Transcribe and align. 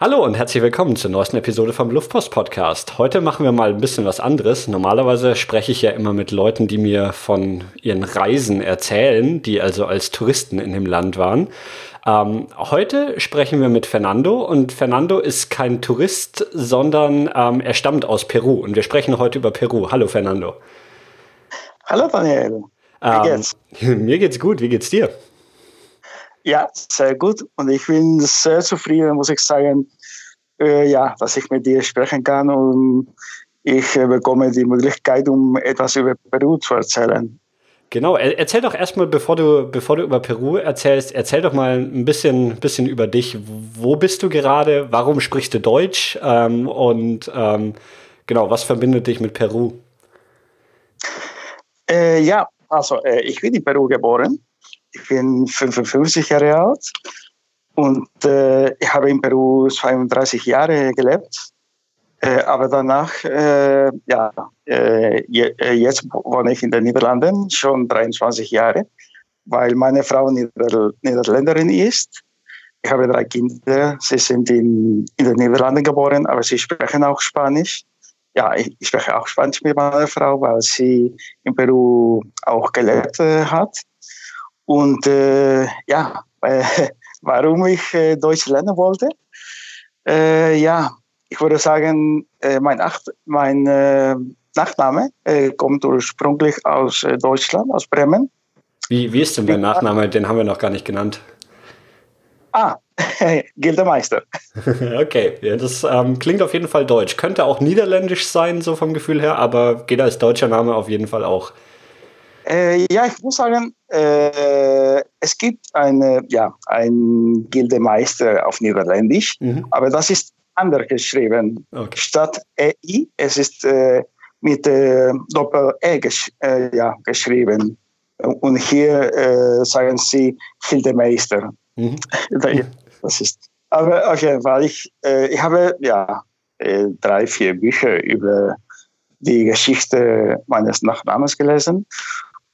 Hallo 0.00 0.24
und 0.24 0.34
herzlich 0.34 0.62
willkommen 0.62 0.94
zur 0.94 1.10
neuesten 1.10 1.38
Episode 1.38 1.72
vom 1.72 1.90
Luftpost 1.90 2.30
Podcast. 2.30 2.98
Heute 2.98 3.20
machen 3.20 3.42
wir 3.42 3.50
mal 3.50 3.70
ein 3.70 3.80
bisschen 3.80 4.04
was 4.04 4.20
anderes. 4.20 4.68
Normalerweise 4.68 5.34
spreche 5.34 5.72
ich 5.72 5.82
ja 5.82 5.90
immer 5.90 6.12
mit 6.12 6.30
Leuten, 6.30 6.68
die 6.68 6.78
mir 6.78 7.12
von 7.12 7.64
ihren 7.82 8.04
Reisen 8.04 8.62
erzählen, 8.62 9.42
die 9.42 9.60
also 9.60 9.86
als 9.86 10.12
Touristen 10.12 10.60
in 10.60 10.72
dem 10.72 10.86
Land 10.86 11.16
waren. 11.16 11.48
Ähm, 12.06 12.46
heute 12.56 13.18
sprechen 13.18 13.60
wir 13.60 13.68
mit 13.68 13.86
Fernando 13.86 14.40
und 14.44 14.70
Fernando 14.70 15.18
ist 15.18 15.50
kein 15.50 15.82
Tourist, 15.82 16.46
sondern 16.52 17.28
ähm, 17.34 17.60
er 17.60 17.74
stammt 17.74 18.04
aus 18.04 18.28
Peru 18.28 18.52
und 18.60 18.76
wir 18.76 18.84
sprechen 18.84 19.18
heute 19.18 19.40
über 19.40 19.50
Peru. 19.50 19.90
Hallo 19.90 20.06
Fernando. 20.06 20.54
Hallo 21.86 22.06
Daniel. 22.06 22.62
Wie 23.00 23.08
ähm, 23.08 23.22
geht's? 23.24 23.56
Mir 23.80 24.20
geht's 24.20 24.38
gut. 24.38 24.60
Wie 24.60 24.68
geht's 24.68 24.90
dir? 24.90 25.10
Ja, 26.48 26.66
sehr 26.72 27.14
gut. 27.14 27.44
Und 27.56 27.68
ich 27.68 27.86
bin 27.86 28.20
sehr 28.20 28.60
zufrieden, 28.60 29.16
muss 29.16 29.28
ich 29.28 29.38
sagen, 29.38 29.86
äh, 30.58 30.88
ja, 30.88 31.14
dass 31.18 31.36
ich 31.36 31.50
mit 31.50 31.66
dir 31.66 31.82
sprechen 31.82 32.24
kann 32.24 32.48
und 32.48 33.08
ich 33.64 33.94
äh, 33.96 34.06
bekomme 34.06 34.50
die 34.50 34.64
Möglichkeit, 34.64 35.28
um 35.28 35.58
etwas 35.58 35.96
über 35.96 36.14
Peru 36.30 36.56
zu 36.56 36.72
erzählen. 36.72 37.38
Genau, 37.90 38.16
erzähl 38.16 38.62
doch 38.62 38.72
erstmal, 38.72 39.06
bevor 39.06 39.36
du, 39.36 39.70
bevor 39.70 39.96
du 39.96 40.04
über 40.04 40.20
Peru 40.20 40.56
erzählst, 40.56 41.14
erzähl 41.14 41.42
doch 41.42 41.52
mal 41.52 41.80
ein 41.80 42.06
bisschen, 42.06 42.56
bisschen 42.56 42.86
über 42.86 43.06
dich. 43.06 43.36
Wo 43.74 43.96
bist 43.96 44.22
du 44.22 44.30
gerade? 44.30 44.90
Warum 44.90 45.20
sprichst 45.20 45.52
du 45.52 45.60
Deutsch? 45.60 46.18
Ähm, 46.22 46.66
und 46.66 47.30
ähm, 47.34 47.74
genau, 48.26 48.48
was 48.48 48.62
verbindet 48.62 49.06
dich 49.06 49.20
mit 49.20 49.34
Peru? 49.34 49.74
Äh, 51.90 52.22
ja, 52.22 52.48
also 52.70 53.02
äh, 53.04 53.20
ich 53.20 53.38
bin 53.42 53.52
in 53.52 53.62
Peru 53.62 53.86
geboren. 53.86 54.38
Ich 54.92 55.08
bin 55.08 55.46
55 55.46 56.28
Jahre 56.28 56.56
alt 56.56 56.92
und 57.74 58.08
äh, 58.24 58.74
ich 58.78 58.92
habe 58.92 59.10
in 59.10 59.20
Peru 59.20 59.68
32 59.68 60.46
Jahre 60.46 60.92
gelebt. 60.92 61.50
Äh, 62.20 62.42
aber 62.42 62.68
danach, 62.68 63.12
äh, 63.24 63.90
ja, 64.06 64.32
äh, 64.66 65.22
je, 65.28 65.54
äh, 65.58 65.74
jetzt 65.74 66.04
wohne 66.10 66.52
ich 66.52 66.62
in 66.64 66.72
den 66.72 66.82
Niederlanden 66.82 67.48
schon 67.50 67.86
23 67.86 68.50
Jahre, 68.50 68.88
weil 69.44 69.76
meine 69.76 70.02
Frau 70.02 70.28
Nieder 70.30 70.90
Niederländerin 71.02 71.70
ist. 71.70 72.22
Ich 72.82 72.90
habe 72.90 73.06
drei 73.06 73.24
Kinder, 73.24 73.96
sie 74.00 74.18
sind 74.18 74.50
in, 74.50 75.06
in 75.16 75.24
den 75.24 75.36
Niederlanden 75.36 75.84
geboren, 75.84 76.26
aber 76.26 76.42
sie 76.42 76.58
sprechen 76.58 77.04
auch 77.04 77.20
Spanisch. 77.20 77.84
Ja, 78.34 78.54
ich, 78.56 78.76
spreche 78.80 79.16
auch 79.16 79.26
Spanisch 79.26 79.62
mit 79.62 79.76
meiner 79.76 80.06
Frau, 80.06 80.40
weil 80.40 80.60
sie 80.62 81.14
in 81.44 81.54
Peru 81.54 82.22
auch 82.46 82.72
gelebt 82.72 83.20
äh, 83.20 83.44
hat. 83.44 83.82
Und 84.68 85.06
ja, 85.06 86.22
warum 87.22 87.66
ich 87.66 87.94
äh, 87.94 88.16
Deutsch 88.16 88.46
lernen 88.46 88.76
wollte. 88.76 89.08
Äh, 90.06 90.56
ja, 90.58 90.90
ich 91.28 91.40
würde 91.40 91.58
sagen, 91.58 92.26
äh, 92.40 92.60
mein, 92.60 92.80
Ach 92.80 92.98
mein 93.26 93.66
äh, 93.66 94.14
Nachname 94.56 95.10
äh, 95.24 95.50
kommt 95.50 95.84
ursprünglich 95.84 96.54
aus 96.64 97.04
äh, 97.04 97.18
Deutschland, 97.18 97.72
aus 97.72 97.86
Bremen. 97.86 98.30
Wie, 98.88 99.12
wie 99.12 99.20
ist 99.20 99.36
denn 99.36 99.46
dein 99.46 99.60
Nachname? 99.60 100.08
Den 100.08 100.26
haben 100.26 100.38
wir 100.38 100.44
noch 100.44 100.58
gar 100.58 100.70
nicht 100.70 100.86
genannt. 100.86 101.20
Ah, 102.52 102.76
Gildemeister. 103.56 104.22
okay, 105.00 105.34
ja, 105.42 105.56
das 105.56 105.84
ähm, 105.84 106.18
klingt 106.18 106.40
auf 106.40 106.54
jeden 106.54 106.68
Fall 106.68 106.86
deutsch. 106.86 107.18
Könnte 107.18 107.44
auch 107.44 107.60
niederländisch 107.60 108.26
sein, 108.26 108.62
so 108.62 108.74
vom 108.74 108.94
Gefühl 108.94 109.20
her, 109.20 109.36
aber 109.36 109.84
geht 109.84 110.00
als 110.00 110.18
deutscher 110.18 110.48
Name 110.48 110.74
auf 110.74 110.88
jeden 110.88 111.06
Fall 111.06 111.24
auch. 111.24 111.52
Äh, 112.48 112.86
ja, 112.90 113.04
ich 113.04 113.22
muss 113.22 113.36
sagen, 113.36 113.74
äh, 113.88 115.02
es 115.20 115.36
gibt 115.36 115.66
eine, 115.72 116.22
ja, 116.28 116.54
ein 116.66 117.46
Gildemeister 117.50 118.46
auf 118.46 118.60
Niederländisch, 118.60 119.36
mhm. 119.40 119.66
aber 119.70 119.90
das 119.90 120.10
ist 120.10 120.34
anders 120.54 120.86
geschrieben. 120.88 121.66
Okay. 121.72 121.96
Statt 121.96 122.40
EI, 122.56 123.06
es 123.16 123.36
ist 123.38 123.64
äh, 123.64 124.02
mit 124.40 124.66
äh, 124.66 125.12
Doppel-E 125.32 125.98
gesch 125.98 126.30
äh, 126.40 126.74
ja, 126.76 126.94
geschrieben. 127.04 127.78
Und 128.18 128.56
hier 128.56 129.14
äh, 129.14 129.64
sagen 129.64 129.96
sie 129.96 130.36
Gildemeister. 130.68 131.50
Mhm. 131.76 131.96
das 133.02 133.20
ist. 133.20 133.48
Aber 133.70 134.10
auf 134.10 134.20
jeden 134.22 134.42
Fall, 134.42 134.64
ich, 134.64 134.90
ich 135.04 135.42
habe 135.42 135.76
ja 135.80 136.22
drei, 137.02 137.26
vier 137.26 137.52
Bücher 137.52 138.02
über 138.02 138.56
die 139.20 139.44
Geschichte 139.44 140.42
meines 140.46 140.80
Nachnamens 140.82 141.36
gelesen. 141.36 141.84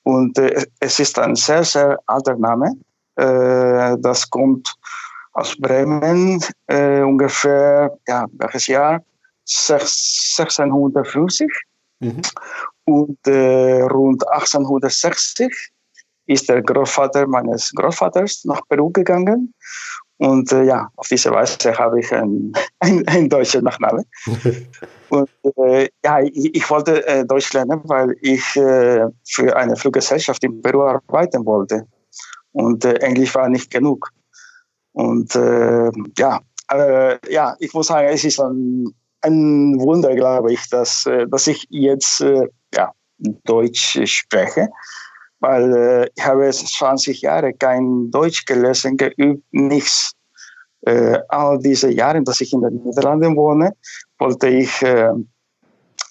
Und 0.04 0.38
äh, 0.38 0.64
es 0.80 1.00
ist 1.00 1.18
ein 1.18 1.34
sehr, 1.34 1.64
sehr 1.64 1.98
alter 2.06 2.36
Name. 2.36 2.72
Äh, 3.16 3.96
das 4.00 4.28
kommt 4.28 4.72
aus 5.32 5.56
Bremen, 5.58 6.40
äh, 6.68 7.00
ungefähr, 7.00 7.90
ja, 8.06 8.26
welches 8.34 8.68
Jahr? 8.68 9.02
1650. 9.46 11.50
Mhm. 12.00 12.22
Und 12.84 13.26
äh, 13.26 13.82
rund 13.82 14.26
1860 14.28 15.72
ist 16.26 16.48
der 16.48 16.62
Großvater 16.62 17.26
meines 17.26 17.72
Großvaters 17.72 18.44
nach 18.44 18.60
Peru 18.68 18.90
gegangen. 18.90 19.54
Und 20.24 20.50
äh, 20.52 20.62
ja, 20.62 20.88
auf 20.96 21.08
diese 21.08 21.30
Weise 21.32 21.76
habe 21.76 22.00
ich 22.00 22.10
einen 22.10 22.54
ein 22.80 23.28
deutschen 23.28 23.64
Nachname. 23.64 24.04
Und 25.10 25.28
äh, 25.58 25.90
ja, 26.02 26.20
ich, 26.20 26.54
ich 26.54 26.70
wollte 26.70 27.06
äh, 27.06 27.26
Deutsch 27.26 27.52
lernen, 27.52 27.82
weil 27.84 28.16
ich 28.22 28.56
äh, 28.56 29.06
für 29.26 29.54
eine 29.54 29.76
Fluggesellschaft 29.76 30.42
in 30.42 30.62
Peru 30.62 30.82
arbeiten 30.82 31.44
wollte. 31.44 31.86
Und 32.52 32.86
äh, 32.86 32.94
Englisch 33.00 33.34
war 33.34 33.50
nicht 33.50 33.70
genug. 33.70 34.08
Und 34.92 35.36
äh, 35.36 35.90
ja, 36.16 36.40
ja, 37.28 37.54
ich 37.58 37.74
muss 37.74 37.88
sagen, 37.88 38.08
es 38.08 38.24
ist 38.24 38.40
ein, 38.40 38.86
ein 39.20 39.78
Wunder, 39.78 40.14
glaube 40.14 40.54
ich, 40.54 40.70
dass, 40.70 41.06
dass 41.28 41.46
ich 41.46 41.66
jetzt 41.68 42.20
ja, 42.74 42.92
Deutsch 43.18 44.00
spreche. 44.06 44.68
Weil 45.44 46.08
ich 46.14 46.24
habe 46.24 46.50
20 46.50 47.20
Jahre 47.20 47.52
kein 47.52 48.10
Deutsch 48.10 48.46
gelesen, 48.46 48.96
geübt, 48.96 49.44
nichts. 49.52 50.12
all 51.28 51.58
diese 51.58 51.90
Jahre, 51.90 52.22
dass 52.22 52.40
ich 52.40 52.52
in 52.52 52.62
den 52.62 52.82
Niederlanden 52.82 53.36
wohne, 53.36 53.72
wollte 54.18 54.48
ich 54.48 54.80
äh, 54.82 55.12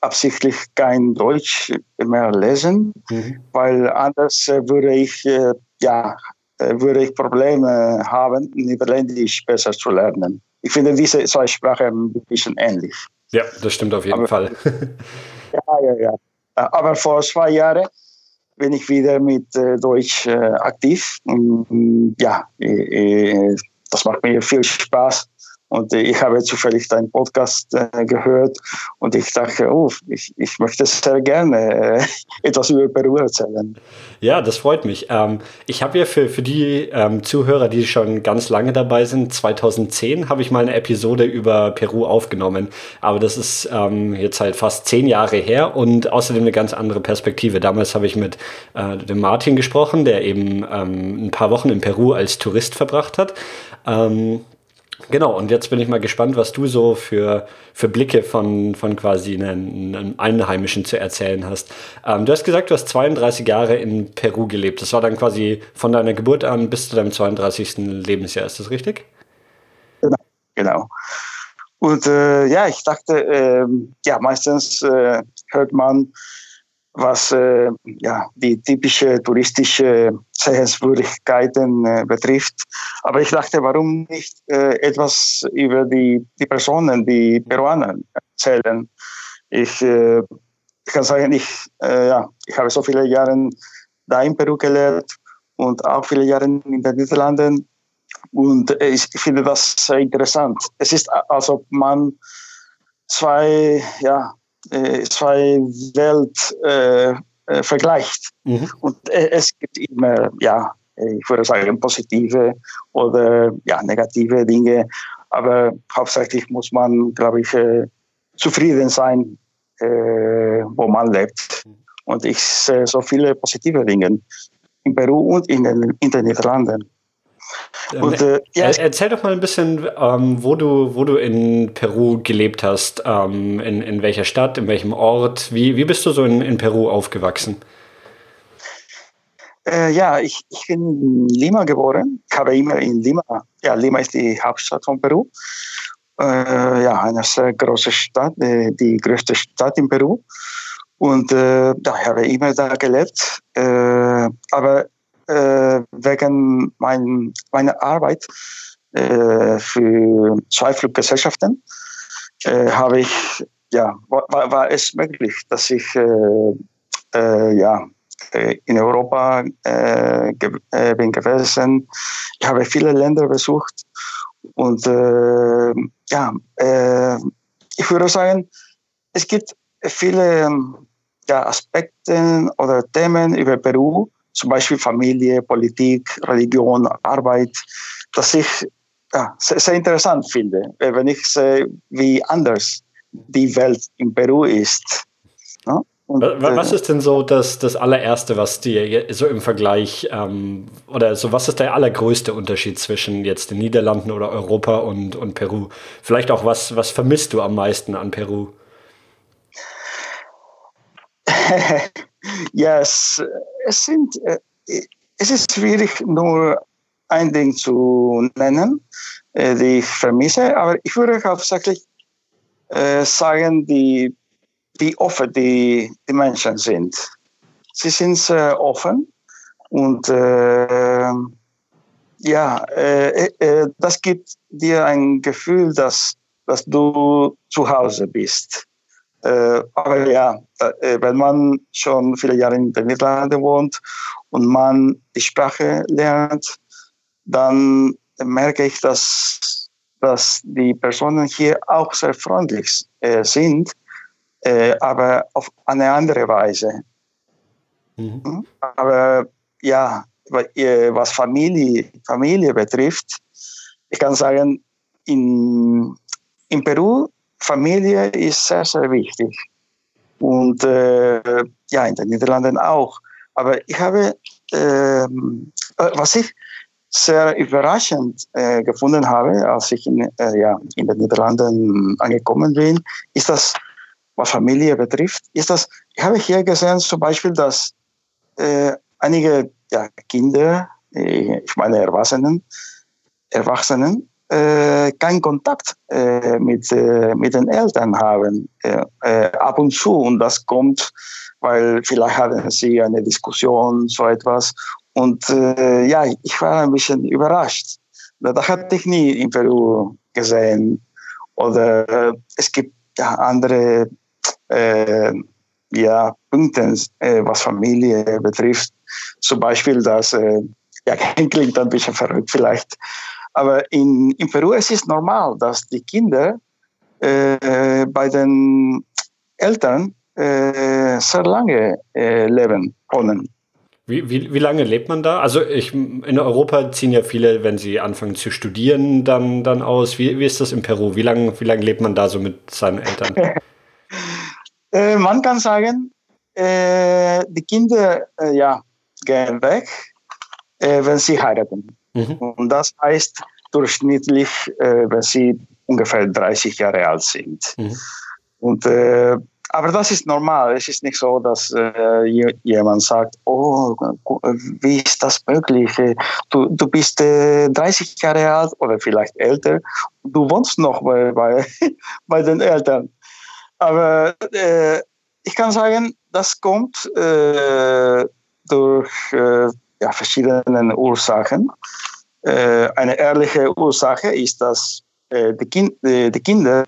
absichtlich 0.04 0.56
kein 0.76 1.14
Deutsch 1.14 1.72
mehr 1.98 2.32
lesen, 2.32 2.94
mhm. 3.10 3.40
weil 3.54 3.90
anders 3.90 4.48
äh, 4.48 4.62
würde 4.68 4.94
ich 4.94 5.26
äh, 5.26 5.54
ja 5.82 6.16
äh, 6.60 6.80
würde 6.80 7.04
ich 7.04 7.16
Probleme 7.16 8.04
haben, 8.06 8.52
Niederländisch 8.54 9.46
besser 9.46 9.72
zu 9.72 9.90
lernen. 9.90 10.42
Ich 10.62 10.72
finde 10.72 10.94
diese 10.94 11.24
zwei 11.24 11.48
Sprachen 11.48 12.06
ein 12.08 12.26
bisschen 12.28 12.56
ähnlich. 12.58 12.94
Ja, 13.32 13.44
das 13.62 13.74
stimmt 13.74 13.94
auf 13.94 14.06
jeden 14.06 14.20
Aber, 14.20 14.28
Fall. 14.28 14.52
ja, 15.54 15.62
ja, 15.82 15.96
ja. 16.00 16.14
Aber 16.56 16.96
vor 16.96 17.22
zwei 17.22 17.50
Jahren 17.50 17.88
bin 18.58 18.74
ich 18.74 18.88
wieder 18.90 19.20
mit 19.20 19.56
äh, 19.56 19.78
Deutsch 19.78 20.28
äh, 20.28 20.32
aktiv. 20.36 21.18
Und, 21.24 22.16
ja, 22.20 22.48
das 23.92 24.06
macht 24.06 24.24
mir 24.24 24.42
viel 24.42 24.64
Spaß 24.64 25.30
und 25.74 25.92
ich 25.92 26.22
habe 26.22 26.40
zufällig 26.44 26.88
deinen 26.88 27.10
Podcast 27.10 27.74
äh, 27.74 28.06
gehört 28.06 28.60
und 29.00 29.16
ich 29.16 29.34
dachte, 29.34 29.74
oh, 29.74 29.90
ich, 30.08 30.32
ich 30.38 30.60
möchte 30.60 30.86
sehr 30.86 31.20
gerne 31.20 31.98
äh, 31.98 32.06
etwas 32.44 32.70
über 32.70 32.88
Peru 32.88 33.18
erzählen. 33.18 33.76
Ja, 34.20 34.44
das 34.44 34.58
freut 34.58 34.86
mich. 34.86 35.08
Ähm, 35.10 35.40
ich 35.66 35.82
habe 35.82 35.98
ja 35.98 36.06
für, 36.06 36.30
für 36.30 36.44
die 36.44 36.90
ähm, 36.92 37.24
Zuhörer, 37.24 37.70
die 37.70 37.88
schon 37.88 38.22
ganz 38.22 38.50
lange 38.50 38.72
dabei 38.72 39.06
sind, 39.06 39.34
2010 39.34 40.30
habe 40.30 40.44
ich 40.44 40.52
mal 40.52 40.60
eine 40.60 40.76
Episode 40.76 41.24
über 41.24 41.72
Peru 41.72 42.06
aufgenommen. 42.06 42.68
Aber 43.02 43.18
das 43.18 43.36
ist 43.38 43.68
ähm, 43.74 44.14
jetzt 44.14 44.40
halt 44.42 44.56
fast 44.56 44.86
zehn 44.86 45.08
Jahre 45.08 45.38
her 45.38 45.76
und 45.76 46.12
außerdem 46.14 46.44
eine 46.44 46.52
ganz 46.52 46.74
andere 46.74 47.00
Perspektive. 47.00 47.60
Damals 47.60 47.96
habe 47.96 48.06
ich 48.06 48.16
mit 48.16 48.38
äh, 48.76 48.98
dem 48.98 49.20
Martin 49.20 49.56
gesprochen, 49.56 50.06
der 50.06 50.24
eben 50.24 50.64
ein 50.64 51.32
paar 51.32 51.50
Wochen 51.50 51.70
in 51.70 51.82
Peru 51.82 52.14
als 52.14 52.38
Tourist 52.38 52.76
verbracht 52.76 53.18
hat. 53.18 53.34
Genau, 55.10 55.36
und 55.38 55.50
jetzt 55.50 55.70
bin 55.70 55.80
ich 55.80 55.88
mal 55.88 56.00
gespannt, 56.00 56.36
was 56.36 56.52
du 56.52 56.68
so 56.68 56.96
für, 56.96 57.48
für 57.74 57.90
Blicke 57.90 58.24
von, 58.24 58.76
von 58.76 58.96
quasi 58.96 59.34
einem, 59.34 60.16
Einheimischen 60.18 60.86
zu 60.86 61.00
erzählen 61.00 61.46
hast. 61.46 61.72
Ähm, 62.06 62.26
du 62.26 62.32
hast 62.32 62.44
gesagt, 62.44 62.70
du 62.70 62.76
hast 62.76 62.88
32 62.90 63.48
Jahre 63.48 63.76
in 63.76 64.14
Peru 64.14 64.48
gelebt. 64.48 64.82
Das 64.82 64.94
war 64.94 65.02
dann 65.02 65.18
quasi 65.18 65.62
von 65.74 65.92
deiner 65.92 66.14
Geburt 66.14 66.44
an 66.44 66.70
bis 66.70 66.90
zu 66.90 66.96
deinem 66.96 67.12
32. 67.12 67.78
Lebensjahr, 67.78 68.46
ist 68.46 68.60
das 68.60 68.70
richtig? 68.70 69.06
Genau. 70.02 70.18
genau. 70.56 70.88
Und 71.80 72.08
äh, 72.08 72.46
ja, 72.46 72.68
ich 72.68 72.84
dachte, 72.84 73.26
äh, 73.26 73.66
ja, 74.06 74.20
meistens 74.20 74.82
äh, 74.84 75.22
hört 75.52 75.74
man 75.74 76.14
was 76.94 77.32
äh, 77.32 77.72
ja, 77.84 78.30
die 78.36 78.62
typische 78.62 79.22
touristische 79.24 80.12
Sehenswürdigkeiten 80.32 81.86
äh, 81.86 82.06
betrifft. 82.06 82.64
Aber 83.04 83.22
ich 83.22 83.32
dachte, 83.32 83.62
warum 83.64 84.06
nicht 84.10 84.38
äh, 84.48 84.80
etwas 84.82 85.44
über 85.54 85.86
die, 85.86 86.26
die 86.40 86.46
Personen, 86.46 87.06
die 87.06 87.40
Peruaner 87.40 87.96
erzählen? 88.14 88.88
Ich, 89.50 89.82
äh, 89.82 90.20
ich 90.20 90.94
kann 90.94 91.04
sagen, 91.04 91.32
ich, 91.32 91.48
äh, 91.82 92.10
ja, 92.10 92.30
ich 92.46 92.58
habe 92.58 92.70
so 92.70 92.84
viele 92.84 93.06
Jahre 93.08 93.50
da 94.08 94.22
in 94.22 94.36
Peru 94.36 94.58
gelebt 94.58 95.18
und 95.56 95.84
auch 95.86 96.06
viele 96.06 96.24
Jahre 96.24 96.46
in 96.46 96.62
den 96.84 96.96
Niederlanden. 96.96 97.68
Und 98.32 98.72
ich 98.82 99.08
finde 99.16 99.44
das 99.44 99.76
sehr 99.78 100.00
interessant. 100.00 100.58
Es 100.78 100.94
ist, 100.94 101.10
als 101.30 101.50
ob 101.50 101.66
man 101.70 102.14
zwei, 103.08 103.84
ja, 104.00 104.34
zwei 105.10 105.60
Welt 105.96 106.58
äh, 106.64 107.14
vergleicht. 107.64 108.30
Mhm. 108.46 108.70
Und 108.82 108.98
es 109.10 109.50
gibt 109.60 109.78
immer, 109.78 110.32
ja, 110.40 110.72
ich 110.96 111.30
würde 111.30 111.44
sagen, 111.44 111.80
positive 111.80 112.54
oder 112.94 113.52
ja, 113.66 113.82
negative 113.84 114.46
Dinge. 114.46 114.88
Aber 115.30 115.74
hauptsächlich 115.94 116.50
muss 116.50 116.72
man, 116.72 117.14
glaube 117.16 117.42
ich, 117.42 117.50
zufrieden 118.38 118.88
sein, 118.90 119.38
wo 119.80 120.88
man 120.88 121.12
lebt. 121.12 121.64
Mhm. 121.66 121.76
Und 122.06 122.26
ich 122.26 122.40
sehe 122.40 122.86
so 122.88 123.02
viele 123.02 123.36
positive 123.36 123.84
Dinge 123.86 124.20
in 124.84 124.96
Peru 124.96 125.36
und 125.36 125.50
in 125.50 125.64
den, 125.64 125.98
in 126.00 126.12
den 126.12 126.26
Niederlanden. 126.26 126.90
Und, 128.00 128.22
äh, 128.22 128.42
ja, 128.56 128.72
Erzähl 128.72 129.10
doch 129.10 129.24
mal 129.24 129.34
ein 129.34 129.40
bisschen, 129.40 129.88
ähm, 129.98 130.42
wo, 130.44 130.56
du, 130.56 130.96
wo 130.96 131.04
du 131.04 131.18
in 131.18 131.74
Peru 131.74 132.22
gelebt 132.24 132.64
hast. 132.64 133.04
Ähm, 133.06 133.60
in, 133.60 133.82
in 133.82 134.02
welcher 134.02 134.24
Stadt, 134.24 134.58
in 134.58 134.68
welchem 134.68 134.94
Ort? 134.94 135.54
Wie, 135.54 135.76
wie 135.76 135.86
bist 135.86 136.06
du 136.06 136.12
so 136.12 136.24
in, 136.24 136.42
in 136.42 136.58
Peru 136.58 136.90
aufgewachsen? 136.90 137.58
Äh, 139.66 139.92
ja, 139.92 140.20
ich, 140.20 140.42
ich 140.50 140.66
bin 140.68 140.82
in 140.82 141.28
Lima 141.30 141.64
geboren. 141.64 142.22
Immer 142.52 142.80
in 142.80 143.02
Lima, 143.02 143.24
ja, 143.64 143.74
Lima 143.76 144.00
ist 144.00 144.14
die 144.14 144.40
Hauptstadt 144.42 144.84
von 144.84 145.00
Peru. 145.00 145.26
Äh, 146.20 146.84
ja, 146.84 147.02
eine 147.02 147.24
sehr 147.24 147.54
große 147.54 147.92
Stadt, 147.92 148.34
äh, 148.40 148.72
die 148.72 148.98
größte 148.98 149.36
Stadt 149.36 149.78
in 149.78 149.88
Peru. 149.88 150.20
Und 150.98 151.32
äh, 151.32 151.74
da 151.78 151.98
habe 152.06 152.26
ich 152.26 152.34
immer 152.34 152.54
da 152.54 152.70
gelebt. 152.76 153.40
Äh, 153.56 154.30
aber 154.52 154.86
äh, 155.34 155.84
wegen 155.92 156.74
mein, 156.78 157.34
meiner 157.52 157.82
Arbeit 157.82 158.26
äh, 158.94 159.58
für 159.60 160.38
zwei 160.52 160.74
Fluggesellschaften 160.74 161.64
äh, 162.44 162.70
habe 162.70 163.00
ich, 163.00 163.46
ja, 163.72 163.96
war, 164.10 164.52
war 164.52 164.72
es 164.72 164.94
möglich, 164.94 165.36
dass 165.50 165.70
ich 165.70 165.86
ja, 167.16 167.88
in 168.66 168.80
Europa 168.80 169.44
ge 169.44 170.52
bin 170.98 171.12
gewesen. 171.12 171.88
Ich 172.40 172.48
habe 172.48 172.66
viele 172.66 172.92
Länder 172.92 173.28
besucht 173.28 173.84
und 174.56 174.84
ja, 176.10 176.34
ich 177.78 177.92
würde 177.92 178.10
sagen, 178.10 178.50
es 179.14 179.28
gibt 179.28 179.56
viele 179.84 180.50
ja, 181.28 181.46
Aspekte 181.46 182.50
oder 182.58 182.84
Themen 182.92 183.36
über 183.36 183.58
Peru, 183.58 184.10
zum 184.34 184.50
Beispiel 184.50 184.78
Familie, 184.78 185.42
Politik, 185.42 186.10
Religion, 186.28 186.88
Arbeit, 187.04 187.56
das 188.14 188.34
ich 188.34 188.48
ja, 189.14 189.36
sehr, 189.38 189.60
sehr 189.60 189.76
interessant 189.76 190.30
finde, 190.32 190.64
wenn 190.80 191.08
ich 191.08 191.26
sehe, 191.26 191.68
wie 191.90 192.24
anders 192.26 192.82
die 193.12 193.56
Welt 193.56 193.86
in 193.98 194.14
Peru 194.14 194.44
ist. 194.44 195.06
Ja? 195.68 195.82
Und, 196.06 196.22
was 196.22 196.72
äh, 196.72 196.76
ist 196.76 196.90
denn 196.90 197.00
so 197.00 197.24
das, 197.24 197.60
das 197.60 197.76
allererste, 197.76 198.36
was 198.36 198.60
dir 198.60 199.06
so 199.14 199.26
im 199.26 199.40
Vergleich 199.40 200.08
ähm, 200.12 200.66
oder 200.88 201.16
so 201.16 201.32
was 201.32 201.48
ist 201.48 201.60
der 201.60 201.74
allergrößte 201.74 202.34
Unterschied 202.34 202.78
zwischen 202.78 203.24
jetzt 203.24 203.52
den 203.52 203.60
Niederlanden 203.60 204.12
oder 204.12 204.30
Europa 204.30 204.78
und, 204.80 205.16
und 205.16 205.34
Peru? 205.34 205.70
Vielleicht 206.02 206.30
auch 206.30 206.44
was, 206.44 206.76
was 206.76 206.92
vermisst 206.92 207.32
du 207.34 207.42
am 207.42 207.56
meisten 207.56 207.96
an 207.96 208.12
Peru? 208.12 208.50
ja, 212.52 212.84
es, 213.66 213.86
sind, 213.86 214.16
äh, 214.26 214.40
es 215.18 215.32
ist 215.32 215.52
schwierig, 215.52 216.02
nur 216.02 216.60
ein 217.10 217.32
Ding 217.32 217.56
zu 217.56 218.30
nennen, 218.38 218.82
äh, 219.34 219.56
die 219.56 219.80
ich 219.80 219.86
vermisse, 219.86 220.56
aber 220.56 220.78
ich 220.84 220.96
würde 220.96 221.22
hauptsächlich 221.24 221.84
äh, 222.70 223.06
sagen, 223.06 223.66
die, 223.66 224.16
wie 224.80 224.98
offen 224.98 225.32
die, 225.34 225.94
die 226.10 226.14
Menschen 226.14 226.58
sind. 226.58 226.96
Sie 227.74 227.90
sind 227.90 228.16
sehr 228.16 228.60
offen 228.60 229.08
und 229.70 230.08
äh, 230.10 231.12
ja, 232.20 232.64
äh, 232.76 233.28
äh, 233.40 233.68
das 233.80 234.02
gibt 234.02 234.36
dir 234.50 234.86
ein 234.86 235.22
Gefühl, 235.22 235.74
dass, 235.74 236.14
dass 236.46 236.64
du 236.66 237.36
zu 237.50 237.68
Hause 237.68 238.08
bist. 238.08 238.66
Äh, 239.24 239.64
aber 239.76 240.06
ja, 240.10 240.38
äh, 240.60 241.00
wenn 241.02 241.16
man 241.16 241.60
schon 241.72 242.16
viele 242.18 242.36
Jahre 242.36 242.56
in 242.56 242.74
den 242.74 242.88
Niederlanden 242.88 243.42
wohnt 243.42 243.80
und 244.32 244.46
man 244.46 245.02
die 245.16 245.22
Sprache 245.22 245.84
lernt, 245.88 246.58
dann 247.26 247.96
merke 248.22 248.66
ich, 248.66 248.82
dass, 248.82 249.70
dass 250.02 250.42
die 250.44 250.74
Personen 250.74 251.26
hier 251.26 251.58
auch 251.68 251.94
sehr 251.94 252.14
freundlich 252.14 252.86
äh, 253.00 253.24
sind, 253.24 253.72
äh, 254.42 254.76
aber 254.82 255.26
auf 255.34 255.48
eine 255.66 255.90
andere 255.90 256.28
Weise. 256.28 256.82
Mhm. 257.96 258.22
Hm? 258.26 258.48
Aber 258.60 259.26
ja, 259.62 260.04
äh, 260.56 260.94
was 260.94 261.14
Familie, 261.14 261.90
Familie 262.06 262.54
betrifft, 262.54 263.20
ich 263.90 264.00
kann 264.00 264.16
sagen, 264.16 264.62
in, 265.06 265.96
in 266.50 266.64
Peru 266.64 267.08
Familie 267.44 268.08
ist 268.10 268.48
sehr, 268.48 268.64
sehr 268.64 268.90
wichtig. 268.90 269.38
Und 270.20 270.64
äh, 270.64 271.44
ja, 271.72 271.86
in 271.86 271.96
den 271.96 272.08
Niederlanden 272.08 272.58
auch. 272.58 273.00
Aber 273.36 273.60
ich 273.68 273.78
habe, 273.80 274.16
ähm, 274.54 275.52
äh, 275.78 275.90
was 275.96 276.16
ich 276.16 276.34
sehr 276.90 277.36
überraschend 277.38 278.24
äh, 278.34 278.64
gefunden 278.64 279.06
habe, 279.06 279.32
als 279.50 279.72
ich 279.74 279.86
in, 279.88 280.02
äh, 280.18 280.40
ja, 280.40 280.58
in 280.76 280.88
den 280.88 280.98
Niederlanden 280.98 281.96
angekommen 282.00 282.54
bin, 282.54 282.80
ist 283.14 283.28
das, 283.28 283.54
was 284.16 284.30
Familie 284.30 284.78
betrifft, 284.78 285.24
ist 285.34 285.50
das, 285.50 285.68
ich 285.96 286.04
habe 286.04 286.18
hier 286.18 286.44
gesehen 286.44 286.80
zum 286.80 287.00
Beispiel, 287.00 287.34
dass 287.34 287.74
äh, 288.38 288.72
einige 289.00 289.52
ja, 289.72 289.90
Kinder, 290.08 290.70
äh, 290.96 291.40
ich 291.40 291.56
meine 291.58 291.80
Erwachsenen, 291.80 292.44
Erwachsenen 293.32 294.08
äh, 294.34 294.92
keinen 294.94 295.22
Kontakt 295.22 295.76
äh, 295.90 296.40
mit, 296.40 296.72
äh, 296.72 297.14
mit 297.16 297.34
den 297.34 297.48
Eltern 297.50 297.96
haben, 297.96 298.50
äh, 298.64 298.84
äh, 299.02 299.32
ab 299.38 299.60
und 299.60 299.72
zu. 299.72 299.94
Und 299.94 300.20
das 300.20 300.44
kommt, 300.46 300.92
weil 301.42 301.82
vielleicht 301.84 302.18
hatten 302.18 302.50
sie 302.50 302.82
eine 302.82 303.04
Diskussion, 303.04 303.88
so 303.88 304.08
etwas. 304.08 304.54
Und 304.94 305.30
äh, 305.30 305.86
ja, 305.86 306.06
ich 306.06 306.42
war 306.42 306.64
ein 306.64 306.72
bisschen 306.72 307.06
überrascht. 307.06 307.78
Das 308.22 308.48
hatte 308.48 308.76
ich 308.76 308.86
nie 308.86 309.12
in 309.12 309.30
Peru 309.30 309.96
gesehen. 310.14 310.82
Oder 311.36 312.14
es 312.38 312.52
gibt 312.52 312.74
ja, 312.98 313.16
andere 313.16 313.90
ja, 315.72 316.16
Punkte, 316.30 316.76
was 317.00 317.42
Familie 317.42 318.20
betrifft. 318.22 318.72
Zum 319.20 319.40
Beispiel, 319.40 319.82
dass, 319.82 320.12
ja, 320.12 320.96
klingt 321.32 321.58
ein 321.58 321.70
bisschen 321.70 321.96
verrückt 321.96 322.30
vielleicht, 322.30 322.78
aber 323.34 323.72
in, 323.72 324.12
in 324.12 324.30
Peru 324.30 324.54
es 324.54 324.72
ist 324.72 324.88
normal, 324.88 325.36
dass 325.40 325.68
die 325.68 325.82
Kinder 325.82 326.40
äh, 327.00 327.86
bei 327.88 328.10
den 328.10 328.84
Eltern 329.38 329.94
äh, 330.16 331.00
sehr 331.00 331.24
lange 331.24 331.78
äh, 331.96 332.28
leben 332.28 332.76
können. 332.88 333.30
Wie, 333.86 334.10
wie, 334.10 334.34
wie 334.34 334.40
lange 334.40 334.64
lebt 334.64 334.88
man 334.88 335.04
da? 335.04 335.20
Also 335.20 335.46
ich, 335.46 335.74
in 335.74 336.18
Europa 336.18 336.72
ziehen 336.72 336.94
ja 336.94 337.04
viele, 337.04 337.44
wenn 337.44 337.58
sie 337.58 337.82
anfangen 337.82 338.16
zu 338.16 338.32
studieren, 338.32 339.04
dann, 339.04 339.44
dann 339.44 339.62
aus. 339.62 340.00
Wie, 340.00 340.18
wie 340.20 340.26
ist 340.26 340.40
das 340.40 340.54
in 340.54 340.62
Peru? 340.62 340.96
Wie 340.96 341.02
lange 341.02 341.38
wie 341.40 341.44
lang 341.44 341.62
lebt 341.62 341.82
man 341.82 341.94
da 341.94 342.08
so 342.08 342.20
mit 342.20 342.50
seinen 342.50 342.80
Eltern? 342.80 343.14
äh, 344.72 344.96
man 344.96 345.22
kann 345.22 345.40
sagen, 345.40 345.92
äh, 346.34 347.26
die 347.28 347.44
Kinder 347.44 348.08
äh, 348.22 348.34
ja, 348.34 348.62
gehen 349.06 349.42
weg, 349.42 349.68
äh, 350.60 350.86
wenn 350.86 350.98
sie 350.98 351.22
heiraten. 351.22 351.76
Mhm. 351.94 352.18
Und 352.18 352.50
das 352.50 352.74
heißt 352.82 353.22
durchschnittlich, 353.52 354.30
äh, 354.60 354.90
wenn 354.90 355.02
sie 355.02 355.40
ungefähr 355.66 356.08
30 356.08 356.58
Jahre 356.58 356.88
alt 356.88 357.04
sind. 357.04 357.54
Mhm. 357.58 357.78
Und, 358.40 358.66
äh, 358.66 359.16
aber 359.50 359.72
das 359.72 359.92
ist 359.92 360.08
normal. 360.08 360.56
Es 360.56 360.68
ist 360.68 360.82
nicht 360.82 360.98
so, 360.98 361.20
dass 361.20 361.54
äh, 361.56 362.34
jemand 362.44 362.82
sagt, 362.82 363.16
oh, 363.26 363.76
wie 364.62 364.78
ist 364.78 365.04
das 365.04 365.22
möglich? 365.28 365.72
Du, 366.32 366.48
du 366.50 366.68
bist 366.68 367.00
30 367.00 368.02
Jahre 368.02 368.34
alt 368.34 368.52
oder 368.58 368.80
vielleicht 368.80 369.16
älter. 369.18 369.60
Du 370.04 370.28
wohnst 370.30 370.58
noch 370.58 370.82
bei, 370.82 371.12
bei, 371.12 371.46
bei 372.08 372.24
den 372.24 372.42
Eltern. 372.42 372.90
Aber 373.60 374.16
äh, 374.34 374.80
ich 375.24 375.36
kann 375.36 375.52
sagen, 375.52 375.96
das 376.12 376.42
kommt 376.42 376.90
äh, 376.96 378.06
durch 378.46 379.14
äh, 379.14 379.50
ja, 379.84 379.92
verschiedene 379.92 380.76
Ursachen. 380.76 381.52
Äh, 382.22 382.70
eine 382.76 382.98
ehrliche 382.98 383.52
Ursache 383.58 384.08
ist, 384.16 384.40
dass 384.40 384.82
äh, 385.10 385.34
die, 385.34 385.46
kind, 385.46 385.72
äh, 385.84 386.10
die, 386.10 386.22
Kinder 386.22 386.64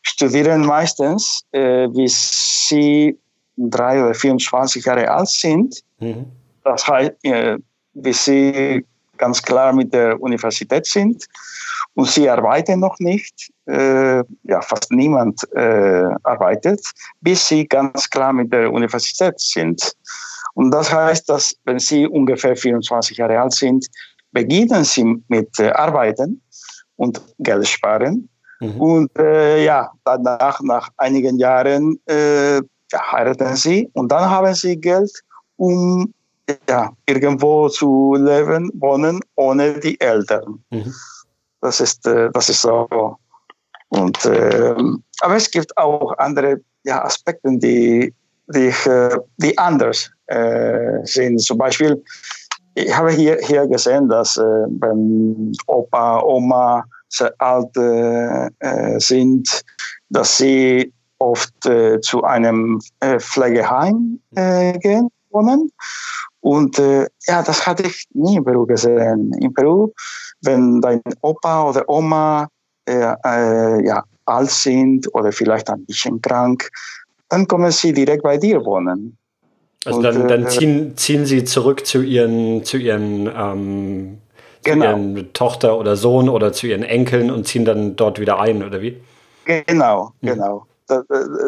studieren 0.00 0.64
meistens, 0.64 1.42
äh, 1.52 1.88
bis 1.88 2.68
sie 2.68 3.18
drei 3.56 4.02
oder 4.02 4.14
24 4.14 4.84
Jahre 4.84 5.10
alt 5.10 5.28
sind. 5.28 5.82
Mhm. 6.00 6.24
Das 6.64 6.86
heißt, 6.86 7.12
bis 7.94 8.24
sie 8.24 8.86
ganz 9.18 9.42
klar 9.42 9.72
mit 9.72 9.92
der 9.92 10.20
Universität 10.20 10.86
sind 10.86 11.26
und 11.94 12.08
sie 12.08 12.30
arbeiten 12.30 12.80
noch 12.80 12.98
nicht. 12.98 13.50
Äh, 13.66 14.22
ja, 14.44 14.60
fast 14.60 14.90
niemand 14.90 15.42
äh, 15.52 16.08
arbeitet, 16.22 16.80
bis 17.20 17.48
sie 17.48 17.66
ganz 17.66 18.08
klar 18.08 18.32
mit 18.32 18.52
der 18.52 18.72
Universität 18.72 19.38
sind. 19.38 19.92
Und 20.54 20.70
das 20.70 20.92
heißt, 20.92 21.28
dass 21.28 21.54
wenn 21.64 21.78
sie 21.78 22.06
ungefähr 22.06 22.56
24 22.56 23.16
Jahre 23.16 23.40
alt 23.40 23.54
sind, 23.54 23.86
beginnen 24.32 24.84
sie 24.84 25.04
mit 25.28 25.58
äh, 25.58 25.70
Arbeiten 25.70 26.42
und 26.96 27.20
Geld 27.38 27.66
sparen. 27.66 28.28
Mhm. 28.60 28.80
Und 28.80 29.18
äh, 29.18 29.64
ja, 29.64 29.90
danach, 30.04 30.60
nach 30.62 30.88
einigen 30.96 31.38
Jahren, 31.38 31.98
äh, 32.06 32.60
heiraten 32.94 33.56
sie 33.56 33.88
und 33.94 34.12
dann 34.12 34.28
haben 34.28 34.54
sie 34.54 34.76
Geld, 34.78 35.10
um 35.56 36.12
ja, 36.68 36.90
irgendwo 37.06 37.68
zu 37.68 38.14
leben, 38.18 38.70
wohnen 38.74 39.20
ohne 39.36 39.78
die 39.80 39.98
Eltern. 40.00 40.62
Mhm. 40.70 40.92
Das, 41.60 41.80
ist, 41.80 42.06
äh, 42.06 42.30
das 42.32 42.48
ist 42.48 42.62
so. 42.62 43.16
Und, 43.88 44.24
äh, 44.24 44.74
aber 45.20 45.36
es 45.36 45.50
gibt 45.50 45.76
auch 45.76 46.16
andere 46.18 46.60
ja, 46.84 47.04
Aspekte, 47.04 47.50
die, 47.58 48.12
die, 48.48 48.72
äh, 48.88 49.18
die 49.36 49.56
anders 49.58 50.10
äh, 50.32 51.04
sind. 51.04 51.38
Zum 51.40 51.58
Beispiel, 51.58 52.02
ich 52.74 52.94
habe 52.96 53.10
hier, 53.12 53.38
hier 53.42 53.66
gesehen, 53.66 54.08
dass 54.08 54.36
äh, 54.36 54.66
beim 54.68 55.52
Opa, 55.66 56.20
Oma 56.22 56.84
sehr 57.08 57.32
alt 57.38 57.76
äh, 57.76 58.98
sind, 58.98 59.62
dass 60.08 60.38
sie 60.38 60.92
oft 61.18 61.54
zu 62.00 62.24
einem 62.24 62.80
Pflegeheim 63.18 64.18
gehen 64.34 65.08
wohnen. 65.30 65.70
Und 66.40 66.78
äh, 66.78 67.06
ja, 67.28 67.42
das 67.42 67.64
hatte 67.66 67.84
ich 67.84 68.06
nie 68.14 68.36
in 68.36 68.44
Peru 68.44 68.66
gesehen. 68.66 69.32
In 69.40 69.54
Peru, 69.54 69.92
wenn 70.42 70.80
dein 70.80 71.00
Opa 71.20 71.68
oder 71.68 71.88
Oma 71.88 72.48
äh, 72.86 73.14
äh, 73.24 73.86
ja, 73.86 74.02
alt 74.26 74.50
sind 74.50 75.12
oder 75.14 75.30
vielleicht 75.30 75.70
ein 75.70 75.84
bisschen 75.86 76.20
krank, 76.20 76.68
dann 77.28 77.46
kommen 77.46 77.70
sie 77.70 77.92
direkt 77.92 78.24
bei 78.24 78.36
dir 78.36 78.64
wohnen. 78.64 79.16
Also 79.84 79.98
und, 79.98 80.04
dann, 80.04 80.28
dann 80.28 80.44
äh, 80.44 80.48
ziehen, 80.48 80.96
ziehen 80.96 81.26
sie 81.26 81.44
zurück 81.44 81.86
zu 81.86 82.02
ihren, 82.02 82.64
zu 82.64 82.76
ihren, 82.76 83.26
ähm, 83.26 84.18
genau. 84.62 84.84
ihren 84.84 85.32
Tochter 85.32 85.76
oder 85.78 85.96
Sohn 85.96 86.28
oder 86.28 86.52
zu 86.52 86.68
ihren 86.68 86.84
Enkeln 86.84 87.30
und 87.30 87.46
ziehen 87.46 87.64
dann 87.64 87.96
dort 87.96 88.20
wieder 88.20 88.38
ein, 88.40 88.62
oder 88.62 88.80
wie? 88.80 89.02
Genau, 89.44 90.12
mhm. 90.20 90.26
genau. 90.26 90.66
Da, 90.86 91.02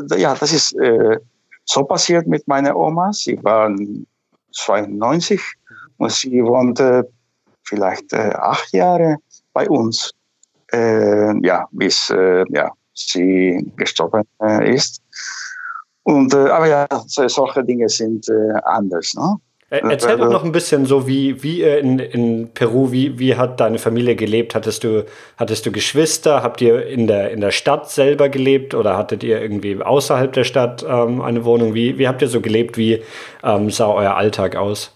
da, 0.08 0.16
ja, 0.16 0.34
das 0.34 0.52
ist 0.52 0.72
äh, 0.80 1.18
so 1.64 1.84
passiert 1.84 2.26
mit 2.26 2.46
meiner 2.48 2.76
Oma. 2.76 3.12
Sie 3.12 3.42
war 3.42 3.70
92 4.52 5.40
und 5.98 6.12
sie 6.12 6.42
wohnte 6.42 7.08
vielleicht 7.62 8.12
äh, 8.12 8.32
acht 8.34 8.72
Jahre 8.72 9.16
bei 9.52 9.68
uns. 9.68 10.10
Äh, 10.72 11.38
ja, 11.46 11.68
bis 11.70 12.10
äh, 12.10 12.44
ja, 12.50 12.70
sie 12.94 13.70
gestorben 13.76 14.24
äh, 14.42 14.74
ist. 14.74 15.00
Und, 16.04 16.34
äh, 16.34 16.48
aber 16.48 16.66
ja, 16.66 16.86
solche 17.06 17.64
Dinge 17.64 17.88
sind 17.88 18.28
äh, 18.28 18.58
anders. 18.64 19.14
Ne? 19.14 19.36
Erzähl 19.82 20.18
doch 20.18 20.30
noch 20.30 20.44
ein 20.44 20.52
bisschen 20.52 20.86
so, 20.86 21.06
wie, 21.08 21.42
wie 21.42 21.62
in, 21.62 21.98
in 21.98 22.50
Peru, 22.52 22.92
wie, 22.92 23.18
wie 23.18 23.34
hat 23.34 23.58
deine 23.58 23.78
Familie 23.78 24.14
gelebt? 24.14 24.54
Hattest 24.54 24.84
du, 24.84 25.04
hattest 25.36 25.66
du 25.66 25.72
Geschwister? 25.72 26.42
Habt 26.42 26.60
ihr 26.60 26.86
in 26.86 27.06
der, 27.06 27.30
in 27.32 27.40
der 27.40 27.50
Stadt 27.50 27.90
selber 27.90 28.28
gelebt 28.28 28.74
oder 28.74 28.96
hattet 28.96 29.24
ihr 29.24 29.40
irgendwie 29.40 29.82
außerhalb 29.82 30.32
der 30.32 30.44
Stadt 30.44 30.84
ähm, 30.88 31.20
eine 31.20 31.44
Wohnung? 31.44 31.74
Wie, 31.74 31.98
wie 31.98 32.06
habt 32.06 32.22
ihr 32.22 32.28
so 32.28 32.40
gelebt? 32.40 32.76
Wie 32.76 33.02
ähm, 33.42 33.70
sah 33.70 33.88
euer 33.88 34.14
Alltag 34.14 34.54
aus? 34.54 34.92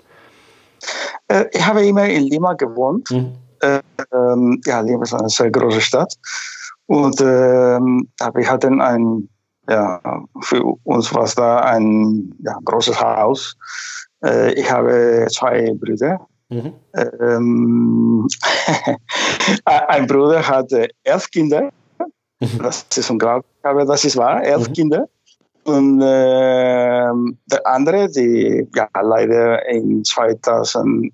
Äh, 1.28 1.46
ich 1.52 1.66
habe 1.66 1.84
immer 1.84 2.06
in 2.06 2.24
Lima 2.24 2.52
gewohnt. 2.52 3.08
Hm. 3.10 3.32
Äh, 3.60 3.80
ähm, 4.12 4.60
ja, 4.64 4.80
Lima 4.80 5.02
ist 5.02 5.14
eine 5.14 5.28
sehr 5.28 5.50
große 5.50 5.80
Stadt. 5.80 6.14
Und 6.86 7.20
ähm, 7.20 8.08
wir 8.34 8.50
hatten 8.50 8.80
ein, 8.80 9.28
ja, 9.68 10.24
für 10.40 10.64
uns 10.84 11.14
war 11.14 11.24
es 11.24 11.34
da 11.34 11.60
ein 11.60 12.34
ja, 12.40 12.58
großes 12.64 13.00
Haus 13.00 13.56
äh, 14.24 14.52
ich 14.54 14.70
habe 14.70 15.26
zwei 15.30 15.72
Brüder. 15.74 16.26
Mhm. 16.48 16.72
Ähm, 17.20 18.28
ein 19.64 20.06
Bruder 20.06 20.46
hatte 20.46 20.88
elf 21.04 21.30
Kinder. 21.30 21.70
Mhm. 22.40 22.58
Das 22.62 22.86
ist 22.96 23.10
unglaublich, 23.10 23.52
aber 23.62 23.84
das 23.84 24.04
ist 24.04 24.16
wahr, 24.16 24.42
elf 24.42 24.68
mhm. 24.68 24.72
Kinder. 24.72 25.08
Und 25.64 26.00
äh, 26.00 27.10
der 27.46 27.66
andere, 27.66 28.08
die 28.08 28.66
ja, 28.74 28.88
leider 29.02 29.68
in 29.68 30.02
2010 30.02 31.12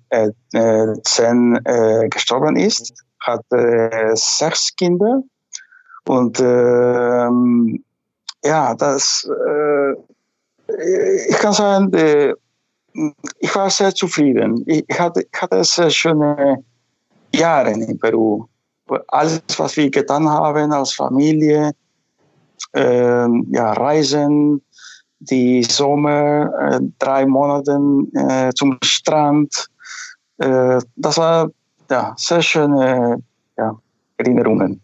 äh, 1.65 2.07
gestorben 2.09 2.55
ist, 2.55 2.93
hatte 3.19 4.11
sechs 4.13 4.73
Kinder. 4.77 5.23
Und 6.07 6.39
äh, 6.39 7.29
ja, 8.45 8.75
das, 8.75 9.27
äh, 9.47 9.93
ich 11.29 11.37
kann 11.37 11.53
sagen, 11.53 11.91
die, 11.91 12.33
ich 13.39 13.55
war 13.55 13.69
sehr 13.69 13.93
zufrieden. 13.93 14.63
Ich 14.67 14.85
hatte, 14.99 15.21
ich 15.21 15.41
hatte 15.41 15.63
sehr 15.63 15.89
schöne 15.89 16.63
Jahre 17.33 17.71
in 17.71 17.99
Peru. 17.99 18.45
Alles, 19.07 19.41
was 19.57 19.75
wir 19.75 19.89
getan 19.89 20.29
haben 20.29 20.71
als 20.71 20.93
Familie, 20.93 21.71
äh, 22.73 23.27
ja, 23.49 23.73
Reisen, 23.73 24.61
die 25.19 25.63
Sommer, 25.63 26.51
äh, 26.61 26.79
drei 26.99 27.25
Monate 27.25 27.79
äh, 28.13 28.53
zum 28.53 28.77
Strand, 28.83 29.67
äh, 30.37 30.79
das 30.95 31.17
war 31.17 31.49
ja, 31.89 32.13
sehr 32.17 32.41
schöne 32.41 33.21
ja, 33.57 33.75
Erinnerungen. 34.17 34.81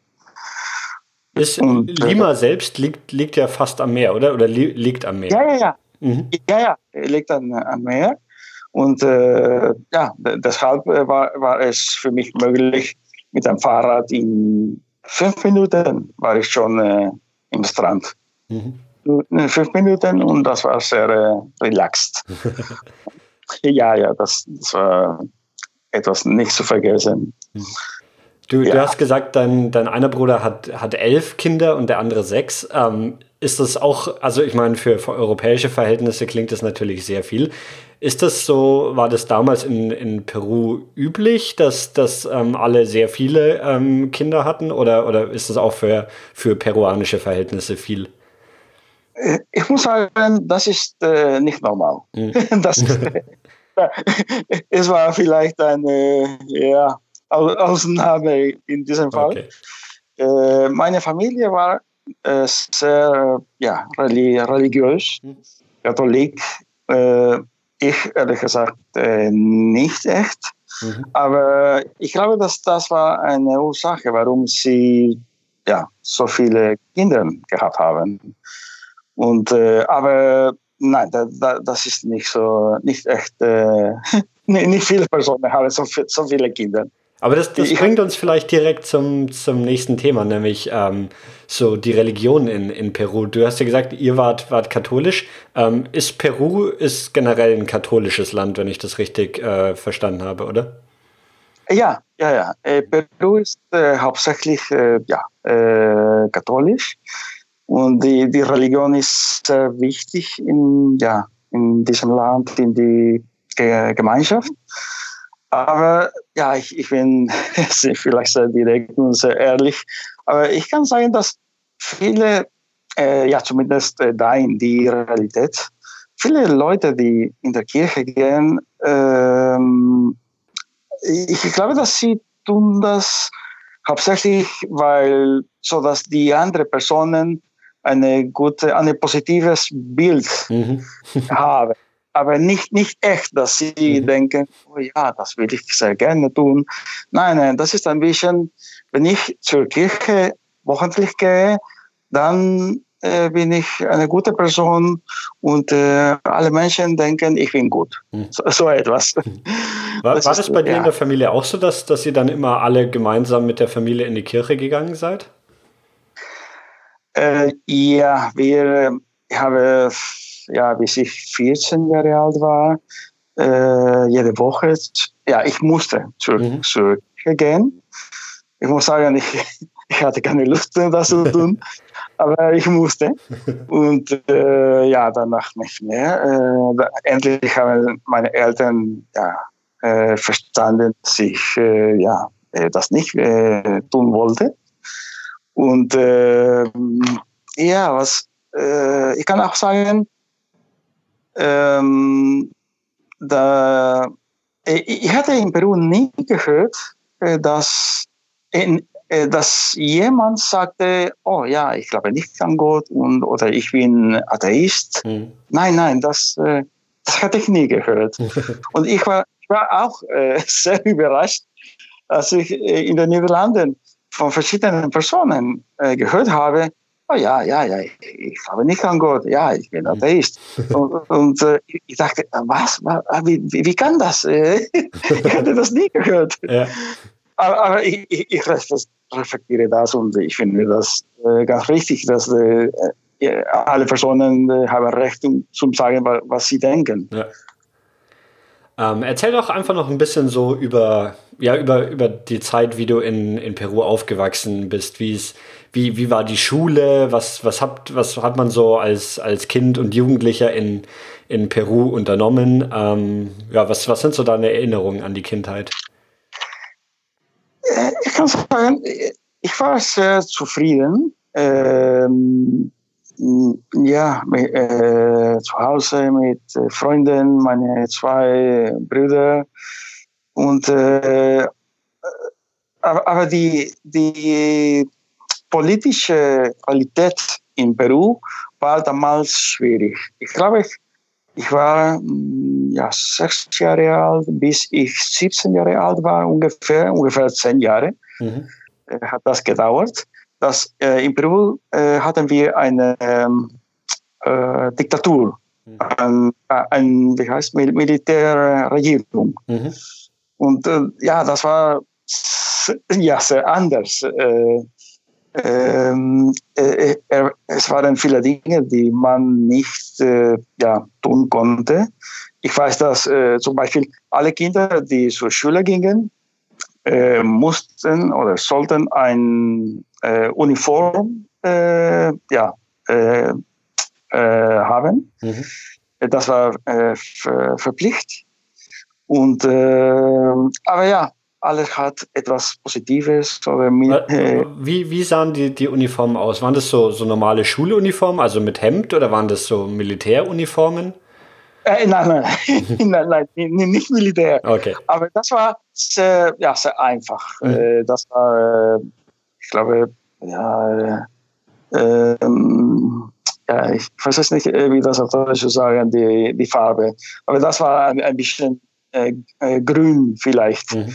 Ist, 1.35 1.59
Und, 1.59 2.01
äh, 2.01 2.07
Lima 2.07 2.35
selbst 2.35 2.77
liegt, 2.77 3.11
liegt 3.11 3.35
ja 3.38 3.47
fast 3.47 3.79
am 3.79 3.93
Meer, 3.93 4.13
oder? 4.15 4.33
Oder 4.33 4.47
li 4.47 4.65
liegt 4.65 5.05
am 5.05 5.19
Meer? 5.19 5.31
Ja, 5.31 5.43
ja, 5.43 5.57
ja. 5.57 5.75
Mhm. 6.01 6.29
Ja, 6.50 6.59
ja, 6.59 6.77
liegt 6.93 7.31
an, 7.31 7.53
am 7.53 7.83
Meer. 7.83 8.17
Und 8.71 9.03
äh, 9.03 9.73
ja, 9.93 10.13
deshalb 10.17 10.85
äh, 10.88 11.07
war, 11.07 11.31
war 11.35 11.59
es 11.59 11.79
für 11.93 12.11
mich 12.11 12.33
möglich, 12.41 12.97
mit 13.31 13.45
dem 13.45 13.59
Fahrrad 13.59 14.11
in 14.11 14.81
fünf 15.03 15.43
Minuten 15.43 16.13
war 16.17 16.38
ich 16.38 16.47
schon 16.47 16.79
äh, 16.79 17.11
im 17.51 17.63
Strand. 17.63 18.13
Mhm. 18.50 18.79
Fünf 19.47 19.73
Minuten 19.73 20.21
und 20.21 20.43
das 20.43 20.63
war 20.63 20.79
sehr 20.79 21.09
äh, 21.09 21.65
relaxed. 21.65 22.23
ja, 23.63 23.95
ja, 23.95 24.13
das, 24.13 24.45
das, 24.47 24.73
war 24.73 25.23
etwas 25.91 26.23
nicht 26.25 26.51
zu 26.51 26.63
vergessen. 26.63 27.33
Mhm. 27.53 27.65
Du, 28.51 28.63
ja. 28.63 28.74
du 28.74 28.81
hast 28.81 28.98
gesagt, 28.98 29.38
dein, 29.38 29.72
dein 29.72 29.88
einer 29.88 30.10
Bruder 30.10 30.43
hat, 30.43 30.70
hat 30.74 30.93
elf 30.93 31.38
Kinder 31.38 31.77
und 31.77 31.88
der 31.88 32.00
andere 32.00 32.22
sechs. 32.25 32.67
Ähm, 32.74 33.17
ist 33.39 33.62
das 33.62 33.77
auch, 33.77 34.22
also 34.22 34.43
ich 34.43 34.53
meine, 34.53 34.75
für, 34.75 35.00
für 35.00 35.13
europäische 35.13 35.70
Verhältnisse 35.70 36.25
klingt 36.25 36.51
das 36.51 36.62
natürlich 36.62 37.05
sehr 37.05 37.24
viel. 37.24 37.51
Ist 38.01 38.22
das 38.22 38.46
so, 38.46 38.91
war 38.93 39.08
das 39.08 39.25
damals 39.25 39.63
in, 39.63 39.89
in 39.91 40.25
Peru 40.25 40.81
üblich, 40.96 41.55
dass, 41.55 41.93
dass 41.93 42.25
ähm, 42.25 42.58
alle 42.58 42.86
sehr 42.86 43.08
viele 43.08 43.62
ähm, 43.62 44.12
Kinder 44.12 44.43
hatten 44.43 44.74
oder, 44.74 45.08
oder 45.08 45.31
ist 45.31 45.50
das 45.50 45.55
auch 45.55 45.72
für, 45.72 46.10
für 46.34 46.58
peruanische 46.58 47.20
Verhältnisse 47.20 47.77
viel? 47.77 48.10
Ich 49.53 49.70
muss 49.70 49.84
sagen, 49.84 50.46
das 50.46 50.67
ist 50.67 51.01
äh, 51.01 51.39
nicht 51.39 51.62
normal. 51.63 52.01
Hm. 52.13 52.34
Das 52.62 52.79
ist, 52.79 53.00
es 54.70 54.89
war 54.89 55.13
vielleicht 55.13 55.60
eine 55.62 56.38
ja, 56.48 57.00
Ausnahme 57.31 58.53
in 58.67 58.85
diesem 58.85 59.11
Fall. 59.11 59.29
Okay. 59.29 59.50
Äh, 60.17 60.69
meine 60.69 61.01
Familie 61.01 61.51
war 61.51 61.81
äh, 62.23 62.45
sehr 62.45 63.41
ja, 63.59 63.88
religiös, 63.97 65.19
mhm. 65.23 65.38
Katholik. 65.83 66.41
Äh, 66.88 67.39
ich 67.79 68.11
ehrlich 68.15 68.39
gesagt 68.39 68.77
äh, 68.95 69.29
nicht 69.31 70.05
echt. 70.05 70.51
Mhm. 70.81 71.05
Aber 71.13 71.83
ich 72.00 72.13
glaube, 72.13 72.38
dass 72.38 72.61
das 72.61 72.91
war 72.91 73.21
eine 73.23 73.59
Ursache, 73.59 74.13
warum 74.13 74.45
sie 74.47 75.19
ja, 75.67 75.88
so 76.01 76.27
viele 76.27 76.75
Kinder 76.95 77.25
gehabt 77.50 77.77
haben. 77.77 78.35
Und, 79.15 79.51
äh, 79.51 79.83
aber 79.88 80.53
nein, 80.79 81.09
da, 81.11 81.25
da, 81.39 81.59
das 81.59 81.85
ist 81.85 82.03
nicht 82.03 82.27
so, 82.27 82.77
nicht 82.81 83.05
echt, 83.05 83.39
äh, 83.41 83.93
nicht 84.45 84.83
viele 84.83 85.05
Personen 85.07 85.51
haben 85.51 85.69
so, 85.69 85.85
so 85.85 86.27
viele 86.27 86.51
Kinder. 86.51 86.85
Aber 87.21 87.35
das, 87.35 87.53
das 87.53 87.71
bringt 87.75 87.99
uns 87.99 88.15
vielleicht 88.15 88.51
direkt 88.51 88.87
zum, 88.87 89.31
zum 89.31 89.61
nächsten 89.61 89.95
Thema, 89.95 90.25
nämlich 90.25 90.71
ähm, 90.73 91.09
so 91.45 91.75
die 91.77 91.91
Religion 91.91 92.47
in, 92.47 92.71
in 92.71 92.93
Peru. 92.93 93.27
Du 93.27 93.45
hast 93.45 93.59
ja 93.59 93.65
gesagt, 93.65 93.93
ihr 93.93 94.17
wart, 94.17 94.49
wart 94.49 94.71
katholisch. 94.71 95.27
Ähm, 95.53 95.83
ist 95.91 96.17
Peru 96.17 96.65
ist 96.69 97.13
generell 97.13 97.55
ein 97.55 97.67
katholisches 97.67 98.33
Land, 98.33 98.57
wenn 98.57 98.67
ich 98.67 98.79
das 98.79 98.97
richtig 98.97 99.37
äh, 99.37 99.75
verstanden 99.75 100.23
habe, 100.23 100.45
oder? 100.45 100.81
Ja, 101.69 101.99
ja, 102.19 102.33
ja. 102.33 102.53
Äh, 102.63 102.81
Peru 102.81 103.37
ist 103.37 103.59
äh, 103.69 103.99
hauptsächlich 103.99 104.59
äh, 104.71 104.99
ja, 105.05 105.23
äh, 105.43 106.27
katholisch 106.31 106.95
und 107.67 108.03
die, 108.03 108.31
die 108.31 108.41
Religion 108.41 108.95
ist 108.95 109.45
sehr 109.45 109.79
wichtig 109.79 110.39
in, 110.39 110.97
ja, 110.99 111.27
in 111.51 111.85
diesem 111.85 112.09
Land, 112.09 112.57
in 112.57 112.73
die 112.73 113.23
Gemeinschaft. 113.55 114.49
Aber 115.51 116.12
ja, 116.36 116.55
ich, 116.55 116.77
ich 116.77 116.89
bin 116.89 117.29
vielleicht 117.93 118.34
sehr 118.34 118.48
direkt 118.48 118.98
und 118.98 119.13
sehr 119.13 119.38
ehrlich. 119.38 119.84
Aber 120.25 120.50
ich 120.51 120.72
kann 120.72 120.86
sagen, 120.86 121.12
dass 121.12 121.36
viele, 121.77 122.48
äh, 122.98 123.29
ja 123.29 123.43
zumindest 123.43 124.00
äh, 124.00 124.13
da 124.13 124.34
in 124.36 124.58
die 124.58 124.88
Realität, 124.88 125.67
viele 126.17 126.48
Leute, 126.48 126.96
die 126.96 127.34
in 127.41 127.53
der 127.53 127.65
Kirche 127.65 128.05
gehen, 128.05 128.60
ähm, 128.84 130.17
ich, 131.01 131.46
ich 131.46 131.53
glaube, 131.53 131.74
dass 131.74 132.00
sie 132.00 132.22
tun 132.46 132.79
das 132.79 133.29
hauptsächlich, 133.88 134.48
weil 134.70 135.41
so 135.62 135.81
dass 135.81 136.03
die 136.03 136.34
anderen 136.34 136.70
Personen 136.70 137.41
eine 137.84 138.29
gute, 138.29 138.75
ein 138.77 138.98
positives 139.00 139.67
Bild 139.72 140.27
mhm. 140.50 140.86
haben 141.29 141.74
aber 142.13 142.38
nicht, 142.38 142.72
nicht 142.72 142.98
echt, 143.01 143.36
dass 143.38 143.58
sie 143.58 144.01
mhm. 144.01 144.08
denken, 144.08 144.48
oh 144.68 144.80
ja, 144.80 145.12
das 145.13 145.38
will 145.38 145.51
ich 145.53 145.63
sehr 145.68 145.96
gerne 145.96 146.34
tun. 146.34 146.65
Nein, 147.12 147.38
nein, 147.38 147.58
das 147.58 147.74
ist 147.74 147.88
ein 147.88 148.00
bisschen, 148.00 148.51
wenn 148.91 149.06
ich 149.06 149.38
zur 149.41 149.65
Kirche 149.68 150.34
wochentlich 150.63 151.15
gehe, 151.18 151.58
dann 152.10 152.82
äh, 153.01 153.30
bin 153.30 153.51
ich 153.51 153.68
eine 153.88 154.08
gute 154.08 154.34
Person 154.34 155.01
und 155.39 155.72
äh, 155.72 156.18
alle 156.24 156.51
Menschen 156.51 156.98
denken, 156.98 157.38
ich 157.38 157.51
bin 157.51 157.70
gut. 157.70 158.00
Mhm. 158.12 158.27
So, 158.30 158.44
so, 158.48 158.70
etwas. 158.70 159.15
Mhm. 159.15 159.44
War 160.03 160.15
das, 160.15 160.25
war 160.25 160.36
das 160.36 160.51
bei 160.51 160.62
dir 160.62 160.72
ja. 160.72 160.77
in 160.77 160.84
der 160.84 160.94
Familie 160.94 161.32
auch 161.32 161.44
so, 161.44 161.58
dass, 161.58 161.86
dass 161.86 162.06
ihr 162.06 162.13
dann 162.13 162.27
immer 162.27 162.62
alle 162.62 162.89
gemeinsam 162.89 163.46
mit 163.46 163.60
der 163.60 163.68
Familie 163.68 164.06
in 164.06 164.15
die 164.15 164.24
Kirche 164.24 164.58
gegangen 164.58 164.96
seid? 164.96 165.30
Äh, 167.13 167.53
ja, 167.65 168.32
wir, 168.36 168.98
ich 169.30 169.39
habe 169.39 169.89
ja, 170.53 170.74
bis 170.74 170.98
ich 170.98 171.12
14 171.36 171.89
Jahre 171.89 172.15
alt 172.15 172.36
war, 172.39 172.77
äh, 173.39 174.08
jede 174.08 174.38
Woche, 174.38 174.74
ja, 175.27 175.43
ich 175.43 175.62
musste 175.62 176.05
zur, 176.20 176.39
mhm. 176.39 176.63
zur 176.63 176.98
Kirche 177.15 177.36
gehen. 177.36 177.81
Ich 178.60 178.67
muss 178.67 178.86
sagen, 178.86 179.15
ich, 179.15 179.24
ich 179.89 180.03
hatte 180.03 180.22
keine 180.22 180.46
Lust, 180.46 180.75
das 180.77 181.08
zu 181.10 181.24
tun, 181.31 181.60
aber 182.17 182.53
ich 182.53 182.67
musste. 182.67 183.12
Und 183.67 184.12
äh, 184.29 184.84
ja, 184.86 185.12
danach 185.12 185.55
nicht 185.55 185.81
mehr. 185.81 186.24
Äh, 186.24 187.10
endlich 187.10 187.55
haben 187.58 188.01
meine 188.05 188.34
Eltern 188.34 189.08
ja, 189.15 189.36
äh, 189.81 190.17
verstanden, 190.17 190.93
dass 191.01 191.20
ich 191.20 191.58
äh, 191.58 191.96
ja, 192.01 192.27
äh, 192.51 192.70
das 192.70 192.91
nicht 192.91 193.15
äh, 193.15 193.81
tun 193.89 194.12
wollte. 194.12 194.55
Und 195.53 195.93
ja, 197.58 197.93
was 197.96 198.25
ich 198.53 199.25
kann 199.25 199.39
auch 199.39 199.55
sagen, 199.55 200.08
ähm, 201.35 202.51
da, 203.19 204.07
ich 204.65 205.13
hatte 205.13 205.33
in 205.33 205.51
Peru 205.51 205.75
nie 205.75 206.11
gehört, 206.27 206.75
äh, 207.19 207.39
dass, 207.39 208.05
in, 208.51 208.85
äh, 209.09 209.27
dass 209.27 209.73
jemand 209.75 210.39
sagte, 210.39 211.13
oh 211.23 211.45
ja, 211.45 211.75
ich 211.75 211.89
glaube 211.89 212.11
nicht 212.11 212.41
an 212.41 212.57
Gott 212.57 212.89
und, 212.89 213.23
oder 213.23 213.51
ich 213.51 213.71
bin 213.71 214.21
Atheist. 214.27 215.03
Mhm. 215.05 215.31
Nein, 215.50 215.75
nein, 215.75 216.01
das, 216.01 216.35
das 217.05 217.21
hatte 217.21 217.38
ich 217.38 217.47
nie 217.47 217.67
gehört. 217.67 218.17
und 218.73 218.88
ich 218.88 219.05
war, 219.05 219.25
ich 219.41 219.50
war 219.50 219.67
auch 219.71 220.01
sehr 220.47 220.83
überrascht, 220.85 221.43
als 222.07 222.31
ich 222.31 222.51
in 222.51 222.97
den 222.97 223.09
Niederlanden 223.09 223.79
von 224.09 224.31
verschiedenen 224.31 224.89
Personen 224.89 225.63
gehört 225.77 226.29
habe, 226.29 226.69
oh 227.12 227.15
ja, 227.15 227.41
ja, 227.41 227.63
ja, 227.65 227.80
ich, 227.80 228.39
glaube 228.46 228.65
nicht 228.65 228.84
an 228.84 229.00
Gott, 229.00 229.25
ja, 229.25 229.53
ich 229.53 229.70
bin 229.70 229.88
Atheist. 229.88 230.39
und, 230.74 230.94
und 231.10 231.41
äh, 231.41 231.60
ich 231.68 231.98
dachte, 231.98 232.24
was, 232.46 232.80
wie, 233.25 233.41
wie, 233.51 233.65
wie 233.65 233.75
kann 233.75 234.00
das? 234.00 234.25
ich 234.25 235.36
hatte 235.36 235.53
das 235.53 235.72
nie 235.72 235.89
gehört. 235.89 236.38
Ja. 236.48 236.68
Aber, 237.38 237.63
aber 237.63 237.84
ich, 237.84 238.06
ich, 238.10 238.32
ich, 238.32 238.44
reflektiere 239.13 239.68
das 239.68 239.94
und 239.94 240.15
ich 240.18 240.36
finde 240.36 240.65
das 240.65 241.03
äh, 241.25 241.46
ganz 241.46 241.68
richtig, 241.70 242.06
dass 242.06 242.32
äh, 242.32 242.70
alle 243.51 243.86
Personen 243.86 244.50
äh, 244.50 244.68
haben 244.68 244.94
Recht 244.94 245.24
um 245.25 245.45
zu 245.52 245.71
sagen, 245.74 246.06
was 246.06 246.47
sie 246.47 246.60
denken. 246.60 247.10
Ja. 247.12 247.28
Ähm, 248.78 249.04
erzähl 249.04 249.32
doch 249.32 249.50
einfach 249.50 249.76
noch 249.76 249.89
ein 249.89 249.97
bisschen 249.97 250.30
so 250.30 250.56
über, 250.56 251.15
ja, 251.39 251.56
über, 251.58 251.89
über 251.89 252.08
die 252.08 252.39
Zeit, 252.39 252.78
wie 252.78 252.86
du 252.86 253.00
in, 253.00 253.38
in 253.38 253.54
Peru 253.54 253.84
aufgewachsen 253.84 254.69
bist, 254.69 255.00
wie 255.00 255.13
es 255.13 255.36
wie, 255.73 255.97
wie 255.97 256.10
war 256.10 256.23
die 256.23 256.38
Schule? 256.38 257.12
Was, 257.12 257.45
was, 257.45 257.62
habt, 257.62 257.95
was 257.95 258.17
hat 258.17 258.38
man 258.38 258.49
so 258.49 258.77
als, 258.77 259.19
als 259.19 259.47
Kind 259.47 259.77
und 259.77 259.95
Jugendlicher 259.95 260.51
in, 260.53 260.84
in 261.27 261.49
Peru 261.49 261.89
unternommen? 261.89 262.69
Ähm, 262.73 263.31
ja, 263.51 263.69
was, 263.69 263.88
was 263.88 264.01
sind 264.01 264.13
so 264.13 264.23
deine 264.23 264.51
Erinnerungen 264.51 265.01
an 265.01 265.13
die 265.13 265.21
Kindheit? 265.21 265.71
Äh, 267.63 267.91
ich 268.03 268.13
kann 268.13 268.27
sagen, 268.27 268.81
ich 269.41 269.60
war 269.60 269.79
sehr 269.79 270.21
zufrieden. 270.21 271.13
Ähm, 271.34 272.71
ja, 273.73 274.23
mit, 274.25 274.53
äh, 274.53 275.38
zu 275.41 275.53
Hause 275.57 276.12
mit 276.12 276.41
äh, 276.55 276.69
Freunden, 276.69 277.38
meine 277.38 277.88
zwei 277.88 278.73
Brüder. 278.79 279.45
Und 280.34 280.67
äh, 280.67 281.45
aber, 282.81 283.07
aber 283.07 283.25
die, 283.27 283.73
die 283.84 284.89
politische 285.51 286.55
Qualität 286.63 287.19
in 287.55 287.75
Peru 287.75 288.19
war 288.59 288.81
damals 288.81 289.31
schwierig. 289.31 289.97
Ich 290.19 290.33
glaube, 290.33 290.63
ich, 291.35 291.51
war 291.51 291.99
mm, 291.99 292.71
ja, 292.71 292.89
sechs 292.91 293.47
Jahre 293.59 293.93
alt, 293.93 294.25
bis 294.27 294.67
ich 294.71 294.97
17 294.99 295.53
Jahre 295.53 295.79
alt 295.79 296.03
war, 296.03 296.27
ungefähr, 296.27 296.91
ungefähr 296.91 297.27
zehn 297.27 297.59
Jahre 297.59 297.91
mhm. 298.19 298.47
äh, 298.87 298.99
hat 299.01 299.21
das 299.25 299.43
gedauert. 299.43 300.05
Das, 300.39 300.73
äh, 300.81 301.05
in 301.05 301.13
Peru 301.13 301.57
äh, 301.71 301.99
hatten 301.99 302.29
wir 302.29 302.57
eine 302.57 302.95
ähm, 302.99 303.51
äh, 304.21 304.71
Diktatur, 304.73 305.37
mhm. 305.65 305.77
ein, 305.97 306.31
ein, 306.47 307.17
wie 307.17 307.29
heißt 307.29 307.53
Mil 307.55 307.71
Militärregierung. 307.71 309.39
Mhm. 309.47 309.73
Und 310.37 310.67
äh, 310.67 310.81
ja, 311.01 311.23
das 311.23 311.43
war 311.43 311.81
ja, 312.97 313.19
sehr 313.19 313.47
anders. 313.47 314.03
Äh, 315.34 315.89
ähm, 315.91 316.34
äh, 316.56 316.96
äh, 317.08 317.30
es 317.48 317.70
waren 317.70 317.96
viele 317.96 318.22
Dinge, 318.22 318.63
die 318.63 318.91
man 318.91 319.48
nicht 319.48 320.00
äh, 320.02 320.38
ja, 320.62 320.86
tun 321.02 321.30
konnte. 321.30 321.88
Ich 322.41 322.58
weiß, 322.58 322.80
dass 322.80 323.08
äh, 323.08 323.38
zum 323.39 323.56
Beispiel 323.56 323.89
alle 324.10 324.34
Kinder, 324.34 324.82
die 324.82 325.08
zur 325.10 325.32
Schule 325.32 325.63
gingen, 325.63 326.12
äh, 326.84 327.24
mussten 327.24 328.12
oder 328.12 328.36
sollten 328.38 328.91
ein 328.91 329.86
äh, 330.02 330.30
Uniform 330.30 331.26
ja, 331.44 332.54
haben. 334.13 335.12
Mhm. 335.22 335.44
Das 336.02 336.28
war 336.28 336.54
ver 336.63 337.58
verpflichtet. 337.58 338.28
Und, 339.08 339.44
aber 339.44 340.84
ja, 340.86 341.12
alles 341.41 341.77
hat 341.77 342.08
etwas 342.13 342.56
Positives. 342.63 343.39
Mit, 343.45 344.10
äh, 344.10 344.45
wie, 344.60 344.89
wie 344.89 345.04
sahen 345.04 345.34
die, 345.34 345.54
die 345.54 345.67
Uniformen 345.67 346.15
aus? 346.15 346.41
Waren 346.41 346.54
das 346.54 346.69
so, 346.69 346.91
so 346.91 347.04
normale 347.06 347.43
Schuluniformen, 347.43 348.19
also 348.19 348.39
mit 348.39 348.62
Hemd, 348.62 348.93
oder 348.93 349.12
waren 349.12 349.27
das 349.27 349.45
so 349.45 349.65
Militäruniformen? 349.65 350.93
Äh, 351.63 351.86
nein, 351.86 352.08
nein, 352.08 352.25
nein, 352.80 353.10
nein, 353.10 353.27
nicht 353.36 353.91
Militär. 353.91 354.39
Okay. 354.43 354.75
Aber 354.88 355.10
das 355.13 355.30
war 355.32 355.58
sehr, 355.73 356.36
ja, 356.39 356.56
sehr 356.56 356.80
einfach. 356.80 357.39
Mhm. 357.41 357.49
Äh, 357.49 357.84
das 357.84 358.06
war, 358.10 358.77
äh, 358.77 358.80
ich 359.39 359.49
glaube, 359.49 359.93
ja, 360.21 361.08
äh, 361.71 362.15
ähm, 362.21 363.12
ja, 363.47 363.71
ich 363.73 363.88
weiß 364.04 364.17
jetzt 364.17 364.32
nicht, 364.32 364.45
wie 364.45 364.80
das 364.80 364.99
auf 364.99 365.10
Deutsch 365.10 365.41
zu 365.41 365.49
sagen, 365.49 365.91
die, 365.91 366.34
die 366.36 366.45
Farbe. 366.45 366.93
Aber 367.25 367.39
das 367.39 367.60
war 367.60 367.88
ein, 367.88 368.01
ein 368.01 368.15
bisschen 368.15 368.62
äh, 368.91 369.13
äh, 369.39 369.62
grün 369.62 370.15
vielleicht. 370.19 370.75
Mhm. 370.75 370.93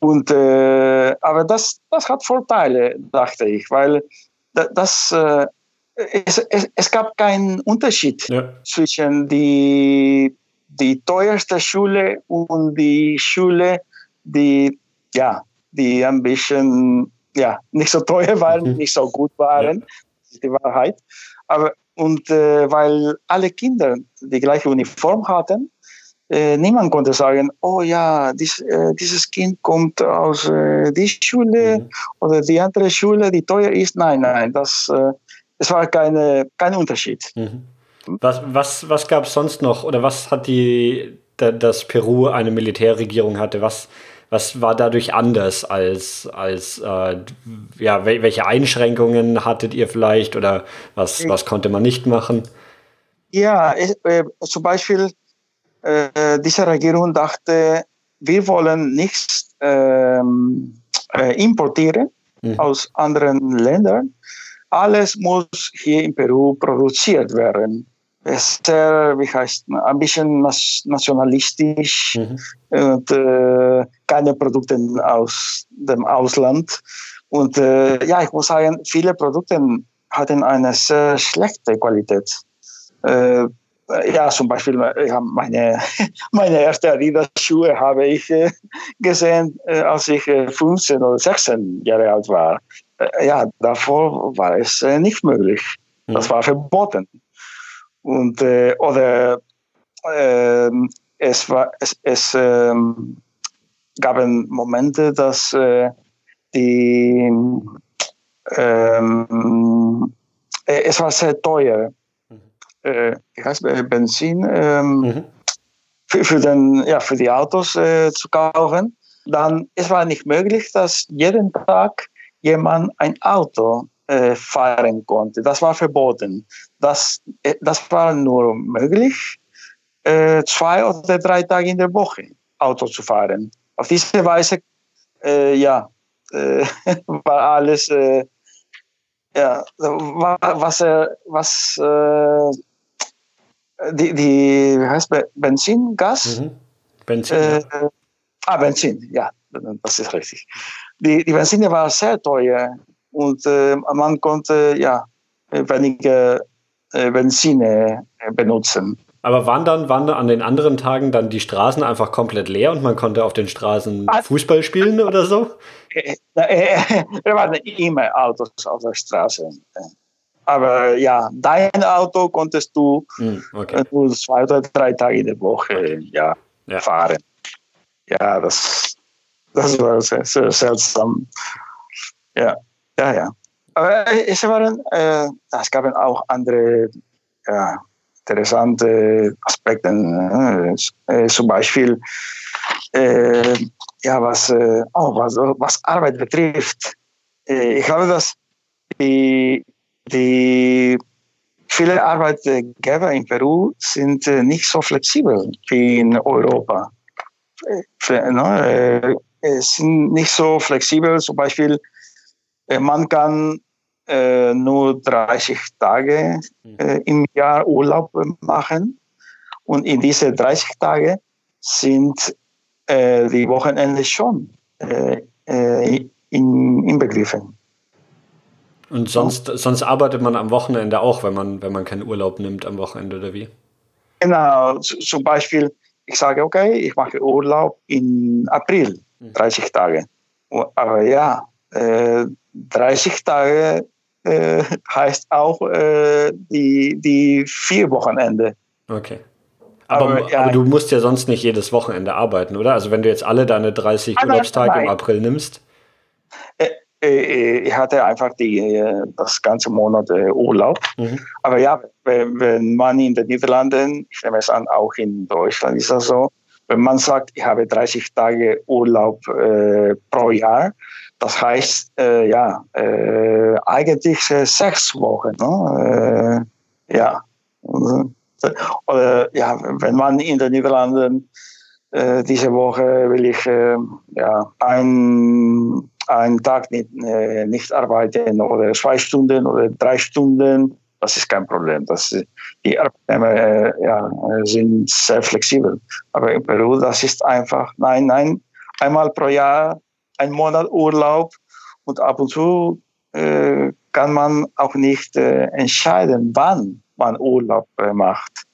Und, 0.00 0.30
äh, 0.30 1.14
aber 1.20 1.44
das, 1.44 1.80
das 1.90 2.08
hat 2.08 2.24
Vorteile, 2.24 2.96
dachte 2.98 3.46
ich, 3.46 3.70
weil 3.70 4.02
das, 4.52 5.12
äh, 5.12 5.46
es, 5.94 6.38
es, 6.38 6.70
es, 6.74 6.90
gab 6.90 7.16
keinen 7.16 7.60
Unterschied 7.60 8.26
ja. 8.28 8.52
zwischen 8.64 9.28
die, 9.28 10.34
die 10.68 11.00
teuerste 11.02 11.60
Schule 11.60 12.22
und 12.28 12.74
die 12.76 13.18
Schule, 13.18 13.80
die, 14.24 14.78
ja, 15.14 15.42
die 15.72 16.04
ein 16.04 16.22
bisschen 16.22 17.10
ja, 17.36 17.58
nicht 17.72 17.90
so 17.90 18.00
teuer 18.00 18.40
waren, 18.40 18.72
mhm. 18.72 18.76
nicht 18.76 18.92
so 18.92 19.10
gut 19.10 19.32
waren. 19.36 19.80
Ja. 19.80 19.86
Das 20.22 20.32
ist 20.32 20.42
die 20.42 20.50
Wahrheit. 20.50 20.98
Aber, 21.48 21.72
und 21.94 22.30
äh, 22.30 22.70
weil 22.70 23.14
alle 23.26 23.50
Kinder 23.50 23.96
die 24.20 24.40
gleiche 24.40 24.68
Uniform 24.68 25.26
hatten, 25.28 25.70
äh, 26.32 26.56
niemand 26.56 26.90
konnte 26.90 27.12
sagen, 27.12 27.50
oh 27.60 27.82
ja, 27.82 28.32
dies, 28.32 28.60
äh, 28.60 28.94
dieses 28.94 29.30
Kind 29.30 29.60
kommt 29.62 30.00
aus 30.02 30.48
äh, 30.48 30.90
die 30.90 31.06
Schule 31.08 31.80
mhm. 31.80 31.88
oder 32.20 32.40
die 32.40 32.58
andere 32.58 32.88
Schule, 32.88 33.30
die 33.30 33.42
teuer 33.42 33.70
ist. 33.70 33.96
Nein, 33.96 34.20
nein, 34.20 34.52
das, 34.52 34.90
äh, 34.92 35.12
es 35.58 35.70
war 35.70 35.86
keine, 35.86 36.48
kein 36.56 36.74
Unterschied. 36.74 37.30
Mhm. 37.34 37.64
Was, 38.20 38.40
was, 38.46 38.88
was 38.88 39.06
gab 39.06 39.26
es 39.26 39.34
sonst 39.34 39.60
noch 39.60 39.84
oder 39.84 40.02
was 40.02 40.30
hat 40.30 40.46
die, 40.46 41.18
dass 41.36 41.86
Peru 41.86 42.28
eine 42.28 42.50
Militärregierung 42.50 43.38
hatte. 43.38 43.60
Was, 43.60 43.88
was 44.30 44.60
war 44.60 44.74
dadurch 44.74 45.12
anders 45.12 45.64
als, 45.64 46.26
als 46.26 46.78
äh, 46.78 47.18
ja, 47.78 48.04
welche 48.06 48.46
Einschränkungen 48.46 49.44
hattet 49.44 49.74
ihr 49.74 49.88
vielleicht 49.88 50.36
oder 50.36 50.64
was, 50.94 51.28
was 51.28 51.44
konnte 51.44 51.68
man 51.68 51.82
nicht 51.82 52.06
machen? 52.06 52.42
Ja, 53.30 53.74
äh, 53.74 54.24
zum 54.40 54.62
Beispiel, 54.62 55.10
äh, 55.82 56.38
diese 56.40 56.66
Regierung 56.66 57.12
dachte, 57.12 57.84
wir 58.20 58.46
wollen 58.46 58.94
nichts 58.94 59.48
ähm, 59.60 60.74
äh, 61.14 61.42
importieren 61.42 62.10
mhm. 62.42 62.58
aus 62.58 62.88
anderen 62.94 63.58
Ländern. 63.58 64.14
Alles 64.70 65.16
muss 65.16 65.48
hier 65.82 66.02
in 66.02 66.14
Peru 66.14 66.54
produziert 66.54 67.34
werden. 67.34 67.86
Es 68.24 68.52
ist 68.52 68.66
sehr, 68.66 69.18
wie 69.18 69.26
heißt, 69.26 69.66
ein 69.86 69.98
bisschen 69.98 70.40
nationalistisch 70.40 72.16
mhm. 72.16 72.38
und 72.70 73.10
äh, 73.10 73.84
keine 74.06 74.34
Produkte 74.34 74.78
aus 75.04 75.66
dem 75.70 76.04
Ausland. 76.06 76.80
Und 77.30 77.58
äh, 77.58 78.04
ja, 78.06 78.22
ich 78.22 78.32
muss 78.32 78.46
sagen, 78.46 78.78
viele 78.86 79.14
Produkte 79.14 79.60
hatten 80.10 80.44
eine 80.44 80.72
sehr 80.72 81.18
schlechte 81.18 81.76
Qualität. 81.78 82.30
Äh, 83.92 84.12
ja, 84.14 84.28
zum 84.28 84.48
Beispiel 84.48 84.78
ja, 85.06 85.20
meine, 85.20 85.78
meine 86.32 86.60
erste 86.60 86.92
Adidas-Schuhe 86.92 87.78
habe 87.78 88.06
ich 88.06 88.30
äh, 88.30 88.50
gesehen, 89.00 89.58
äh, 89.66 89.80
als 89.80 90.08
ich 90.08 90.24
15 90.24 91.02
oder 91.02 91.18
16 91.18 91.82
Jahre 91.84 92.12
alt 92.12 92.28
war. 92.28 92.58
ja, 93.20 93.46
davor 93.58 94.36
war 94.36 94.58
es 94.58 94.82
nicht 94.82 95.24
möglich. 95.24 95.62
Das 96.06 96.28
war 96.30 96.42
verboten. 96.42 97.08
Und, 98.02 98.42
oder 98.42 99.40
ähm, 100.12 100.90
es, 101.18 101.48
war, 101.48 101.70
es, 101.80 101.96
es 102.02 102.34
ähm, 102.34 103.16
gab 104.00 104.18
Momente, 104.26 105.12
dass 105.12 105.56
die 106.54 107.32
ähm, 108.56 110.12
es 110.66 111.00
war 111.00 111.10
sehr 111.10 111.40
teuer 111.40 111.92
äh, 112.82 113.16
Benzin 113.84 114.46
ähm, 114.50 115.00
mhm. 115.00 115.24
für, 116.08 116.24
für, 116.24 116.40
den, 116.40 116.84
ja, 116.86 117.00
für 117.00 117.16
die 117.16 117.30
Autos 117.30 117.76
äh, 117.76 118.10
zu 118.12 118.28
kaufen. 118.28 118.96
Dann 119.26 119.68
es 119.74 119.88
war 119.88 120.04
nicht 120.04 120.26
möglich, 120.26 120.72
dass 120.72 121.06
jeden 121.08 121.52
Tag 121.52 122.08
jemand 122.40 122.92
ein 122.98 123.14
Auto 123.22 123.88
äh, 124.08 124.34
fahren 124.34 125.06
konnte. 125.06 125.42
Das 125.42 125.62
war 125.62 125.74
verboten. 125.74 126.44
Das, 126.80 127.20
äh, 127.44 127.54
das 127.60 127.90
war 127.90 128.12
nur 128.14 128.54
möglich, 128.54 129.38
äh, 130.02 130.42
zwei 130.44 130.84
oder 130.84 131.18
drei 131.18 131.42
Tage 131.44 131.70
in 131.70 131.78
der 131.78 131.92
Woche 131.94 132.28
Auto 132.58 132.86
zu 132.86 133.02
fahren. 133.02 133.50
Auf 133.76 133.88
diese 133.88 134.24
Weise, 134.24 134.58
äh, 135.24 135.54
ja, 135.54 135.88
äh, 136.32 136.64
war 137.06 137.56
alles, 137.56 137.88
ja, 139.34 139.64
was, 139.78 140.80
was 140.80 141.78
die, 143.92 144.14
die 144.14 144.76
wie 144.78 144.86
heißt 144.86 145.10
Benzin, 145.34 145.94
Gas? 145.96 146.40
Mhm. 146.40 146.50
Benzin. 147.06 147.36
Äh, 147.36 147.60
ja. 147.60 147.90
Ah, 148.46 148.56
Benzin, 148.56 149.08
ja, 149.12 149.30
das 149.82 149.98
ist 149.98 150.12
richtig. 150.12 150.46
Die, 150.98 151.24
die 151.24 151.32
Benzine 151.32 151.70
war 151.70 151.88
sehr 151.90 152.20
teuer 152.20 152.76
und 153.12 153.44
äh, 153.46 153.76
man 153.94 154.20
konnte 154.20 154.74
ja 154.78 155.04
weniger 155.50 156.40
äh, 156.92 157.10
Benzine 157.10 158.06
benutzen. 158.32 158.98
Aber 159.24 159.46
waren 159.46 159.64
dann, 159.64 159.88
waren 159.88 160.08
dann 160.08 160.16
an 160.16 160.26
den 160.26 160.42
anderen 160.42 160.76
Tagen 160.76 161.12
dann 161.12 161.30
die 161.30 161.38
Straßen 161.38 161.84
einfach 161.84 162.10
komplett 162.10 162.48
leer 162.48 162.72
und 162.72 162.82
man 162.82 162.96
konnte 162.96 163.24
auf 163.24 163.32
den 163.32 163.46
Straßen 163.46 164.06
ah. 164.08 164.20
Fußball 164.22 164.64
spielen 164.64 165.00
oder 165.00 165.26
so? 165.26 165.52
Äh, 165.94 166.16
äh, 166.34 167.04
er 167.24 167.34
waren 167.34 167.54
immer 167.54 168.10
Autos 168.16 168.50
auf 168.66 168.82
der 168.82 168.94
Straße. 168.94 169.48
Aber 170.44 170.96
ja, 170.96 171.28
dein 171.32 171.84
Auto 171.84 172.28
konntest 172.28 172.74
du 172.76 173.06
hm, 173.16 173.42
okay. 173.52 173.82
nur 173.90 174.10
zwei 174.10 174.42
oder 174.42 174.60
drei 174.60 174.92
Tage 174.92 175.18
in 175.18 175.26
der 175.26 175.40
Woche 175.40 175.76
okay. 175.76 176.08
ja, 176.12 176.34
ja, 176.66 176.80
fahren. 176.80 177.18
Ja, 178.08 178.40
das, 178.40 178.96
das 179.54 179.78
war 179.78 180.00
sehr, 180.00 180.24
sehr 180.24 180.50
seltsam. 180.50 181.26
Ja, 182.34 182.56
ja, 182.98 183.14
ja. 183.14 183.30
Aber 183.74 184.06
es 184.12 184.42
waren, 184.42 184.82
äh, 184.90 185.28
es 185.60 185.70
gab 185.70 185.84
auch 185.96 186.22
andere 186.28 186.90
ja, 187.46 187.78
interessante 188.20 189.34
Aspekte. 189.42 189.88
Äh, 191.06 191.26
zum 191.26 191.46
Beispiel, 191.46 192.00
äh, 192.92 193.56
ja, 194.02 194.20
was, 194.20 194.50
äh, 194.50 194.82
oh, 194.94 195.14
was, 195.14 195.36
was 195.36 195.82
Arbeit 195.84 196.18
betrifft. 196.18 196.94
Äh, 197.48 197.78
ich 197.78 197.86
glaube, 197.86 198.08
dass 198.08 198.34
die 199.00 199.64
die 200.08 200.98
viele 201.72 202.02
Arbeitgeber 202.02 203.12
in 203.12 203.24
Peru 203.24 203.72
sind 203.78 204.26
äh, 204.26 204.42
nicht 204.42 204.66
so 204.66 204.82
flexibel 204.82 205.50
wie 205.68 206.00
in 206.00 206.18
Europa. 206.18 206.90
Ne, 208.08 209.16
äh, 209.40 209.60
sind 209.60 210.12
nicht 210.12 210.30
so 210.30 210.58
flexibel. 210.58 211.18
Zum 211.20 211.36
Beispiel, 211.36 211.80
äh, 212.68 212.78
man 212.78 213.08
kann 213.08 213.60
nur 214.08 215.00
30 215.00 215.58
Tage 215.78 216.40
im 217.04 217.24
Jahr 217.34 217.66
Urlaub 217.66 218.10
machen. 218.40 218.98
Und 219.64 219.86
in 219.86 220.00
diese 220.00 220.32
30 220.32 220.70
Tage 220.80 221.20
sind 221.60 222.34
die 222.90 223.48
Wochenende 223.48 224.04
schon 224.04 224.50
inbegriffen. 226.30 227.56
Und 228.92 229.08
sonst, 229.08 229.48
ja. 229.48 229.56
sonst 229.56 229.82
arbeitet 229.82 230.20
man 230.20 230.36
am 230.36 230.50
Wochenende 230.50 231.00
auch, 231.00 231.22
wenn 231.22 231.32
man, 231.32 231.62
wenn 231.62 231.72
man 231.72 231.86
keinen 231.86 232.06
Urlaub 232.06 232.38
nimmt 232.38 232.66
am 232.66 232.76
Wochenende 232.76 233.16
oder 233.16 233.32
wie? 233.32 233.48
Genau, 234.20 234.78
zum 234.78 235.24
Beispiel, 235.24 235.74
ich 236.04 236.16
sage, 236.16 236.44
okay, 236.44 236.74
ich 236.74 236.94
mache 236.94 237.20
Urlaub 237.20 237.78
im 237.86 238.46
April, 238.50 239.00
30 239.20 239.64
mhm. 239.64 239.68
Tage. 239.72 240.04
Aber 240.74 241.00
ja, 241.00 241.42
äh, 241.70 242.26
30 242.52 243.24
Tage 243.24 243.88
äh, 244.24 244.62
heißt 244.94 245.26
auch 245.30 245.62
äh, 245.62 246.30
die, 246.34 247.00
die 247.00 247.46
vier 247.46 247.90
Wochenende. 247.90 248.54
Okay. 248.88 249.20
Aber, 249.88 250.04
aber, 250.04 250.30
ja, 250.30 250.42
aber, 250.42 250.52
du 250.52 250.64
musst 250.64 250.90
ja 250.90 251.00
sonst 251.00 251.28
nicht 251.28 251.42
jedes 251.42 251.72
Wochenende 251.72 252.12
arbeiten, 252.14 252.56
oder? 252.56 252.74
Also 252.74 252.90
wenn 252.90 253.02
du 253.02 253.08
jetzt 253.08 253.24
alle 253.24 253.46
deine 253.46 253.72
30 253.72 254.22
Urlaubstage 254.22 254.82
im 254.82 254.88
April 254.88 255.22
nimmst? 255.22 255.62
Äh, 257.02 257.58
ich 257.60 257.76
hatte 257.76 258.04
einfach 258.04 258.32
die, 258.34 258.58
äh, 258.58 259.02
das 259.16 259.42
ganze 259.42 259.70
Monat 259.70 260.08
äh, 260.10 260.30
Urlaub. 260.30 260.78
Mhm. 260.96 261.18
Aber 261.42 261.58
ja, 261.58 261.82
wenn, 262.04 262.38
wenn 262.38 262.76
man 262.76 263.00
in 263.00 263.14
den 263.14 263.26
Niederlanden, 263.26 264.06
ich 264.10 264.22
nehme 264.22 264.38
es 264.38 264.48
an, 264.48 264.66
auch 264.68 264.92
in 264.96 265.26
Deutschland 265.26 265.76
ist 265.76 265.90
das 265.90 266.06
so, 266.06 266.30
wenn 266.68 266.80
man 266.80 266.98
sagt, 266.98 267.30
ich 267.34 267.44
habe 267.44 267.66
30 267.66 268.14
Tage 268.14 268.62
Urlaub 268.66 269.20
äh, 269.28 269.94
pro 270.10 270.30
Jahr, 270.30 270.72
das 271.18 271.40
heißt, 271.40 271.92
äh, 271.98 272.28
ja, 272.28 272.64
äh, 272.72 273.54
eigentlich 273.66 274.20
sechs 274.24 274.94
Wochen. 274.94 275.32
Ne? 275.38 276.46
ja. 276.88 277.22
Oder 278.86 279.36
ja, 279.36 279.58
wenn 279.80 279.94
man 279.94 280.18
in 280.18 280.38
den 280.38 280.52
Niederlanden 280.52 281.28
diese 281.94 282.52
Woche 282.52 283.10
will 283.10 283.26
ich 283.26 283.44
ja, 283.44 284.52
ein 284.58 285.91
einen 286.08 286.42
Tag 286.42 286.70
nicht, 286.70 286.88
äh, 287.04 287.46
nicht 287.46 287.72
arbeiten 287.72 288.40
oder 288.40 288.72
zwei 288.72 288.98
Stunden 288.98 289.46
oder 289.46 289.68
drei 289.68 289.98
Stunden, 289.98 290.76
das 291.00 291.16
ist 291.16 291.28
kein 291.28 291.46
Problem. 291.46 291.84
Das, 291.86 292.14
die 292.64 292.78
Arbeitnehmer 292.78 293.30
äh, 293.34 293.72
ja, 293.82 294.10
sind 294.44 294.88
sehr 294.88 295.22
flexibel. 295.22 295.80
Aber 296.12 296.32
in 296.32 296.42
Peru, 296.42 296.78
das 296.78 297.02
ist 297.02 297.24
einfach, 297.24 297.72
nein, 297.76 298.06
nein, 298.06 298.40
einmal 298.80 299.10
pro 299.10 299.26
Jahr 299.26 299.80
ein 300.18 300.30
Monat 300.30 300.68
Urlaub 300.70 301.34
und 301.84 301.98
ab 302.00 302.20
und 302.20 302.28
zu 302.28 302.80
äh, 303.12 303.72
kann 303.92 304.12
man 304.12 304.46
auch 304.56 304.74
nicht 304.74 305.16
äh, 305.16 305.44
entscheiden, 305.52 306.32
wann 306.34 306.82
man 306.96 307.18
Urlaub 307.18 307.68
äh, 307.78 307.92
macht. 307.92 308.44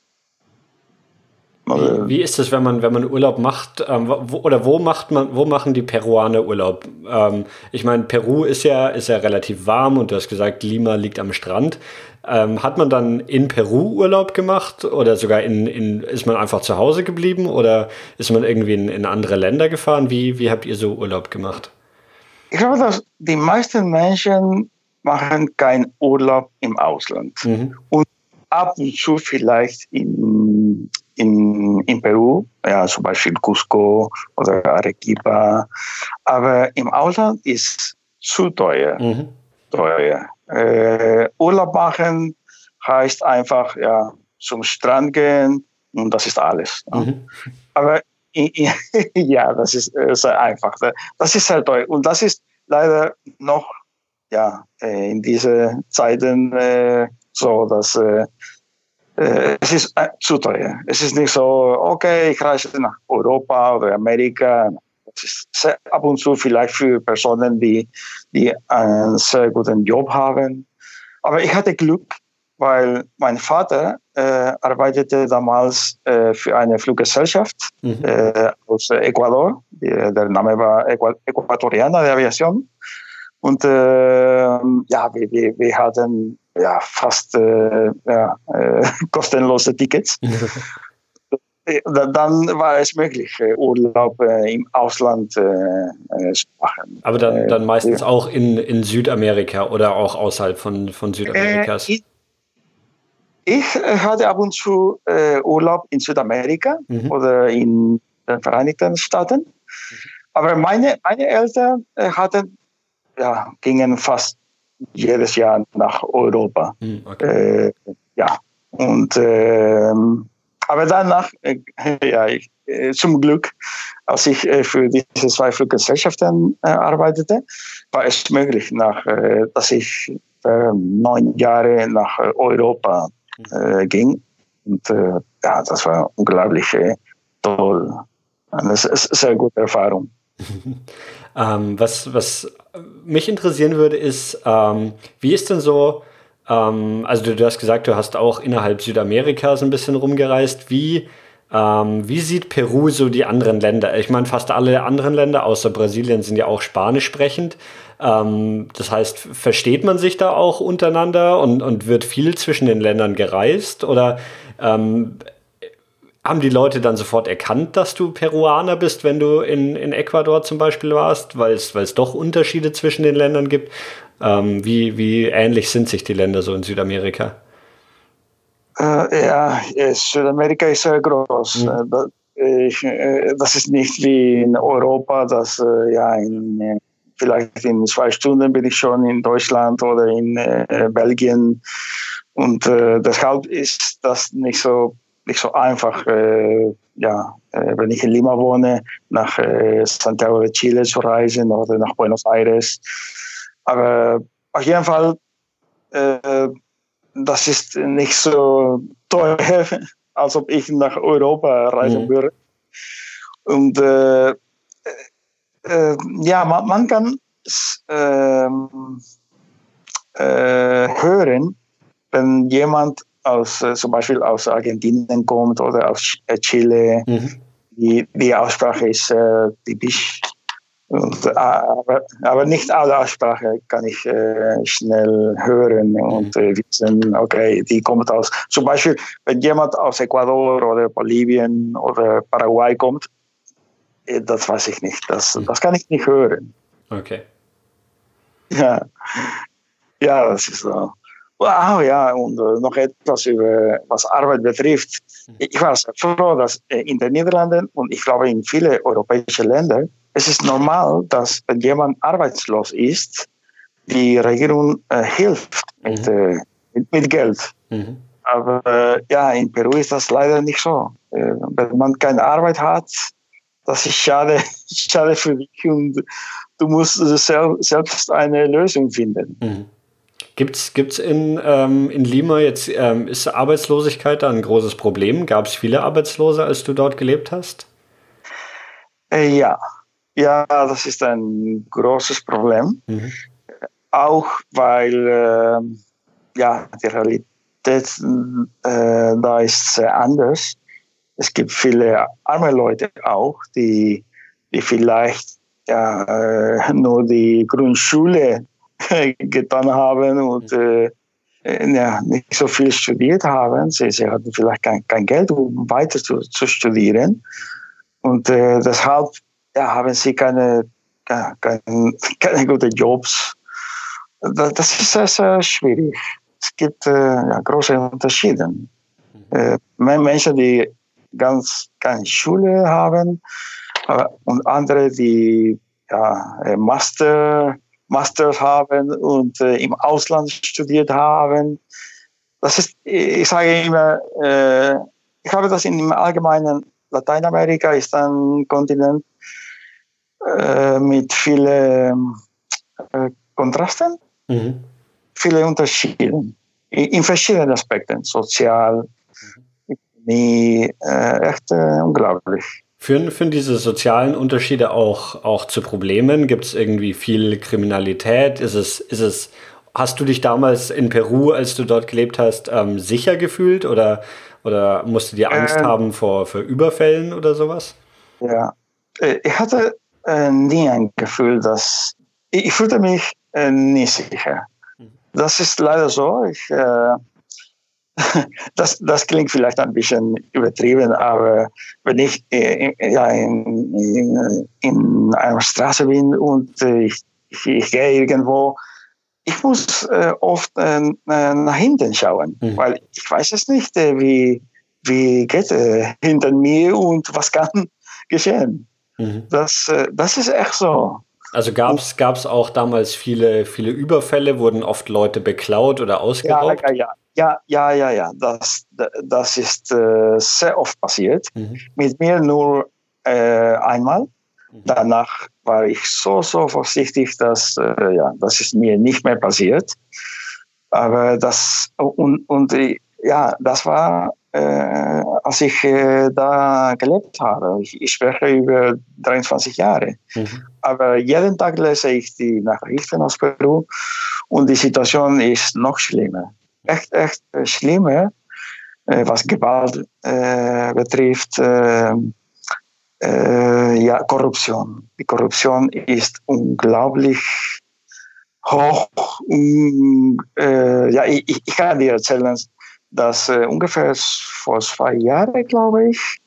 Wie, 1.77 2.09
wie, 2.09 2.23
ist 2.23 2.39
es, 2.39 2.53
wenn 2.53 2.63
man, 2.63 2.83
wenn 2.83 2.93
man 2.93 3.11
Urlaub 3.11 3.39
macht, 3.39 3.85
ähm, 3.87 4.09
wo, 4.09 4.39
oder 4.39 4.65
wo 4.65 4.79
macht 4.79 5.11
man, 5.11 5.35
wo 5.35 5.45
machen 5.45 5.75
die 5.75 5.83
Peruaner 5.83 6.45
Urlaub? 6.45 6.85
Ähm, 7.09 7.45
ich 7.73 7.85
meine, 7.85 8.05
Peru 8.05 8.45
ist 8.45 8.63
ja, 8.63 8.89
ist 8.89 9.09
ja 9.09 9.19
relativ 9.19 9.67
warm 9.67 9.99
und 9.99 10.11
du 10.11 10.17
hast 10.17 10.29
gesagt, 10.29 10.63
Lima 10.63 10.95
liegt 10.95 11.19
am 11.19 11.33
Strand. 11.33 11.79
Ähm, 12.27 12.63
hat 12.63 12.79
man 12.79 12.91
dann 12.91 13.21
in 13.21 13.49
Peru 13.49 13.93
Urlaub 13.95 14.35
gemacht 14.35 14.85
oder 14.85 15.17
sogar 15.17 15.43
in, 15.43 15.67
in, 15.67 16.03
ist 16.03 16.27
man 16.27 16.37
einfach 16.37 16.61
zu 16.61 16.77
Hause 16.77 17.05
geblieben 17.05 17.47
oder 17.47 17.89
ist 18.19 18.31
man 18.31 18.45
irgendwie 18.45 18.75
in, 18.75 18.89
in 18.89 19.07
andere 19.07 19.37
Länder 19.37 19.69
gefahren? 19.69 20.11
Wie, 20.11 20.39
wie 20.39 20.51
habt 20.51 20.67
ihr 20.67 20.77
so 20.77 20.95
Urlaub 20.95 21.31
gemacht? 21.31 21.71
Ich 22.51 22.59
glaube, 22.59 22.79
dass 22.79 23.03
die 23.19 23.37
meisten 23.37 23.91
Menschen 23.91 24.71
machen 25.03 25.57
keinen 25.57 25.93
Urlaub 26.01 26.51
im 26.61 26.79
Ausland. 26.79 27.35
Mhm. 27.45 27.75
Und 27.91 28.07
ab 28.51 28.75
und 28.79 28.97
zu 28.97 29.19
vielleicht 29.19 29.87
in 29.91 30.17
in, 31.19 31.81
in 31.87 32.01
Peru, 32.01 32.45
ja, 32.65 32.87
zum 32.87 33.03
Beispiel 33.03 33.35
Cusco 33.43 34.11
oder 34.37 34.65
Arequipa. 34.65 35.69
Aber 36.25 36.77
im 36.77 36.89
Ausland 36.93 37.45
ist 37.45 37.97
zu 38.21 38.51
teuer. 38.51 38.99
Mhm. 39.01 39.29
teuer. 39.71 40.27
Äh, 40.49 41.29
Urlaub 41.39 41.75
machen 41.75 42.35
heißt 42.87 43.23
einfach 43.25 43.77
ja, 43.77 44.13
zum 44.39 44.63
Strand 44.63 45.13
gehen 45.13 45.65
und 45.93 46.13
das 46.13 46.27
ist 46.27 46.39
alles. 46.39 46.85
Mhm. 46.93 47.27
Aber 47.75 48.01
ja, 49.15 49.53
das 49.55 49.75
ist 49.75 49.97
äh, 49.97 50.15
sehr 50.15 50.41
einfach. 50.41 50.75
Das 51.19 51.35
ist 51.35 51.47
sehr 51.47 51.65
teuer. 51.65 51.89
Und 51.89 52.07
das 52.07 52.23
ist 52.23 52.43
leider 52.67 53.15
noch 53.39 53.69
ja, 54.31 54.65
äh, 54.81 55.11
in 55.11 55.23
diesen 55.23 55.85
Zeiten 55.89 56.53
äh, 56.53 57.09
so, 57.33 57.67
dass 57.67 57.99
es 59.61 59.73
ist 59.73 59.95
zu 60.21 60.39
teuer. 60.39 60.79
Es 60.87 61.03
ist 61.03 61.17
nicht 61.17 61.33
so, 61.33 61.43
okay, 61.79 62.31
ich 62.31 62.41
reise 62.41 62.81
nach 62.81 62.97
Europa 63.09 63.77
oder 63.77 63.95
Amerika. 63.95 64.71
Es 65.15 65.25
ist 65.25 65.49
sehr, 65.53 65.77
ab 65.91 66.05
und 66.05 66.19
zu 66.19 66.37
vielleicht 66.37 66.75
für 66.75 67.01
Personen, 67.01 67.59
die, 67.59 67.89
die 68.33 68.55
einen 68.69 69.19
sehr 69.19 69.51
guten 69.51 69.85
Job 69.85 70.09
haben. 70.11 70.67
Aber 71.23 71.43
ich 71.43 71.53
hatte 71.53 71.75
Glück, 71.75 72.15
weil 72.59 73.05
mein 73.19 73.39
Vater 73.39 73.99
äh, 74.15 74.53
arbeitete 74.61 75.27
damals 75.27 75.99
äh, 76.05 76.35
für 76.35 76.57
eine 76.57 76.79
Fluggesellschaft 76.79 77.71
mhm. 77.83 78.05
äh, 78.05 78.51
aus 78.67 78.91
Ecuador. 78.91 79.63
der 79.71 80.29
Name 80.29 80.59
war 80.59 80.89
Ecuatoriana 80.89 82.03
de 82.03 82.11
Aviación. 82.11 82.69
Und 83.41 83.65
äh, 83.65 83.69
ja, 83.69 85.15
wir, 85.15 85.31
wir, 85.31 85.59
wir 85.59 85.79
hatten 85.79 86.39
ja, 86.59 86.79
fast 86.81 87.35
äh, 87.35 87.91
ja, 88.07 88.37
äh, 88.53 88.83
kostenlose 89.11 89.77
Tickets. 89.77 90.19
dann 91.85 92.47
war 92.59 92.79
es 92.79 92.95
möglich, 92.95 93.31
Urlaub 93.57 94.19
im 94.47 94.67
Ausland 94.73 95.33
zu 95.33 96.47
machen. 96.59 96.99
Aber 97.03 97.19
dann, 97.19 97.47
dann 97.47 97.67
meistens 97.67 98.03
auch 98.03 98.29
in, 98.29 98.57
in 98.57 98.83
Südamerika 98.83 99.69
oder 99.69 99.95
auch 99.95 100.15
außerhalb 100.15 100.59
von, 100.59 100.89
von 100.89 101.13
Südamerikas? 101.13 101.89
ich, 101.91 102.03
ich 103.45 103.65
hatte 103.75 104.29
ab 104.29 104.39
und 104.39 104.55
zu 104.55 104.99
Urlaub 105.45 105.87
in 105.91 106.01
Südamerika 106.01 106.79
mhm. 106.89 107.11
oder 107.11 107.49
in 107.49 108.01
den 108.27 108.43
Vereinigten 108.43 108.97
Staaten. 108.97 109.41
Mhm. 109.41 109.53
Aber 110.33 110.57
meine, 110.57 110.97
meine 111.05 111.27
Eltern 111.27 111.85
hatten 111.97 112.58
ja, 113.19 113.53
gingen 113.61 113.97
fast 113.97 114.39
jedes 114.95 115.37
Jahr 115.37 115.65
nach 115.75 116.03
Europa. 116.03 116.75
Hm, 116.81 117.03
okay. 117.05 117.69
Äh, 117.69 117.73
ja, 118.17 118.39
und 118.71 119.17
äh, 119.17 119.93
aber 120.69 120.85
danach, 120.85 121.31
äh, 121.43 121.59
ja, 122.03 122.27
ich, 122.27 122.51
äh, 122.67 122.93
zum 122.93 123.21
Glück, 123.21 123.51
als 124.07 124.27
ich 124.27 124.47
äh, 124.47 124.63
für 124.63 124.89
diese 124.89 125.29
zwei 125.29 125.51
Fluggesellschaften 125.51 126.57
arbeitete, 126.63 127.43
war 127.93 128.05
es 128.05 128.29
möglich, 128.31 128.71
nach, 128.71 129.03
dass 129.55 129.71
ich 129.71 130.13
neun 130.45 131.37
Jahre 131.37 131.89
nach 131.89 132.19
Europa 132.37 133.09
hm. 133.51 133.89
ging. 133.89 134.23
Und 134.65 134.89
ja, 134.89 135.63
das 135.63 135.85
war 135.85 136.11
unglaublich 136.17 136.77
toll. 137.43 137.93
Eine 138.51 138.77
sehr 138.77 139.35
gute 139.35 139.61
Erfahrung. 139.61 140.11
ähm, 141.37 141.79
was, 141.79 142.13
was 142.13 142.53
mich 143.05 143.29
interessieren 143.29 143.77
würde, 143.77 143.97
ist, 143.97 144.41
ähm, 144.45 144.93
wie 145.21 145.35
ist 145.35 145.51
denn 145.51 145.61
so, 145.61 146.03
ähm, 146.49 147.05
also 147.07 147.25
du, 147.25 147.37
du, 147.37 147.45
hast 147.45 147.59
gesagt, 147.59 147.87
du 147.87 147.97
hast 147.97 148.17
auch 148.17 148.41
innerhalb 148.41 148.83
Südamerikas 148.83 149.63
ein 149.63 149.71
bisschen 149.71 149.95
rumgereist. 149.95 150.71
Wie, 150.71 151.09
ähm, 151.53 152.09
wie 152.09 152.21
sieht 152.21 152.49
Peru 152.49 152.91
so 152.91 153.09
die 153.09 153.25
anderen 153.25 153.61
Länder? 153.61 153.97
Ich 153.97 154.11
meine, 154.11 154.27
fast 154.27 154.51
alle 154.51 154.83
anderen 154.83 155.15
Länder 155.15 155.45
außer 155.45 155.71
Brasilien 155.71 156.23
sind 156.23 156.37
ja 156.37 156.47
auch 156.47 156.61
spanisch 156.61 157.05
sprechend. 157.05 157.57
Ähm, 158.01 158.69
das 158.77 158.91
heißt, 158.91 159.19
versteht 159.19 159.85
man 159.85 159.99
sich 159.99 160.17
da 160.17 160.31
auch 160.31 160.61
untereinander 160.61 161.41
und, 161.41 161.63
und 161.63 161.87
wird 161.87 162.05
viel 162.05 162.37
zwischen 162.37 162.67
den 162.67 162.81
Ländern 162.81 163.15
gereist? 163.15 163.85
Oder 163.85 164.19
ähm, 164.61 165.19
haben 166.29 166.41
die 166.41 166.51
Leute 166.51 166.81
dann 166.81 166.97
sofort 166.97 167.27
erkannt, 167.27 167.77
dass 167.77 167.95
du 167.95 168.13
Peruaner 168.13 168.77
bist, 168.77 169.03
wenn 169.03 169.19
du 169.19 169.41
in, 169.41 169.75
in 169.77 169.93
Ecuador 169.93 170.43
zum 170.43 170.59
Beispiel 170.59 170.95
warst, 170.95 171.39
weil 171.39 171.53
es, 171.55 171.95
doch 171.95 172.15
Unterschiede 172.15 172.73
zwischen 172.73 173.03
den 173.03 173.15
Ländern 173.15 173.49
gibt? 173.49 173.73
Ähm, 174.21 174.65
wie, 174.65 174.99
wie 174.99 175.27
ähnlich 175.27 175.71
sind 175.71 175.89
sich 175.89 176.05
die 176.05 176.13
Länder 176.13 176.43
so 176.43 176.55
in 176.55 176.63
Südamerika? 176.63 177.37
Äh, 178.79 179.27
ja, 179.27 179.61
Südamerika 179.93 180.67
ist 180.67 180.83
sehr 180.83 181.01
groß. 181.01 181.65
Mhm. 181.65 182.13
Ich, 182.35 182.85
äh, 182.85 183.35
das 183.37 183.57
ist 183.57 183.69
nicht 183.69 184.03
wie 184.05 184.43
in 184.43 184.57
Europa, 184.57 185.25
dass 185.25 185.59
äh, 185.59 185.95
ja 185.95 186.15
in, 186.15 186.79
vielleicht 187.17 187.65
in 187.65 187.85
zwei 187.87 188.11
Stunden 188.11 188.53
bin 188.53 188.65
ich 188.65 188.77
schon 188.77 189.05
in 189.07 189.23
Deutschland 189.23 189.83
oder 189.83 190.07
in 190.07 190.37
äh, 190.37 190.89
Belgien 190.91 191.61
und 192.35 192.67
äh, 192.67 193.01
deshalb 193.01 193.47
ist 193.47 193.99
das 194.03 194.33
nicht 194.33 194.61
so 194.61 194.95
nicht 195.29 195.39
so 195.41 195.53
einfach, 195.53 196.05
äh, 196.07 196.75
ja, 196.97 197.35
äh, 197.53 197.75
wenn 197.77 197.91
ich 197.91 198.03
in 198.03 198.11
Lima 198.11 198.37
wohne, 198.37 198.83
nach 199.11 199.39
äh, 199.39 199.85
Santiago 199.85 200.41
de 200.41 200.51
Chile 200.51 200.83
zu 200.83 201.01
reisen 201.01 201.53
oder 201.53 201.79
nach 201.79 201.95
Buenos 201.95 202.25
Aires. 202.25 202.81
Aber 203.65 204.21
auf 204.53 204.63
jeden 204.63 204.83
Fall, 204.83 205.17
äh, 205.91 206.49
das 207.15 207.47
ist 207.47 207.77
nicht 207.77 208.15
so 208.15 208.81
teuer, 209.11 209.37
als 210.15 210.35
ob 210.35 210.51
ich 210.51 210.69
nach 210.71 210.97
Europa 210.97 211.69
reisen 211.69 212.05
mhm. 212.05 212.09
würde. 212.09 212.33
Und 213.45 213.79
äh, 213.79 214.31
äh, 215.65 215.97
ja, 216.23 216.45
man, 216.45 216.67
man 216.67 216.87
kann 216.87 217.19
ähm, 217.89 219.01
hören, 220.15 221.55
wenn 222.11 222.49
jemand 222.49 223.03
aus, 223.29 223.63
äh, 223.63 223.75
zum 223.75 223.91
Beispiel 223.91 224.23
aus 224.23 224.49
Argentinien 224.49 225.25
kommt 225.27 225.61
oder 225.61 225.91
aus 225.91 226.17
äh, 226.27 226.39
Chile. 226.39 227.03
Mhm. 227.07 227.41
Die, 227.73 228.09
die 228.15 228.35
Aussprache 228.35 228.89
ist 228.89 229.11
äh, 229.11 229.49
typisch. 229.65 230.21
Und, 230.89 231.27
äh, 231.27 231.31
aber, 231.31 232.03
aber 232.23 232.47
nicht 232.47 232.71
alle 232.71 232.97
Aussprache 232.99 233.61
kann 233.69 233.85
ich 233.85 234.07
äh, 234.07 234.65
schnell 234.65 235.37
hören 235.45 235.95
und 236.01 236.35
äh, 236.37 236.55
wissen, 236.57 237.15
okay, 237.15 237.63
die 237.63 237.81
kommt 237.83 238.11
aus. 238.11 238.31
Zum 238.49 238.65
Beispiel, 238.65 238.97
wenn 239.27 239.41
jemand 239.41 239.79
aus 239.79 240.01
Ecuador 240.01 240.63
oder 240.63 240.89
Bolivien 240.89 241.77
oder 241.77 242.23
Paraguay 242.31 242.75
kommt, 242.75 243.07
das 244.23 244.49
weiß 244.49 244.69
ich 244.69 244.81
nicht. 244.81 245.05
Das, 245.09 245.35
mhm. 245.35 245.45
das 245.45 245.61
kann 245.61 245.75
ich 245.75 245.89
nicht 245.91 246.07
hören. 246.07 246.55
Okay. 246.91 247.23
Ja, 248.51 248.81
ja 250.03 250.31
das 250.31 250.49
ist 250.49 250.61
so. 250.61 250.91
Wow, 251.39 251.83
ja, 251.83 252.13
und 252.15 252.37
äh, 252.39 252.61
noch 252.61 252.77
etwas 252.77 253.27
über 253.27 253.79
was 253.89 254.05
Arbeit 254.07 254.43
betrifft. 254.43 254.99
Mhm. 255.29 255.35
Ich 255.39 255.61
war 255.61 255.77
sehr 255.77 255.95
froh, 255.97 256.35
dass 256.35 256.61
äh, 256.69 256.81
in 256.81 256.99
den 256.99 257.13
Niederlanden 257.13 257.69
und 257.75 257.95
ich 257.95 258.05
glaube 258.05 258.29
in 258.29 258.43
viele 258.43 258.85
europäische 258.85 259.45
Länder, 259.45 259.85
es 260.15 260.27
ist 260.27 260.43
normal, 260.45 261.05
dass 261.09 261.41
wenn 261.47 261.61
jemand 261.61 261.97
arbeitslos 262.01 262.73
ist, 262.73 263.29
die 263.87 264.19
Regierung 264.19 264.83
äh, 264.89 265.05
hilft 265.05 265.63
mit, 265.83 266.05
mhm. 266.09 266.13
Äh, 266.13 266.41
mit, 266.75 266.93
mit, 266.93 267.11
Geld. 267.11 267.39
Mhm. 267.71 267.99
Aber 268.25 269.01
ja, 269.09 269.33
in 269.33 269.51
Peru 269.51 269.71
ist 269.79 269.93
das 269.93 270.11
leider 270.11 270.43
nicht 270.43 270.61
so. 270.61 270.91
Wenn 271.11 271.79
man 271.79 271.99
keine 271.99 272.23
Arbeit 272.23 272.61
hat, 272.61 272.91
das 273.65 273.87
ist 273.87 273.95
schade, 273.95 274.39
schade 274.71 275.15
für 275.15 275.35
dich 275.35 275.65
und 275.65 276.03
du 276.59 276.67
musst 276.67 276.97
selbst 276.97 278.11
eine 278.11 278.47
Lösung 278.47 278.91
finden. 278.91 279.39
Mhm. 279.41 279.78
Gibt 280.39 280.55
es 280.55 280.99
in, 281.01 281.41
ähm, 281.43 281.91
in 281.91 282.05
Lima 282.05 282.39
jetzt, 282.39 282.69
ähm, 282.69 283.09
ist 283.09 283.27
Arbeitslosigkeit 283.27 284.23
da 284.23 284.31
ein 284.31 284.41
großes 284.41 284.77
Problem? 284.77 285.27
Gab 285.27 285.47
es 285.47 285.57
viele 285.57 285.83
Arbeitslose, 285.83 286.45
als 286.45 286.63
du 286.63 286.75
dort 286.75 286.97
gelebt 286.97 287.33
hast? 287.33 287.67
Äh, 289.13 289.37
ja, 289.37 289.59
ja, 290.15 290.47
das 290.47 290.87
ist 290.87 291.03
ein 291.03 291.67
großes 291.71 292.25
Problem. 292.25 292.81
Mhm. 292.87 293.13
Auch 293.91 294.29
weil 294.53 295.09
äh, 295.09 296.39
ja, 296.39 296.69
die 296.85 296.87
Realität 296.87 297.27
äh, 297.67 299.17
da 299.21 299.41
ist 299.41 299.81
anders. 299.81 300.55
Es 301.17 301.35
gibt 301.35 301.51
viele 301.51 302.07
arme 302.23 302.53
Leute 302.53 302.93
auch, 303.03 303.41
die, 303.57 304.05
die 304.55 304.63
vielleicht 304.63 305.31
ja, 305.67 306.05
äh, 306.05 306.73
nur 306.73 307.03
die 307.03 307.45
Grundschule 307.45 308.47
getan 309.19 309.71
haben 309.71 310.21
und 310.21 310.53
äh, 310.53 310.91
ja, 311.45 312.01
nicht 312.03 312.35
so 312.35 312.47
viel 312.47 312.73
studiert 312.73 313.25
haben. 313.25 313.71
Sie, 313.71 313.91
sie 313.91 314.09
hatten 314.09 314.33
vielleicht 314.33 314.63
kein, 314.63 314.87
kein 314.89 315.07
Geld, 315.07 315.31
um 315.31 315.69
weiter 315.71 315.99
zu, 315.99 316.19
zu 316.21 316.47
studieren. 316.47 317.23
Und 318.03 318.29
äh, 318.29 318.61
deshalb 318.61 319.09
ja, 319.57 319.75
haben 319.75 319.95
sie 319.95 320.15
keine, 320.15 320.69
keine, 321.05 321.63
keine 322.21 322.47
guten 322.47 322.71
Jobs. 322.71 323.35
Das, 324.21 324.59
ist 324.59 324.93
sehr, 324.93 325.07
sehr 325.07 325.43
schwierig. 325.43 325.97
Es 326.41 326.55
gibt 326.57 326.87
äh, 326.87 326.91
ja, 326.91 327.41
große 327.45 327.79
Unterschiede. 327.79 328.49
Äh, 329.31 329.59
Menschen, 329.77 330.37
die 330.37 330.69
ganz 331.17 331.69
keine 331.81 332.05
Schule 332.05 332.69
haben 332.69 333.21
und 334.25 334.47
andere, 334.47 334.91
die 334.91 335.59
ja, 335.91 336.57
Master, 336.59 337.57
Master 337.89 338.33
haben 338.39 338.91
und 338.91 339.41
äh, 339.41 339.57
im 339.57 339.75
Ausland 339.75 340.31
studiert 340.31 340.91
haben. 340.91 341.59
Das 342.41 342.59
ist, 342.59 342.77
ich 342.85 343.29
sage 343.29 343.63
immer, 343.63 344.01
äh, 344.23 344.75
ich 345.23 345.33
habe 345.33 345.49
das 345.49 345.65
in 345.65 345.79
im 345.79 345.93
allgemeinen 345.93 346.65
Lateinamerika 346.91 347.73
ist 347.73 347.95
ein 347.95 348.47
Kontinent 348.49 349.05
äh, 350.27 350.79
mit 350.79 351.13
vielen 351.13 352.15
äh, 352.93 353.11
Kontrasten, 353.35 353.99
mhm. 354.29 354.65
viele 355.15 355.47
Unterschieden 355.47 356.37
in, 356.71 356.85
in, 356.87 357.03
verschiedenen 357.03 357.53
Aspekten, 357.53 358.03
sozial, 358.05 358.89
Ökonomie, 359.69 360.73
äh, 360.81 361.19
echt 361.29 361.51
äh, 361.51 361.81
unglaublich. 361.83 362.65
Führen, 362.81 363.11
führen 363.11 363.33
diese 363.33 363.59
sozialen 363.59 364.15
Unterschiede 364.15 364.71
auch, 364.71 365.25
auch 365.25 365.47
zu 365.47 365.61
Problemen? 365.61 366.29
Gibt 366.29 366.45
es 366.45 366.55
irgendwie 366.55 366.95
viel 366.95 367.39
Kriminalität? 367.39 368.41
Ist 368.41 368.55
es, 368.55 368.79
ist 368.79 369.01
es, 369.01 369.31
hast 369.75 369.99
du 369.99 370.05
dich 370.05 370.21
damals 370.21 370.71
in 370.71 370.89
Peru, 370.89 371.33
als 371.33 371.57
du 371.57 371.65
dort 371.65 371.89
gelebt 371.89 372.19
hast, 372.19 372.49
ähm, 372.51 372.79
sicher 372.79 373.17
gefühlt 373.17 373.65
oder, 373.65 374.03
oder 374.45 374.85
musst 374.85 375.13
du 375.13 375.17
dir 375.17 375.33
Angst 375.33 375.57
ähm, 375.59 375.67
haben 375.67 375.93
vor, 375.93 376.27
vor 376.27 376.41
Überfällen 376.41 377.13
oder 377.13 377.35
sowas? 377.35 377.75
Ja, 378.21 378.53
äh, 379.01 379.19
ich 379.25 379.39
hatte 379.39 379.77
äh, 380.07 380.31
nie 380.31 380.69
ein 380.69 380.93
Gefühl, 380.97 381.41
dass 381.41 381.95
ich, 382.31 382.47
ich 382.47 382.53
fühlte 382.53 382.79
mich 382.79 383.13
äh, 383.33 383.51
nie 383.51 383.87
sicher. 383.87 384.47
Mhm. 384.79 384.93
Das 385.13 385.41
ist 385.41 385.59
leider 385.59 385.89
so. 385.89 386.25
Ich, 386.25 386.49
äh, 386.51 386.95
das, 388.55 388.79
das 388.79 389.07
klingt 389.07 389.31
vielleicht 389.31 389.59
ein 389.59 389.73
bisschen 389.73 390.15
übertrieben, 390.33 390.93
aber 390.93 391.49
wenn 391.85 391.99
ich 391.99 392.25
äh, 392.31 392.73
ja, 392.91 393.09
in, 393.09 393.75
in, 393.75 394.49
in, 394.61 395.15
einer 395.15 395.41
Straße 395.41 395.87
bin 395.87 396.15
und 396.15 396.61
äh, 396.63 396.85
ich, 396.85 397.01
ich, 397.29 397.47
ich, 397.47 397.71
gehe 397.71 397.93
irgendwo, 397.93 398.57
ich 399.25 399.43
muss 399.43 399.85
äh, 399.85 400.13
oft 400.21 400.53
äh, 400.57 400.81
nach 401.07 401.57
hinten 401.57 401.93
schauen, 401.95 402.37
mhm. 402.41 402.57
weil 402.57 402.81
ich 402.93 403.11
weiß 403.11 403.33
es 403.33 403.49
nicht, 403.49 403.77
äh, 403.77 403.99
wie, 403.99 404.43
wie 404.85 405.27
geht 405.27 405.51
äh, 405.51 405.95
hinter 406.03 406.33
mir 406.33 406.77
und 406.79 407.09
was 407.15 407.33
kann 407.33 407.49
geschehen. 408.09 408.67
Mhm. 408.99 409.25
Das, 409.31 409.71
das 409.93 410.17
ist 410.17 410.29
echt 410.29 410.55
so. 410.55 411.01
Also 411.33 411.53
gab 411.53 412.17
es 412.17 412.27
auch 412.27 412.51
damals 412.51 412.95
viele, 412.95 413.45
viele 413.45 413.71
Überfälle, 413.71 414.39
wurden 414.39 414.63
oft 414.63 414.89
Leute 414.89 415.21
beklaut 415.21 415.81
oder 415.81 416.01
ausgeraubt? 416.01 416.63
Ja, 416.63 416.73
ja, 416.73 416.89
ja, 417.17 417.39
ja, 417.47 417.73
ja, 417.73 417.91
ja. 417.91 418.13
Das, 418.17 418.67
das 419.05 419.37
ist 419.37 419.71
äh, 419.73 420.15
sehr 420.19 420.59
oft 420.59 420.81
passiert. 420.81 421.27
Mhm. 421.35 421.59
Mit 421.75 422.01
mir 422.01 422.21
nur 422.21 422.71
äh, 423.05 423.57
einmal. 423.57 424.07
Mhm. 424.53 424.63
Danach 424.65 425.29
war 425.43 425.67
ich 425.67 425.85
so, 425.85 426.23
so 426.23 426.49
vorsichtig, 426.49 427.17
dass 427.19 427.57
äh, 427.59 427.95
ja, 427.95 428.13
das 428.19 428.41
ist 428.41 428.55
mir 428.55 428.79
nicht 428.79 429.05
mehr 429.05 429.17
passiert. 429.17 429.73
Aber 430.71 431.17
das 431.19 431.69
und, 431.77 432.25
und 432.29 432.55
ja, 433.03 433.35
das 433.41 433.65
war, 433.65 434.13
äh, 434.33 435.03
als 435.29 435.41
ich 435.41 435.65
äh, 435.65 436.11
da 436.13 436.75
gelebt 436.79 437.21
habe. 437.21 437.59
Ich, 437.63 437.81
ich, 437.81 437.93
spreche 437.93 438.29
über 438.29 438.75
23 438.99 439.57
Jahre. 439.57 439.95
Mhm. 440.15 440.27
Aber 440.63 440.97
jeden 440.97 441.37
Tag 441.37 441.59
lese 441.59 441.91
ich 441.91 442.15
die 442.17 442.41
Nachrichten 442.41 443.03
aus 443.03 443.17
Peru 443.19 443.65
und 444.29 444.49
die 444.49 444.57
Situation 444.57 445.21
ist 445.21 445.55
noch 445.57 445.79
schlimmer 445.79 446.33
echt, 446.69 446.93
echt 446.93 447.23
schlimme, 447.45 448.13
äh, 448.87 449.07
was 449.07 449.27
Gewalt 449.27 449.85
betrifft. 450.03 451.39
Ja, 453.01 454.03
Korruption. 454.09 454.91
Die 454.99 455.05
Korruption 455.05 455.69
ist 455.69 456.19
unglaublich 456.27 457.21
hoch. 458.51 458.89
Um, 459.29 460.19
ja, 460.37 461.05
ich, 461.05 461.23
ich, 461.29 461.57
kann 461.57 461.79
dir 461.79 461.93
erzählen, 461.93 462.37
dass 462.91 463.29
ungefähr 463.29 463.93
vor 463.95 464.61
zwei 464.61 464.95
Jahren, 464.95 465.47
glaube 465.47 465.91
ich, 465.91 466.19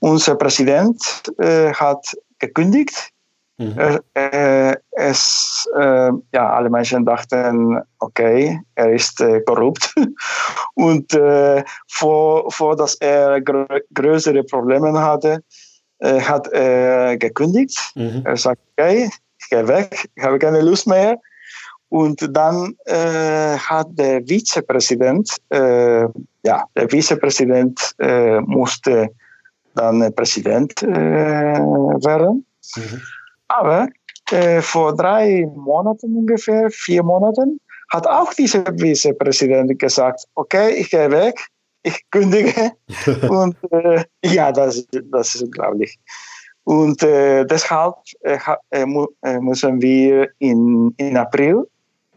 unser 0.00 0.34
Präsident 0.34 0.98
hat 1.38 2.16
gekündigt 2.38 3.12
Mhm. 3.58 4.00
Äh, 4.14 4.76
es, 4.90 5.66
äh, 5.78 6.10
ja, 6.32 6.50
alle 6.50 6.68
Menschen 6.68 7.06
dachten, 7.06 7.80
okay, 8.00 8.60
er 8.74 8.92
ist 8.92 9.20
äh, 9.20 9.40
korrupt. 9.40 9.94
Und 10.74 11.14
äh, 11.14 11.64
vor, 11.88 12.50
vor, 12.50 12.76
dass 12.76 12.96
er 12.96 13.40
grö 13.40 13.66
größere 13.94 14.44
Probleme 14.44 14.92
hatte, 15.00 15.42
äh, 16.00 16.20
hat 16.20 16.48
er 16.48 17.16
gekündigt. 17.16 17.78
Mhm. 17.94 18.22
Er 18.24 18.36
sagt, 18.36 18.60
okay, 18.76 19.10
ich 19.38 19.48
gehe 19.48 19.66
weg, 19.66 20.06
ich 20.14 20.22
habe 20.22 20.38
keine 20.38 20.60
Lust 20.60 20.86
mehr. 20.86 21.18
Und 21.96 22.28
dann 22.36 22.74
äh, 22.84 23.56
hat 23.56 23.88
der 23.92 24.20
Vizepräsident, 24.28 25.36
ja, 25.50 26.64
der 26.76 26.88
Vizepräsident 26.90 27.94
musste 28.46 29.08
dann 29.74 30.14
Präsident 30.14 30.82
werden. 30.82 32.44
Mhm. 32.76 33.02
Aber 33.48 33.88
äh, 34.30 34.60
vor 34.60 34.94
drei 34.96 35.46
Monaten 35.54 36.16
ungefähr, 36.16 36.70
vier 36.70 37.02
Monaten, 37.02 37.60
hat 37.90 38.06
auch 38.06 38.34
dieser 38.34 38.64
Vizepräsident 38.64 39.78
gesagt, 39.78 40.24
okay, 40.34 40.74
ich 40.74 40.90
gehe 40.90 41.10
weg, 41.10 41.38
ich 41.82 42.02
kündige. 42.10 42.72
und 43.28 43.56
äh, 43.70 44.04
ja, 44.24 44.50
das, 44.50 44.86
das 44.90 45.34
ist 45.36 45.42
unglaublich. 45.42 45.98
Und 46.64 47.00
äh, 47.04 47.44
deshalb 47.44 47.94
äh, 48.22 48.38
äh, 48.70 48.84
äh, 49.22 49.38
müssen 49.38 49.80
wir 49.80 50.28
in, 50.40 50.92
in 50.96 51.16
April, 51.16 51.64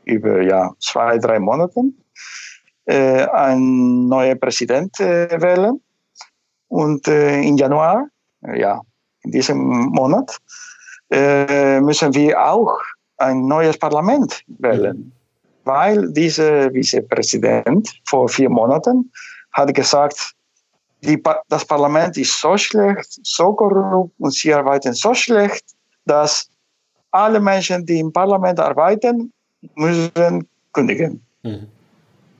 über 0.09 0.41
ja, 0.41 0.71
zwei, 0.79 1.17
drei 1.17 1.39
Monate, 1.39 1.81
einen 2.85 4.07
neuen 4.07 4.39
Präsident 4.39 4.97
wählen. 4.99 5.79
Und 6.67 7.07
im 7.07 7.55
Januar, 7.55 8.07
ja, 8.55 8.81
in 9.23 9.31
diesem 9.31 9.59
Monat, 9.59 10.39
äh, 11.11 11.79
müssen 11.81 12.13
wir 12.13 12.39
auch 12.39 12.77
ein 13.17 13.47
neues 13.47 13.77
Parlament 13.77 14.43
wählen. 14.47 14.97
Mhm. 14.97 15.11
Weil 15.65 16.11
dieser 16.13 16.71
Vizepräsident 16.71 17.89
vor 18.05 18.27
vier 18.29 18.49
Monaten 18.49 19.11
hat 19.51 19.73
gesagt, 19.73 20.35
die, 21.01 21.21
das 21.49 21.65
Parlament 21.65 22.17
ist 22.17 22.39
so 22.39 22.57
schlecht, 22.57 23.19
so 23.23 23.53
korrupt 23.53 24.13
und 24.19 24.33
sie 24.33 24.53
arbeiten 24.53 24.93
so 24.93 25.13
schlecht, 25.13 25.63
dass 26.05 26.49
alle 27.11 27.39
Menschen, 27.39 27.85
die 27.85 27.99
im 27.99 28.11
Parlament 28.11 28.59
arbeiten, 28.59 29.31
müssen 29.75 30.47
kündigen. 30.73 31.21
Mhm. 31.43 31.67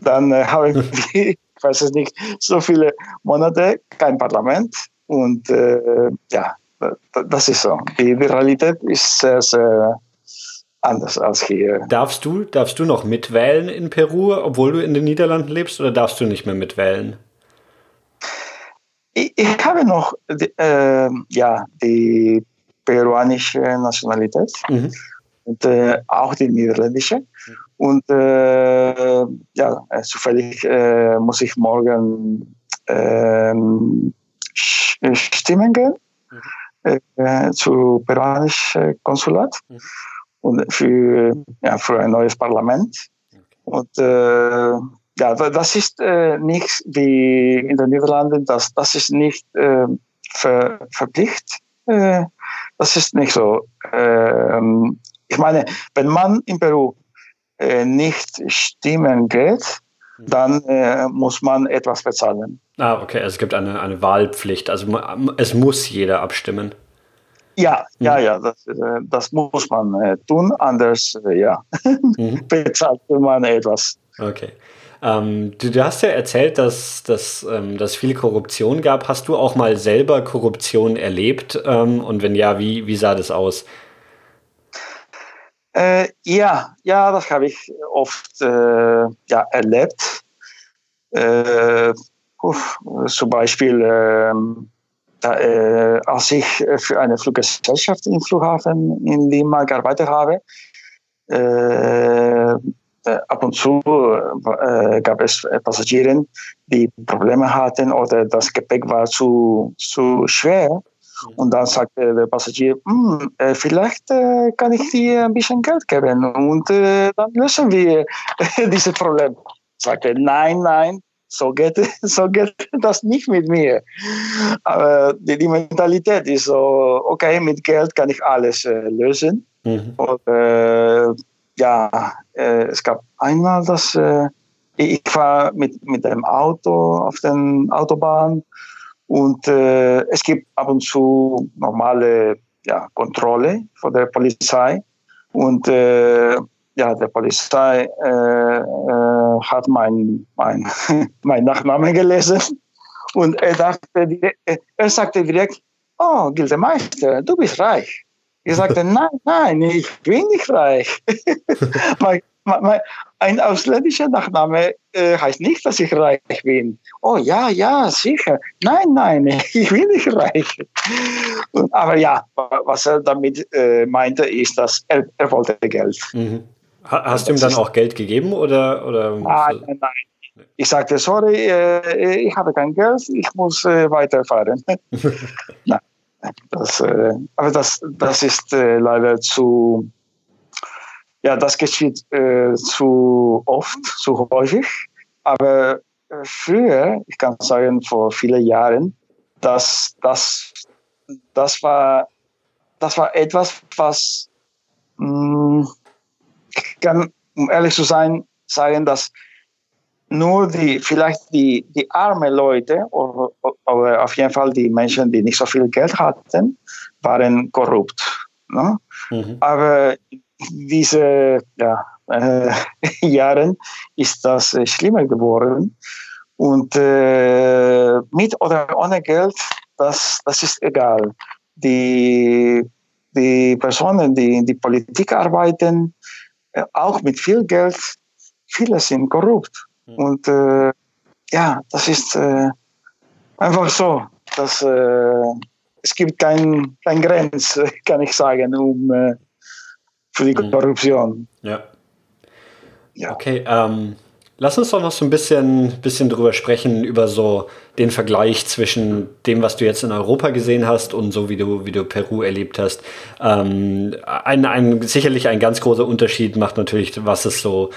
Dann 0.02 0.32
äh, 0.32 0.46
haben 0.46 0.76
wir, 0.76 0.84
ich 1.14 1.38
weiß 1.62 1.82
es 1.82 1.92
nicht, 1.92 2.16
so 2.40 2.60
viele 2.60 2.94
Monate 3.24 3.82
kein 3.98 4.18
Parlament 4.18 4.76
und 5.08 5.50
äh, 5.50 6.12
ja, 6.32 6.56
das 7.28 7.50
ist 7.50 7.62
so. 7.62 7.78
Die, 7.98 8.16
die 8.16 8.26
Realität 8.26 8.78
ist 8.84 9.20
sehr, 9.20 9.42
sehr 9.42 10.00
anders 10.82 11.18
als 11.18 11.44
hier. 11.44 11.86
Darfst 11.90 12.24
du, 12.24 12.46
darfst 12.46 12.80
du 12.80 12.86
noch 12.86 13.04
mitwählen 13.04 13.68
in 13.68 13.90
Peru, 13.90 14.34
obwohl 14.34 14.72
du 14.72 14.84
in 14.84 14.94
den 14.94 15.04
Niederlanden 15.04 15.50
lebst, 15.50 15.80
oder 15.80 15.92
darfst 15.92 16.20
du 16.20 16.26
nicht 16.26 16.46
mehr 16.46 16.56
mitwählen? 16.56 17.18
Ich, 19.14 19.34
ich 19.36 19.66
habe 19.66 19.86
noch 19.86 20.14
die, 20.30 20.54
äh, 20.58 21.10
ja, 21.30 21.66
die 21.82 22.46
peruanische 22.86 23.60
Nationalität 23.60 24.52
mhm. 24.70 24.92
Und 25.50 25.66
äh, 25.66 26.02
auch 26.08 26.36
die 26.36 26.50
niederländische. 26.50 27.26
Und 27.78 28.10
äh, 28.10 29.26
ja, 29.54 29.86
zufällig 30.04 30.64
äh, 30.64 31.18
muss 31.20 31.42
ich 31.42 31.56
morgen 31.58 32.56
ähm, 32.88 34.14
stimmen 34.54 35.74
gehen. 35.74 35.94
Mhm 36.32 36.42
äh, 36.84 37.52
zu 37.52 38.04
peruanischen 38.06 39.00
Konsulat 39.04 39.56
mhm. 39.68 39.80
und 40.42 40.74
für, 40.74 41.34
ja, 41.62 41.78
für 41.78 42.00
ein 42.00 42.12
neues 42.12 42.36
Parlament. 42.36 42.96
Okay. 43.32 43.44
Und 43.66 43.98
äh, 43.98 44.72
ja, 45.20 45.36
das 45.36 45.76
ist 45.76 46.00
äh, 46.00 46.38
nicht 46.38 46.84
wie 46.86 47.56
in 47.56 47.76
den 47.76 47.90
Niederlanden, 47.90 48.46
das, 48.46 48.74
das 48.74 48.96
ist 48.96 49.12
nicht 49.12 49.46
äh, 49.56 49.86
ver, 50.32 50.88
verpflichtet. 50.92 51.60
Äh, 51.88 52.26
das 52.78 52.96
ist 52.96 53.14
nicht 53.14 53.34
so. 53.34 53.68
Ähm, 53.92 55.00
ich 55.30 55.38
meine, 55.38 55.66
wenn 55.96 56.08
man 56.08 56.42
in 56.46 56.60
Peru 56.60 56.94
äh, 57.60 57.86
nicht 57.86 58.42
stimmen 58.48 59.30
geht, 59.30 59.80
dann 60.18 60.62
äh, 60.64 61.08
muss 61.08 61.42
man 61.42 61.66
etwas 61.68 62.04
bezahlen. 62.04 62.60
Ah, 62.78 63.02
okay, 63.02 63.20
es 63.20 63.38
gibt 63.38 63.54
eine, 63.54 63.80
eine 63.80 64.02
Wahlpflicht. 64.02 64.70
Also 64.70 65.00
es 65.38 65.54
muss 65.54 65.90
jeder 65.90 66.22
abstimmen. 66.22 66.76
Ja, 67.56 67.86
mhm. 68.00 68.06
ja, 68.06 68.20
ja, 68.20 68.40
das, 68.40 68.68
äh, 68.68 68.74
das 69.04 69.32
muss 69.32 69.70
man 69.70 69.94
äh, 70.02 70.18
tun, 70.28 70.52
anders 70.60 71.16
äh, 71.26 71.40
ja, 71.40 71.62
mhm. 72.18 72.42
bezahlt 72.48 73.02
man 73.10 73.44
etwas. 73.44 73.98
Okay. 74.18 74.50
Ähm, 75.02 75.58
du, 75.58 75.72
du, 75.72 75.84
hast 75.84 76.02
ja 76.04 76.10
erzählt, 76.10 76.58
dass, 76.58 77.04
dass, 77.04 77.46
ähm, 77.50 77.78
dass 77.78 77.96
viel 77.96 78.14
Korruption 78.14 78.82
gab. 78.82 79.08
Hast 79.08 79.30
du 79.30 79.38
auch 79.38 79.56
mal 79.56 79.78
selber 79.78 80.22
Korruption 80.22 80.98
erlebt? 80.98 81.62
Ähm, 81.66 82.04
und 82.04 82.22
wenn 82.22 82.36
ja, 82.36 82.60
wie, 82.60 82.86
wie 82.86 82.98
sah 82.98 83.16
das 83.16 83.32
aus? 83.32 83.66
Äh, 85.74 86.10
ja, 86.26 86.76
ja, 86.84 87.12
das 87.12 87.30
habe 87.30 87.46
ich 87.48 87.72
oft 87.94 88.42
äh, 88.42 88.46
ja, 88.46 89.46
erlebt. 89.52 90.24
Äh, 91.12 91.94
zum 93.08 93.30
Beispiel, 93.30 93.82
ähm, 93.84 94.70
da, 95.20 95.40
äh, 95.40 96.00
als 96.06 96.32
ich 96.32 96.46
für 96.78 97.00
eine 97.00 97.18
Fluggesellschaft 97.18 98.08
im 98.08 98.22
Flughafen 98.22 99.06
in 99.06 99.30
Lima 99.30 99.66
gearbeitet 99.66 100.08
habe, 100.08 100.42
äh, 101.28 102.56
ab 103.28 103.44
und 103.44 103.56
zu 103.56 103.82
äh, 103.86 105.02
gab 105.02 105.22
es 105.22 105.46
Passagiere, 105.64 106.26
die 106.68 106.90
Probleme 107.06 107.54
hatten 107.54 107.92
oder 107.92 108.26
das 108.26 108.52
Gepäck 108.52 108.90
war 108.90 109.06
zu, 109.06 109.74
zu 109.78 110.28
schwer. 110.28 110.82
Und 111.36 111.54
dann 111.54 111.66
sagte 111.66 112.14
der 112.14 112.28
Passagier, 112.28 112.76
hm, 112.88 113.32
äh, 113.38 113.54
vielleicht 113.54 114.10
äh, 114.12 114.52
kann 114.58 114.72
ich 114.72 114.90
dir 114.92 115.26
ein 115.26 115.34
bisschen 115.34 115.62
Geld 115.62 115.88
geben 115.88 116.24
und 116.36 116.70
äh, 116.70 117.12
dann 117.16 117.32
lösen 117.34 117.72
wir 117.72 118.06
dieses 118.72 118.94
Problem. 118.94 119.36
Sagte, 119.78 120.14
nein, 120.18 120.60
nein, 120.60 121.00
so 121.28 121.52
geht, 121.52 121.78
so 122.02 122.30
geht 122.30 122.54
das 122.82 123.04
nicht 123.04 123.28
mit 123.28 123.48
mir. 123.48 123.82
Aber 124.64 125.14
die, 125.20 125.38
die 125.38 125.48
Mentalität 125.48 126.28
ist 126.28 126.46
so, 126.46 127.02
okay, 127.06 127.40
mit 127.40 127.64
Geld 127.64 127.96
kann 127.96 128.10
ich 128.10 128.24
alles 128.24 128.66
äh, 128.66 128.90
lösen. 128.90 129.46
Mhm. 129.64 129.94
Und 129.98 130.28
äh, 130.28 131.08
ja, 131.58 132.14
äh, 132.34 132.64
es 132.68 132.82
gab 132.84 133.04
einmal, 133.18 133.66
dass 133.66 133.98
ich 134.78 135.02
war 135.14 135.52
mit, 135.54 135.86
mit 135.86 136.06
dem 136.06 136.24
Auto 136.24 137.00
auf 137.00 137.20
der 137.20 137.36
Autobahn 137.72 138.42
und 139.10 139.48
äh, 139.48 140.02
es 140.12 140.22
gibt 140.22 140.48
ab 140.56 140.70
und 140.70 140.82
zu 140.82 141.50
normale 141.56 142.38
ja, 142.66 142.88
Kontrolle 142.94 143.64
von 143.74 143.92
der 143.92 144.06
Polizei. 144.06 144.84
Und 145.32 145.68
äh, 145.68 146.36
ja, 146.76 146.94
der 146.94 147.08
Polizei 147.08 147.90
äh, 148.04 148.58
äh 148.60 149.42
hat 149.42 149.68
mein, 149.68 150.28
mein, 150.36 150.64
mein 151.24 151.44
Nachname 151.44 151.92
gelesen. 151.92 152.40
Und 153.16 153.42
er, 153.42 153.56
dachte, 153.56 154.32
er 154.78 154.90
sagte 154.90 155.24
direkt, 155.24 155.60
oh, 155.98 156.30
Gildemeister, 156.30 157.24
du 157.24 157.36
bist 157.36 157.60
reich. 157.60 158.06
Ich 158.44 158.58
sagte, 158.58 158.84
nein, 158.84 159.10
nein, 159.24 159.62
ich 159.64 159.90
bin 160.02 160.28
nicht 160.28 160.50
reich. 160.52 161.02
mein, 162.00 162.22
mein, 162.46 162.80
ein 163.20 163.40
ausländischer 163.40 164.08
Nachname 164.08 164.74
äh, 164.94 165.18
heißt 165.18 165.42
nicht, 165.42 165.66
dass 165.66 165.80
ich 165.80 165.94
reich 165.94 166.22
bin. 166.44 166.80
Oh 167.02 167.18
ja, 167.18 167.50
ja, 167.50 167.90
sicher. 167.92 168.40
Nein, 168.64 168.94
nein, 168.94 169.28
ich 169.54 169.70
bin 169.70 169.88
nicht 169.90 170.14
reich. 170.14 170.58
Aber 171.72 171.98
ja, 171.98 172.24
was 172.36 172.86
er 172.86 173.02
damit 173.02 173.46
äh, 173.54 173.86
meinte, 173.86 174.26
ist, 174.26 174.58
dass 174.58 174.84
er, 174.88 175.06
er 175.18 175.32
wollte 175.32 175.56
Geld. 175.68 176.00
Mhm. 176.14 176.44
Hast 176.84 177.28
du 177.28 177.34
ihm 177.34 177.40
dann 177.40 177.54
auch 177.54 177.72
Geld 177.74 177.96
gegeben 177.96 178.34
oder? 178.34 178.86
oder 178.88 179.12
nein, 179.18 179.62
nein, 179.68 179.78
nein. 179.82 180.46
Ich 180.56 180.70
sagte, 180.70 180.98
sorry, 180.98 181.36
äh, 181.36 182.28
ich 182.28 182.36
habe 182.36 182.54
kein 182.54 182.74
Geld, 182.74 183.04
ich 183.10 183.28
muss 183.34 183.66
äh, 183.66 183.92
weiterfahren. 183.92 184.64
nein, 185.66 185.80
das, 186.52 186.80
äh, 186.80 187.14
aber 187.36 187.52
das, 187.52 187.82
das 187.98 188.24
ist 188.24 188.54
äh, 188.54 188.78
leider 188.78 189.20
zu 189.20 189.90
ja, 191.24 191.36
das 191.36 191.58
geschieht 191.58 192.04
äh, 192.12 192.54
zu 192.56 193.42
oft, 193.46 193.84
zu 193.84 194.28
häufig. 194.32 194.66
Aber 195.24 195.80
äh, 196.10 196.16
früher, 196.24 197.02
ich 197.08 197.18
kann 197.18 197.36
sagen, 197.40 197.82
vor 197.82 198.12
vielen 198.12 198.46
Jahren, 198.46 198.96
dass 199.42 199.96
das, 200.02 200.54
das, 201.34 201.62
war, 201.62 202.08
das 202.80 202.98
war 202.98 203.16
etwas, 203.16 203.62
was, 203.76 204.30
mh, 204.98 205.08
hm, 205.08 205.68
ich 206.56 206.80
kann, 206.80 207.12
um 207.36 207.50
ehrlich 207.50 207.76
zu 207.76 207.84
sein, 207.84 208.26
sagen, 208.48 208.86
dass 208.86 209.12
nur 210.10 210.48
die, 210.48 210.80
vielleicht 210.80 211.32
die, 211.32 211.64
die 211.70 211.90
armen 211.92 212.34
Leute, 212.34 212.86
oder, 212.92 213.30
oder 213.66 214.04
auf 214.04 214.18
jeden 214.18 214.32
Fall 214.32 214.52
die 214.52 214.70
Menschen, 214.70 215.12
die 215.12 215.22
nicht 215.22 215.38
so 215.38 215.46
viel 215.46 215.68
Geld 215.70 215.94
hatten, 216.00 216.58
waren 217.02 217.52
korrupt. 217.52 218.28
Ne? 218.50 218.78
Mhm. 219.12 219.38
Aber 219.40 219.96
diese 220.50 221.40
ja, 221.58 221.86
äh, 222.12 222.52
Jahren 223.02 223.58
ist 223.96 224.24
das 224.24 224.54
äh, 224.54 224.66
schlimmer 224.66 225.06
geworden. 225.06 225.76
Und 226.38 226.76
äh, 226.76 228.00
mit 228.12 228.34
oder 228.40 228.78
ohne 228.78 229.02
Geld, 229.02 229.36
das, 229.78 230.20
das 230.26 230.42
ist 230.44 230.62
egal. 230.64 231.14
Die, 231.56 232.64
die 233.12 233.58
Personen, 233.58 234.16
die 234.16 234.38
in 234.38 234.46
die 234.46 234.54
Politik 234.54 235.12
arbeiten, 235.12 235.94
äh, 236.54 236.64
auch 236.74 237.02
mit 237.02 237.20
viel 237.20 237.44
Geld, 237.44 237.78
viele 238.48 238.80
sind 238.80 239.10
korrupt. 239.10 239.66
Mhm. 239.86 239.96
Und 239.96 240.28
äh, 240.30 240.72
ja, 241.32 241.62
das 241.72 241.88
ist 241.90 242.16
äh, 242.16 242.50
einfach 243.38 243.70
so. 243.70 244.04
Dass, 244.38 244.62
es 244.62 245.96
gibt 245.96 246.20
kein, 246.20 246.78
kein 246.86 247.02
Grenz, 247.02 247.60
kann 247.86 248.02
ich 248.02 248.14
sagen, 248.14 248.56
um 248.56 249.18
für 250.20 250.26
die. 250.26 250.52
Korruption. 250.52 251.28
Ja. 251.42 251.64
ja. 252.94 253.12
Okay, 253.12 253.44
ähm, 253.48 253.96
lass 254.38 254.58
uns 254.58 254.72
doch 254.72 254.82
noch 254.82 254.92
so 254.92 255.06
ein 255.06 255.10
bisschen, 255.10 255.74
bisschen 255.82 256.10
drüber 256.10 256.34
sprechen, 256.34 256.84
über 256.84 257.08
so 257.08 257.50
den 257.78 257.92
Vergleich 257.92 258.46
zwischen 258.46 259.08
dem, 259.26 259.42
was 259.42 259.56
du 259.58 259.66
jetzt 259.66 259.84
in 259.84 259.92
Europa 259.92 260.30
gesehen 260.32 260.68
hast 260.68 260.94
und 260.94 261.12
so, 261.12 261.30
wie 261.30 261.38
du, 261.38 261.66
wie 261.66 261.72
du 261.72 261.84
Peru 261.86 262.22
erlebt 262.22 262.60
hast. 262.60 262.82
Ähm, 263.22 263.96
ein, 264.06 264.46
ein, 264.46 264.82
sicherlich 264.82 265.28
ein 265.28 265.40
ganz 265.40 265.62
großer 265.62 265.86
Unterschied 265.86 266.36
macht 266.36 266.58
natürlich, 266.58 267.06
was 267.06 267.26
es 267.26 267.42
so 267.42 267.70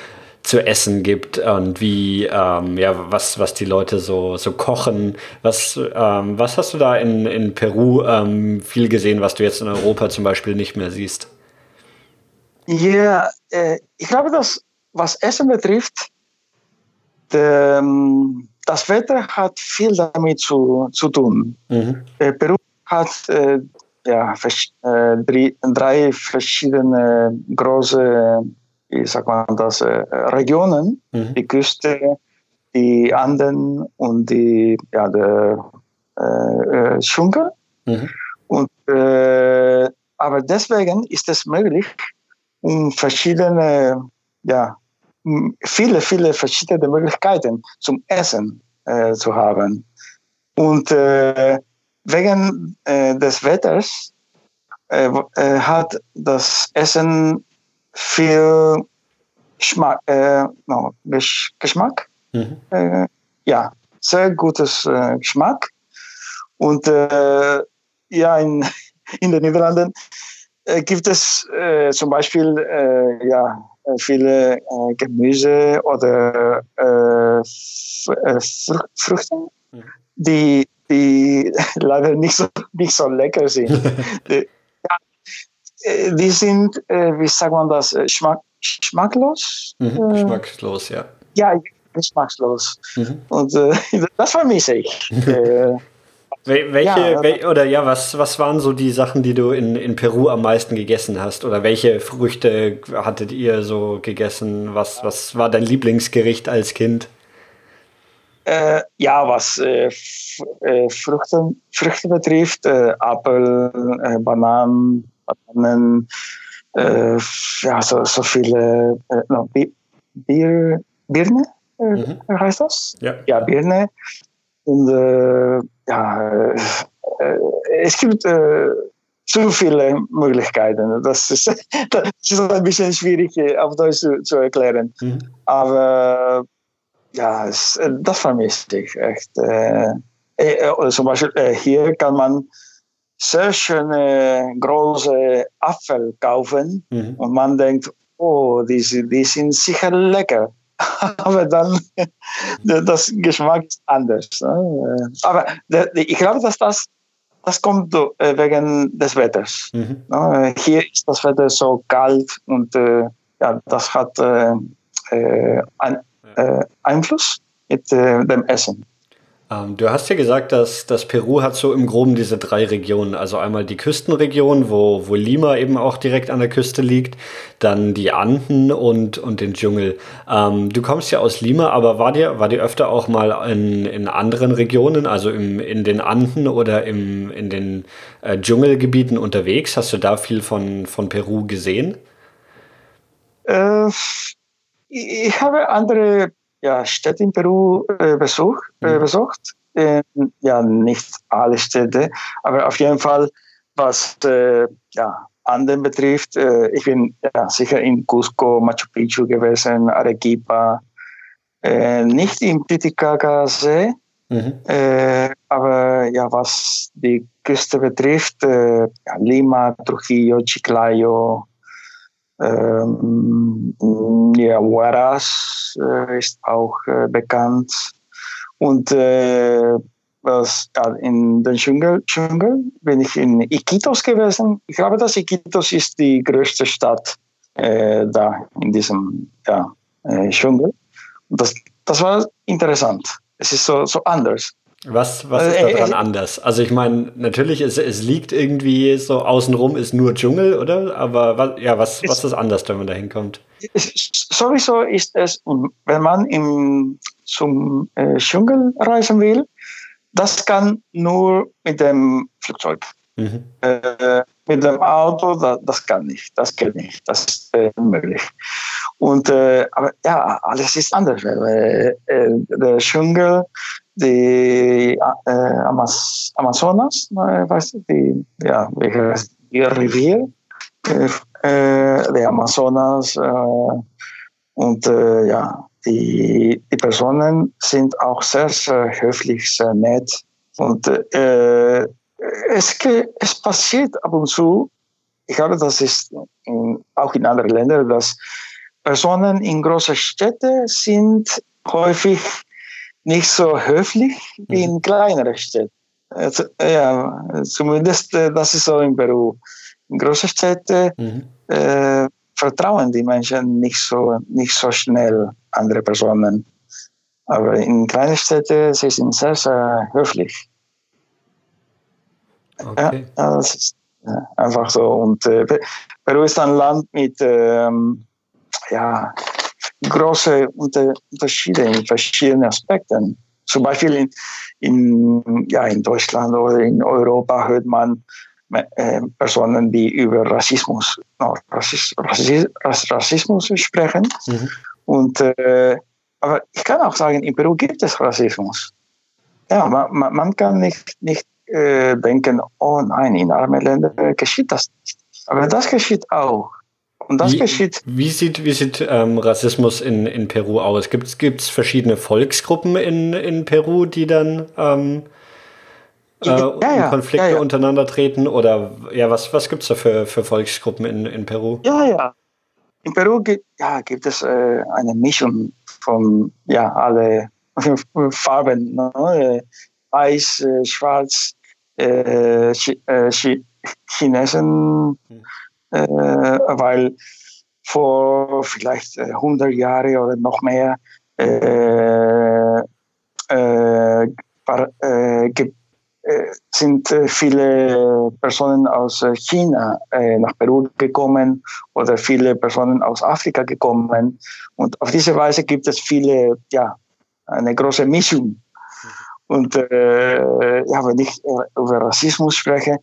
zu 0.42 0.66
essen 0.66 1.04
gibt 1.04 1.38
und 1.38 1.80
wie, 1.80 2.26
ähm, 2.26 2.76
ja, 2.76 3.12
was, 3.12 3.38
was 3.38 3.54
die 3.54 3.64
Leute 3.64 4.00
so, 4.00 4.36
so 4.36 4.52
kochen. 4.52 5.14
Was, 5.42 5.78
ähm, 5.94 6.38
was 6.38 6.58
hast 6.58 6.74
du 6.74 6.78
da 6.78 6.96
in, 6.96 7.26
in 7.26 7.54
Peru 7.54 8.02
ähm, 8.02 8.60
viel 8.60 8.88
gesehen, 8.88 9.20
was 9.20 9.34
du 9.34 9.44
jetzt 9.44 9.60
in 9.60 9.68
Europa 9.68 10.08
zum 10.08 10.24
Beispiel 10.24 10.56
nicht 10.56 10.76
mehr 10.76 10.90
siehst? 10.90 11.28
Ja, 12.72 13.28
äh, 13.50 13.78
ich 13.98 14.08
glaube, 14.08 14.30
dass 14.30 14.64
was 14.94 15.16
Essen 15.16 15.48
betrifft, 15.48 16.08
de, 17.32 17.78
ähm, 17.78 18.48
das 18.64 18.88
Wetter 18.88 19.26
hat 19.26 19.58
viel 19.58 19.94
damit 19.94 20.40
zu, 20.40 20.88
zu 20.92 21.08
tun. 21.08 21.56
Mhm. 21.68 22.02
Äh, 22.18 22.32
Peru 22.32 22.56
hat 22.86 23.28
äh, 23.28 23.58
ja, 24.06 24.34
drei, 24.82 25.54
drei, 25.60 26.12
verschiedene 26.12 27.38
große, 27.54 28.42
wie 28.88 29.06
sagt 29.06 29.26
man 29.26 29.56
das, 29.56 29.80
äh, 29.82 30.04
Regionen. 30.32 31.02
Mhm. 31.12 31.34
Die 31.34 31.46
Küste, 31.46 32.16
die 32.74 33.12
Anden 33.12 33.84
und 33.96 34.30
die 34.30 34.78
ja, 34.92 35.08
der 35.08 35.72
äh, 36.16 36.98
Dschungel. 37.00 37.50
Mhm. 37.84 38.08
Und, 38.48 38.68
aber 38.86 40.42
deswegen 40.42 41.04
ist 41.04 41.28
es 41.28 41.46
möglich, 41.46 41.86
um 42.62 42.90
verschiedene, 42.92 44.02
ja, 44.44 44.76
viele, 45.64 46.00
viele 46.00 46.32
verschiedene 46.32 46.88
Möglichkeiten 46.88 47.62
zum 47.80 48.02
Essen 48.08 48.60
äh, 48.86 49.12
zu 49.12 49.34
haben. 49.34 49.84
Und 50.56 50.90
äh, 50.90 51.58
wegen 52.04 52.76
äh, 52.84 53.16
des 53.16 53.44
Wetters 53.44 54.12
äh, 54.88 55.10
äh, 55.36 55.58
hat 55.58 55.96
das 56.14 56.68
Essen 56.74 57.44
viel 57.94 58.76
Geschmack, 59.58 60.00
äh, 60.06 60.44
no, 60.66 60.94
Geschmack. 61.04 62.08
Mhm. 62.32 62.56
ja, 63.44 63.70
sehr 64.00 64.30
gutes 64.30 64.88
Geschmack. 65.18 65.68
Und 66.56 66.86
ja, 66.86 68.38
in, 68.38 68.64
in 69.20 69.32
den 69.32 69.42
Niederlanden 69.42 69.92
äh, 70.64 70.82
gibt 70.82 71.06
es 71.08 71.48
äh, 71.56 71.90
zum 71.90 72.10
Beispiel 72.10 72.56
äh, 72.58 73.28
ja, 73.28 73.68
viele 73.98 74.58
äh, 74.58 74.94
Gemüse 74.96 75.80
oder 75.84 76.62
äh, 76.76 77.40
äh, 77.40 78.40
Früchte, 78.94 79.34
mhm. 79.72 79.84
die, 80.16 80.68
die 80.88 81.52
leider 81.76 82.14
nicht 82.14 82.36
so, 82.36 82.46
nicht 82.72 82.94
so 82.94 83.08
lecker 83.08 83.48
sind. 83.48 83.70
die, 84.28 84.48
ja, 84.88 86.14
die 86.14 86.30
sind, 86.30 86.76
wie 86.88 87.28
sagt 87.28 87.52
man 87.52 87.68
das, 87.68 87.96
schmack, 88.06 88.38
schmacklos? 88.60 89.74
Mhm, 89.80 90.10
geschmackslos, 90.10 90.88
ja. 90.90 91.04
Ja, 91.34 91.60
geschmackslos. 91.92 92.78
Mhm. 92.94 93.22
Und 93.30 93.52
das 94.16 94.30
vermisse 94.30 94.74
ich. 94.76 95.10
Wel 96.44 96.72
welche, 96.72 97.00
ja, 97.00 97.22
wel 97.22 97.48
oder 97.48 97.64
ja, 97.64 97.86
was, 97.86 98.18
was 98.18 98.38
waren 98.38 98.58
so 98.58 98.72
die 98.72 98.90
Sachen, 98.90 99.22
die 99.22 99.34
du 99.34 99.52
in, 99.52 99.76
in 99.76 99.94
Peru 99.94 100.28
am 100.28 100.42
meisten 100.42 100.74
gegessen 100.74 101.20
hast? 101.20 101.44
Oder 101.44 101.62
welche 101.62 102.00
Früchte 102.00 102.80
hattet 102.92 103.30
ihr 103.30 103.62
so 103.62 104.00
gegessen? 104.02 104.74
Was, 104.74 105.04
was 105.04 105.36
war 105.36 105.50
dein 105.50 105.62
Lieblingsgericht 105.62 106.48
als 106.48 106.74
Kind? 106.74 107.08
Äh, 108.44 108.80
ja, 108.98 109.28
was 109.28 109.58
äh, 109.58 109.88
äh, 110.62 110.88
Früchte, 110.90 111.52
Früchte 111.70 112.08
betrifft, 112.08 112.66
äh, 112.66 112.92
Apfel, 112.98 113.70
äh, 114.02 114.18
Bananen, 114.18 115.08
Bananen, 115.46 116.08
äh, 116.74 117.18
ja, 117.60 117.80
so, 117.80 118.04
so 118.04 118.22
viele, 118.24 118.98
no, 119.28 119.48
Bier, 120.14 120.80
Birne, 121.06 121.44
mhm. 121.78 122.20
heißt 122.28 122.60
das? 122.62 122.96
Ja, 123.00 123.14
ja 123.26 123.38
Birne. 123.40 123.88
Und 124.64 125.68
ja, 125.88 126.54
es 127.80 127.98
gibt 127.98 128.24
zu 129.26 129.50
viele 129.50 129.96
Möglichkeiten. 130.10 131.02
Das 131.02 131.30
ist, 131.30 131.46
das 131.90 132.10
ist 132.22 132.40
ein 132.40 132.62
bisschen 132.62 132.92
schwierig 132.92 133.36
auf 133.58 133.76
Deutsch 133.76 133.98
zu, 133.98 134.22
zu 134.22 134.36
erklären. 134.38 134.92
Mhm. 135.00 135.18
Aber 135.46 136.44
ja, 137.12 137.46
das, 137.46 137.78
das 138.00 138.18
vermisse 138.18 138.78
ich 138.78 138.96
echt. 138.96 139.30
Äh, 139.38 139.92
äh, 140.36 140.88
zum 140.90 141.06
Beispiel 141.06 141.32
äh, 141.34 141.54
hier 141.54 141.94
kann 141.96 142.14
man 142.14 142.48
sehr 143.18 143.52
schöne 143.52 144.54
große 144.58 145.46
Apfel 145.60 146.14
kaufen 146.20 146.84
mhm. 146.90 147.14
und 147.16 147.32
man 147.32 147.56
denkt, 147.56 147.90
oh, 148.16 148.62
die, 148.62 148.82
die 149.08 149.24
sind 149.24 149.54
sicher 149.54 149.90
lecker. 149.90 150.52
Aber 151.18 151.46
dann, 151.46 151.78
das 152.64 153.12
Geschmack 153.16 153.64
ist 153.64 153.82
anders. 153.86 154.28
Ne? 154.40 155.10
Aber 155.22 155.46
ich 155.94 156.16
glaube, 156.16 156.40
dass 156.40 156.58
das, 156.58 156.86
das 157.44 157.60
kommt 157.60 157.92
wegen 157.94 158.98
des 158.98 159.16
Wetters. 159.16 159.70
Mhm. 159.72 160.02
Ne? 160.08 160.54
Hier 160.58 160.82
ist 160.90 161.06
das 161.06 161.24
Wetter 161.24 161.48
so 161.50 161.82
kalt 161.88 162.38
und 162.46 162.74
ja, 162.74 163.60
das 163.66 163.92
hat 163.92 164.16
äh, 166.36 166.62
Einfluss 166.82 167.40
mit 167.68 167.92
äh, 167.92 168.24
dem 168.24 168.44
Essen. 168.46 168.84
Ähm, 169.52 169.76
du 169.76 169.90
hast 169.90 170.08
ja 170.08 170.16
gesagt, 170.16 170.52
dass, 170.52 170.86
dass 170.86 171.06
Peru 171.06 171.42
hat 171.42 171.56
so 171.56 171.72
im 171.72 171.86
Groben 171.86 172.14
diese 172.14 172.38
drei 172.38 172.64
Regionen. 172.64 173.14
Also 173.14 173.38
einmal 173.38 173.64
die 173.64 173.76
Küstenregion, 173.76 174.70
wo, 174.70 175.08
wo 175.08 175.14
Lima 175.14 175.56
eben 175.56 175.76
auch 175.76 175.96
direkt 175.96 176.30
an 176.30 176.38
der 176.38 176.48
Küste 176.48 176.80
liegt, 176.80 177.16
dann 177.58 177.94
die 177.94 178.12
Anden 178.12 178.72
und, 178.72 179.18
und 179.18 179.40
den 179.40 179.54
Dschungel. 179.54 179.98
Ähm, 180.30 180.70
du 180.70 180.80
kommst 180.82 181.10
ja 181.10 181.18
aus 181.18 181.40
Lima, 181.40 181.70
aber 181.70 181.98
war 181.98 182.12
dir, 182.12 182.38
war 182.38 182.48
dir 182.48 182.62
öfter 182.62 182.88
auch 182.88 183.08
mal 183.08 183.50
in, 183.50 183.84
in 183.86 184.08
anderen 184.08 184.52
Regionen, 184.52 185.06
also 185.06 185.30
im, 185.30 185.60
in 185.60 185.84
den 185.84 186.00
Anden 186.00 186.48
oder 186.48 186.84
im, 186.84 187.30
in 187.30 187.50
den 187.50 187.84
äh, 188.22 188.38
Dschungelgebieten 188.38 189.18
unterwegs? 189.18 189.76
Hast 189.76 189.92
du 189.92 189.98
da 189.98 190.16
viel 190.16 190.40
von, 190.40 190.86
von 190.86 191.08
Peru 191.08 191.46
gesehen? 191.46 191.98
Äh, 193.44 193.88
ich 194.88 195.40
habe 195.40 195.68
andere 195.68 196.32
ja, 196.62 196.84
Städte 196.86 197.24
in 197.24 197.32
Peru 197.32 197.84
äh, 197.98 198.16
besucht. 198.16 198.62
Äh, 198.80 198.94
mhm. 198.94 199.00
besucht. 199.00 199.54
Äh, 199.74 200.02
ja, 200.40 200.62
nicht 200.62 201.16
alle 201.30 201.58
Städte, 201.58 202.10
aber 202.42 202.66
auf 202.66 202.78
jeden 202.78 202.98
Fall, 202.98 203.30
was 203.74 204.18
äh, 204.24 204.68
ja, 204.94 205.26
Anden 205.44 205.82
betrifft, 205.82 206.36
äh, 206.36 206.68
ich 206.70 206.84
bin 206.84 207.14
ja, 207.34 207.48
sicher 207.48 207.80
in 207.80 208.06
Cusco, 208.06 208.60
Machu 208.60 208.86
Picchu 208.92 209.26
gewesen, 209.26 209.88
Arequipa, 209.88 210.80
äh, 211.62 212.04
nicht 212.04 212.42
im 212.42 212.66
Titicaca-See, 212.66 213.94
mhm. 214.28 214.60
aber 215.48 216.08
ja, 216.12 216.30
was 216.30 216.90
die 216.94 217.26
Küste 217.42 217.78
betrifft, 217.78 218.42
ja, 218.42 218.88
Lima, 219.20 219.74
Trujillo, 219.86 220.42
Chiclayo, 220.42 221.46
ähm, 222.40 223.74
ja, 224.36 224.58
Huaraz 224.58 225.76
äh, 225.80 226.18
ist 226.18 226.38
auch 226.42 226.76
äh, 226.86 227.08
bekannt. 227.08 227.72
Und 228.58 228.92
äh, 228.92 229.74
was, 230.22 230.70
in 231.00 231.42
den 231.42 231.56
Dschungel, 231.56 232.02
Dschungel 232.06 232.62
bin 232.82 233.00
ich 233.00 233.16
in 233.16 233.40
Iquitos 233.40 234.02
gewesen. 234.02 234.60
Ich 234.68 234.76
glaube, 234.76 234.96
dass 234.96 235.16
Iquitos 235.16 235.72
ist 235.72 235.98
die 235.98 236.22
größte 236.22 236.64
Stadt 236.64 237.16
äh, 237.54 238.06
da 238.08 238.46
in 238.60 238.72
diesem 238.72 239.30
ja, 239.46 239.66
äh, 240.04 240.28
Dschungel. 240.30 240.72
Und 241.28 241.40
das, 241.40 241.54
das 241.84 242.00
war 242.00 242.26
interessant. 242.46 243.18
Es 243.38 243.52
ist 243.52 243.66
so, 243.66 243.84
so 243.84 244.02
anders. 244.04 244.52
Was, 244.84 245.30
was 245.30 245.46
ist 245.46 245.62
daran 245.62 245.92
äh, 245.92 245.94
anders? 245.94 246.38
Also 246.40 246.62
ich 246.62 246.72
meine, 246.72 247.12
natürlich, 247.14 247.60
es, 247.60 247.78
es 247.78 248.02
liegt 248.02 248.32
irgendwie 248.32 248.98
so 248.98 249.20
außenrum 249.20 249.76
ist 249.76 249.94
nur 249.94 250.14
Dschungel, 250.14 250.58
oder? 250.58 250.96
Aber 250.96 251.38
was, 251.38 251.60
ja, 251.60 251.78
was, 251.78 252.02
was 252.08 252.24
ist 252.24 252.32
anders, 252.32 252.68
wenn 252.68 252.78
man 252.78 252.88
da 252.88 252.94
hinkommt? 252.94 253.40
Sowieso 253.76 254.80
ist 254.82 255.14
es, 255.14 255.40
wenn 255.44 256.02
man 256.02 256.26
im, 256.26 256.98
zum 257.24 257.90
äh, 257.94 258.16
Dschungel 258.16 258.72
reisen 258.80 259.20
will, 259.20 259.46
das 260.12 260.44
kann 260.44 260.82
nur 260.92 261.48
mit 261.62 261.78
dem 261.78 262.28
Flugzeug. 262.40 262.84
Mhm. 263.16 263.44
Äh, 263.60 264.22
mit 264.48 264.64
dem 264.64 264.82
Auto, 264.82 265.34
das, 265.34 265.58
das, 265.62 265.86
kann 265.86 266.06
nicht, 266.06 266.36
das 266.36 266.56
geht 266.56 266.74
nicht, 266.74 267.06
das 267.06 267.24
ist 267.26 267.54
äh, 267.54 267.70
unmöglich. 267.76 268.22
Und, 268.98 269.28
äh, 269.28 269.66
aber 269.72 269.92
ja, 270.04 270.40
alles 270.42 270.74
ist 270.76 270.92
anders. 270.94 271.22
Weil, 271.22 271.96
äh, 272.06 272.30
der 272.48 272.78
Dschungel 272.78 273.44
die 273.94 274.98
äh, 275.26 275.30
Amaz 275.30 276.32
Amazonas, 276.36 277.08
weißt 277.10 277.74
du, 277.74 277.84
die, 277.88 278.26
ja, 278.42 278.68
wie 278.76 278.92
heißt 278.92 279.32
die 279.50 279.62
Rivier, 279.62 280.28
äh, 280.88 281.08
der 281.42 282.28
Amazonas 282.28 283.16
äh, 283.16 283.20
und 284.54 284.86
ja, 284.86 285.66
die, 285.84 286.62
die 286.70 286.76
Personen 286.76 287.52
sind 287.58 287.98
auch 288.00 288.22
sehr, 288.22 288.48
sehr 288.48 288.90
höflich, 289.00 289.56
sehr 289.56 289.74
nett 289.74 290.10
und 290.58 290.86
äh, 291.14 291.86
es, 292.50 292.78
es 293.20 293.40
passiert 293.40 293.92
ab 294.04 294.12
und 294.12 294.28
zu, 294.28 294.70
ich 295.26 295.36
glaube, 295.36 295.56
das 295.56 295.80
ist 295.80 296.12
in, 296.44 296.84
auch 296.94 297.14
in 297.14 297.26
anderen 297.26 297.50
Ländern, 297.50 297.88
dass 297.88 298.16
Personen 298.84 299.42
in 299.42 299.62
großen 299.62 299.96
Städten 299.96 300.66
sind 300.66 301.42
häufig 301.70 302.20
nicht 303.04 303.28
so 303.28 303.58
höflich 303.58 304.16
wie 304.48 304.64
in 304.64 304.74
mhm. 304.74 304.82
kleineren 304.82 305.36
Städten. 305.36 305.72
Also, 306.10 306.44
ja, 306.60 307.42
zumindest 307.44 308.14
äh, 308.14 308.32
das 308.32 308.54
ist 308.54 308.64
so 308.64 308.80
in 308.80 308.94
Peru. 308.94 309.34
In 309.88 309.98
großen 309.98 310.28
Städten 310.28 310.90
mhm. 310.98 311.54
äh, 311.54 312.06
vertrauen 312.36 312.92
die 312.92 313.02
Menschen 313.02 313.60
nicht 313.60 313.78
so, 313.78 314.18
nicht 314.28 314.54
so 314.54 314.70
schnell 314.70 315.30
andere 315.52 315.82
Personen. 315.82 316.44
Aber 317.26 317.54
in 317.54 317.86
kleinen 317.86 318.16
Städten 318.16 318.74
sie 318.74 318.90
sind 318.90 319.14
sehr, 319.14 319.34
sehr 319.34 319.88
höflich. 319.92 320.48
Okay. 322.58 323.06
Ja, 323.16 323.36
das 323.36 323.54
ist 323.54 323.76
einfach 324.36 324.68
so. 324.70 324.82
Und 324.82 325.24
äh, 325.26 325.44
Peru 326.04 326.24
ist 326.24 326.38
ein 326.38 326.54
Land 326.56 326.86
mit 326.92 327.16
ähm, 327.20 328.04
ja, 328.70 329.14
große 329.88 330.48
Unterschiede 330.50 331.62
in 331.62 331.86
verschiedenen 331.86 332.44
Aspekten. 332.44 333.16
Zum 333.46 333.64
Beispiel 333.64 333.94
in, 333.94 334.10
in, 334.60 335.46
ja, 335.48 335.66
in 335.66 335.82
Deutschland 335.82 336.34
oder 336.34 336.60
in 336.60 336.82
Europa 336.82 337.48
hört 337.48 337.66
man 337.66 338.02
äh, 338.52 339.00
Personen, 339.18 339.72
die 339.72 339.90
über 339.90 340.30
Rassismus, 340.30 340.96
no, 341.18 341.34
Rassismus, 341.50 342.90
Rassismus 342.90 343.50
sprechen. 343.54 344.06
Mhm. 344.26 344.48
Und, 344.84 345.20
äh, 345.20 345.76
aber 346.20 346.42
ich 346.52 346.64
kann 346.64 346.80
auch 346.80 346.94
sagen, 346.94 347.22
in 347.22 347.34
Peru 347.34 347.54
gibt 347.54 347.82
es 347.82 347.98
Rassismus. 348.00 348.72
Ja, 349.50 349.66
man, 349.66 350.14
man 350.14 350.36
kann 350.36 350.60
nicht, 350.60 350.96
nicht 351.00 351.26
äh, 351.46 351.96
denken, 351.96 352.40
oh 352.58 352.80
nein, 352.80 353.14
in 353.16 353.32
armen 353.32 353.60
Ländern 353.60 354.16
geschieht 354.16 354.52
das 354.52 354.68
nicht. 354.80 354.98
Aber 355.26 355.46
das 355.46 355.68
geschieht 355.68 356.10
auch. 356.10 356.50
Und 357.08 357.18
das 357.18 357.32
wie, 357.32 357.38
geschieht. 357.38 357.80
Wie 357.84 358.10
sieht, 358.10 358.44
wie 358.44 358.52
sieht 358.52 358.86
ähm, 358.88 359.18
Rassismus 359.18 359.80
in, 359.80 360.06
in 360.06 360.28
Peru 360.28 360.60
aus? 360.60 360.90
Gibt 360.90 361.06
es 361.06 361.48
verschiedene 361.48 361.96
Volksgruppen 361.96 362.76
in, 362.76 363.12
in 363.12 363.44
Peru, 363.44 363.86
die 363.86 364.06
dann 364.06 364.46
ähm, 364.56 365.02
äh, 366.22 366.28
ja, 366.28 366.58
ja, 366.60 366.88
Konflikte 366.88 367.30
ja, 367.30 367.38
untereinander 367.38 367.86
treten? 367.86 368.28
Oder 368.28 368.72
ja, 368.92 369.10
was, 369.10 369.32
was 369.32 369.48
gibt 369.48 369.62
es 369.62 369.68
da 369.68 369.74
für, 369.74 370.06
für 370.06 370.24
Volksgruppen 370.24 370.86
in, 370.86 371.06
in 371.06 371.26
Peru? 371.26 371.60
Ja, 371.64 371.84
ja. 371.84 372.14
In 372.84 372.94
Peru 372.94 373.22
gibt, 373.22 373.44
ja, 373.58 373.80
gibt 373.80 374.06
es 374.06 374.22
äh, 374.22 374.64
eine 374.74 374.94
Mischung 374.94 375.52
von 375.64 376.32
ja, 376.46 376.72
alle 376.72 377.28
Farben. 378.10 378.74
Ne? 378.74 379.42
Weiß, 379.90 380.40
äh, 380.40 380.64
schwarz, 380.64 381.34
äh, 381.76 382.50
äh 382.50 383.10
Chinesen. 383.86 384.98
Hm 385.08 385.22
äh, 385.22 385.51
weil 385.72 386.94
vor 387.64 388.44
vielleicht 388.44 388.98
100 388.98 389.48
äh, 389.48 389.54
Jahren 389.54 389.96
oder 389.96 390.16
noch 390.16 390.42
mehr 390.42 390.76
äh, 391.16 392.60
äh, 393.30 394.06
äh, 396.04 396.24
sind 396.52 396.90
äh, 396.90 397.06
viele 397.06 398.10
Personen 398.20 398.66
aus 398.66 399.02
äh, 399.02 399.14
China 399.14 399.78
äh, 399.92 400.18
nach 400.18 400.36
Peru 400.36 400.68
gekommen 400.76 401.44
oder 401.74 401.96
viele 401.96 402.34
Personen 402.34 402.82
aus 402.82 403.04
Afrika 403.04 403.44
gekommen. 403.44 404.18
Und 404.56 404.80
auf 404.80 404.90
diese 404.90 405.14
Weise 405.14 405.44
gibt 405.44 405.68
es 405.68 405.78
viele, 405.78 406.36
ja, 406.50 406.74
eine 407.26 407.54
große 407.54 407.86
Mischung. 407.86 408.42
Und 409.28 409.54
äh, 409.54 410.64
ja, 410.66 410.84
wenn 410.84 410.98
ich 410.98 411.22
über 411.24 411.80
Rassismus 411.80 412.34
spreche, 412.34 412.78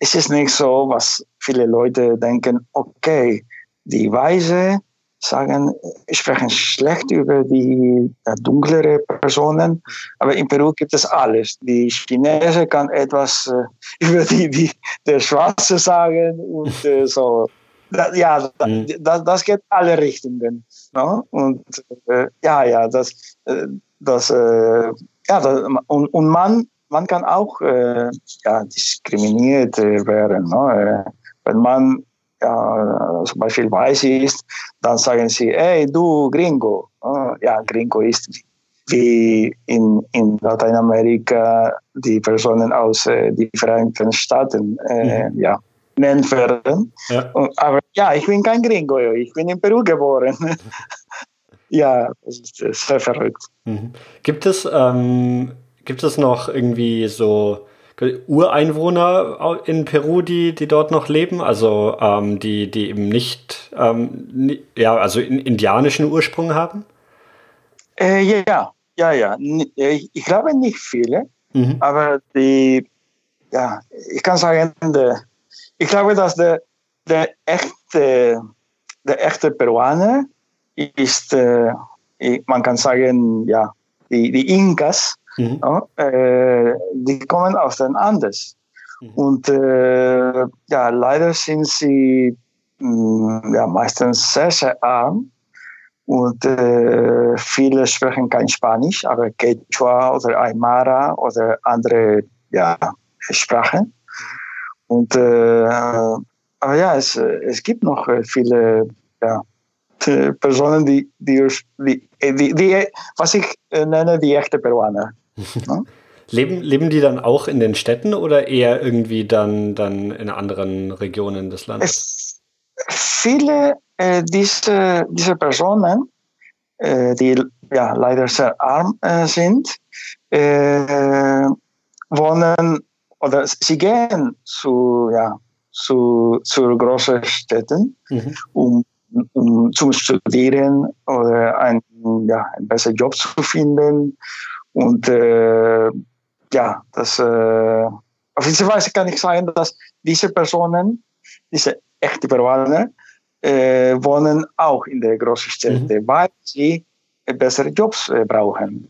ist 0.00 0.14
es 0.14 0.28
nicht 0.28 0.50
so, 0.50 0.88
was 0.88 1.24
viele 1.38 1.66
Leute 1.66 2.16
denken, 2.18 2.66
okay, 2.72 3.44
die 3.84 4.10
Weise 4.10 4.80
sagen, 5.22 5.74
sprechen 6.10 6.48
schlecht 6.48 7.10
über 7.10 7.44
die 7.44 8.10
ja, 8.26 8.34
dunklere 8.40 9.00
Personen, 9.00 9.82
aber 10.18 10.34
in 10.34 10.48
Peru 10.48 10.72
gibt 10.72 10.94
es 10.94 11.04
alles. 11.04 11.58
Die 11.60 11.90
Chinesen 11.90 12.68
kann 12.68 12.88
etwas 12.90 13.46
äh, 13.46 13.64
über 14.06 14.24
die, 14.24 14.48
die 14.50 14.70
der 15.06 15.20
Schwarze 15.20 15.78
sagen 15.78 16.40
und 16.40 16.84
äh, 16.84 17.06
so. 17.06 17.48
Ja, 18.14 18.48
das, 19.00 19.24
das 19.24 19.44
geht 19.44 19.60
alle 19.68 19.98
Richtungen. 19.98 20.64
No? 20.92 21.26
Und 21.30 21.64
äh, 22.06 22.28
ja, 22.42 22.62
ja, 22.62 22.86
das, 22.86 23.36
äh, 23.46 23.66
das, 23.98 24.30
äh, 24.30 24.92
ja, 25.28 25.38
und, 25.88 26.06
und 26.06 26.28
man, 26.28 26.68
man 26.90 27.06
kann 27.06 27.24
auch 27.24 27.60
äh, 27.60 28.10
ja, 28.44 28.64
diskriminiert 28.64 29.78
werden. 29.78 30.44
No? 30.44 31.04
wenn 31.44 31.56
man 31.56 32.04
ja, 32.42 33.22
zum 33.24 33.38
Beispiel 33.38 33.70
weiß 33.70 34.04
ist, 34.04 34.44
dann 34.82 34.98
sagen 34.98 35.28
sie, 35.28 35.50
hey, 35.52 35.90
du 35.90 36.30
Gringo. 36.30 36.88
Ja, 37.40 37.62
Gringo 37.66 38.00
ist 38.00 38.28
wie 38.88 39.54
in, 39.66 40.04
in 40.12 40.38
Lateinamerika 40.40 41.72
die 41.94 42.20
Personen 42.20 42.72
aus 42.72 43.06
äh, 43.06 43.30
differenten 43.32 44.10
Staaten 44.12 44.78
äh, 44.88 45.30
mhm. 45.30 45.40
ja, 45.40 45.58
nennen 45.96 46.28
werden. 46.30 46.92
Ja. 47.08 47.30
Aber 47.56 47.78
ja, 47.94 48.14
ich 48.14 48.26
bin 48.26 48.42
kein 48.42 48.62
Gringo, 48.62 48.98
ich 48.98 49.32
bin 49.34 49.48
in 49.48 49.60
Peru 49.60 49.84
geboren. 49.84 50.36
ja, 51.68 52.10
das 52.24 52.40
ist 52.58 52.86
sehr 52.86 53.00
verrückt. 53.00 53.44
Mhm. 53.64 53.92
Gibt 54.22 54.46
es, 54.46 54.68
ähm, 54.70 55.52
gibt 55.84 56.02
es 56.02 56.18
noch 56.18 56.48
irgendwie 56.48 57.08
so 57.08 57.66
Ureinwohner 58.26 59.60
in 59.66 59.84
Peru, 59.84 60.22
die, 60.22 60.54
die 60.54 60.66
dort 60.66 60.90
noch 60.90 61.08
leben, 61.08 61.42
also 61.42 61.98
ähm, 62.00 62.38
die, 62.38 62.70
die 62.70 62.88
eben 62.88 63.08
nicht, 63.08 63.70
ähm, 63.76 64.58
ja, 64.76 64.96
also 64.96 65.20
in, 65.20 65.38
indianischen 65.38 66.10
Ursprung 66.10 66.54
haben? 66.54 66.86
Äh, 67.98 68.22
ja, 68.22 68.72
ja, 68.96 69.12
ja. 69.12 69.36
Äh, 69.76 70.08
ich 70.12 70.24
glaube 70.24 70.56
nicht 70.56 70.78
viele, 70.78 71.28
mhm. 71.52 71.76
aber 71.80 72.20
die, 72.34 72.86
ja, 73.52 73.80
ich 74.14 74.22
kann 74.22 74.38
sagen, 74.38 74.72
der, 74.82 75.22
ich 75.76 75.88
glaube, 75.88 76.14
dass 76.14 76.36
der, 76.36 76.62
der 77.06 77.28
echte, 77.44 78.40
der 79.04 79.26
echte 79.26 79.50
Peruaner 79.50 80.24
ist, 80.74 81.34
äh, 81.34 81.70
man 82.46 82.62
kann 82.62 82.78
sagen, 82.78 83.46
ja, 83.46 83.72
die, 84.10 84.32
die 84.32 84.48
Inkas, 84.48 85.16
Mhm. 85.36 85.60
Äh, 85.96 86.74
die 86.94 87.18
kommen 87.20 87.56
aus 87.56 87.76
den 87.76 87.96
Andes. 87.96 88.56
Mhm. 89.00 89.10
Und 89.14 89.48
äh, 89.48 90.46
ja, 90.68 90.88
leider 90.90 91.32
sind 91.32 91.66
sie 91.66 92.36
mh, 92.78 93.42
mm, 93.44 93.54
ja, 93.54 93.66
meistens 93.66 94.32
sehr, 94.32 94.50
sehr 94.50 94.82
arm. 94.82 95.30
Und 96.06 96.44
äh, 96.44 97.36
viele 97.36 97.86
sprechen 97.86 98.28
kein 98.28 98.48
Spanisch, 98.48 99.04
aber 99.04 99.30
Quechua 99.30 100.16
oder 100.16 100.40
Aymara 100.40 101.14
oder 101.14 101.56
andere 101.62 102.22
ja, 102.50 102.76
Sprachen. 103.18 103.80
Mhm. 103.80 103.92
Und 104.88 105.16
äh, 105.16 105.68
aber 106.62 106.74
ja, 106.74 106.96
es, 106.96 107.16
es 107.16 107.62
gibt 107.62 107.84
noch 107.84 108.06
viele 108.24 108.88
ja, 109.22 109.42
Personen, 110.40 110.86
die, 110.86 111.10
die, 111.18 111.46
die, 111.78 112.08
die, 112.22 112.54
die, 112.54 112.86
was 113.16 113.34
ich 113.34 113.44
nenne, 113.70 114.18
die 114.18 114.34
echte 114.34 114.58
Peruaner. 114.58 115.12
Ja? 115.36 115.82
Leben, 116.32 116.60
leben 116.60 116.90
die 116.90 117.00
dann 117.00 117.18
auch 117.18 117.48
in 117.48 117.58
den 117.58 117.74
Städten 117.74 118.14
oder 118.14 118.46
eher 118.46 118.80
irgendwie 118.80 119.26
dann, 119.26 119.74
dann 119.74 120.12
in 120.12 120.30
anderen 120.30 120.92
Regionen 120.92 121.50
des 121.50 121.66
Landes? 121.66 121.90
Es, 121.90 122.40
viele 122.88 123.74
äh, 123.96 124.22
dieser 124.22 125.06
diese 125.10 125.34
Personen, 125.34 126.08
die 126.80 127.34
ja 127.70 127.92
leider 127.94 128.26
sehr 128.26 128.58
arm 128.58 128.98
sind, 129.26 129.76
wohnen 132.10 132.78
oder 133.20 133.46
sie 133.46 133.78
gehen 133.78 134.36
zu, 134.44 135.10
ja, 135.12 135.38
zu, 135.72 136.40
zu 136.42 136.76
großen 136.76 137.22
Städten, 137.24 137.96
mhm. 138.08 138.34
um 138.52 138.84
zum 139.72 139.92
Studieren 139.92 140.86
oder 141.06 141.58
einen, 141.58 141.82
ja, 142.28 142.44
einen 142.56 142.68
besseren 142.68 142.96
Job 142.96 143.14
zu 143.14 143.28
finden 143.42 144.16
und 144.72 145.08
äh, 145.08 145.90
ja, 146.52 146.82
das, 146.92 147.18
äh, 147.18 147.84
auf 148.34 148.44
diese 148.44 148.66
Weise 148.66 148.90
kann 148.90 149.08
ich 149.08 149.20
sagen, 149.20 149.50
dass 149.54 149.76
diese 150.02 150.28
Personen, 150.30 151.02
diese 151.50 151.80
echten 152.00 152.28
Peruaner, 152.28 152.88
äh, 153.42 153.96
wohnen 154.02 154.44
auch 154.56 154.86
in 154.86 155.00
der 155.00 155.16
großen 155.18 155.50
Städte, 155.50 156.00
mhm. 156.00 156.06
weil 156.06 156.28
sie 156.42 156.84
bessere 157.26 157.68
Jobs 157.68 158.08
äh, 158.08 158.24
brauchen. 158.24 158.88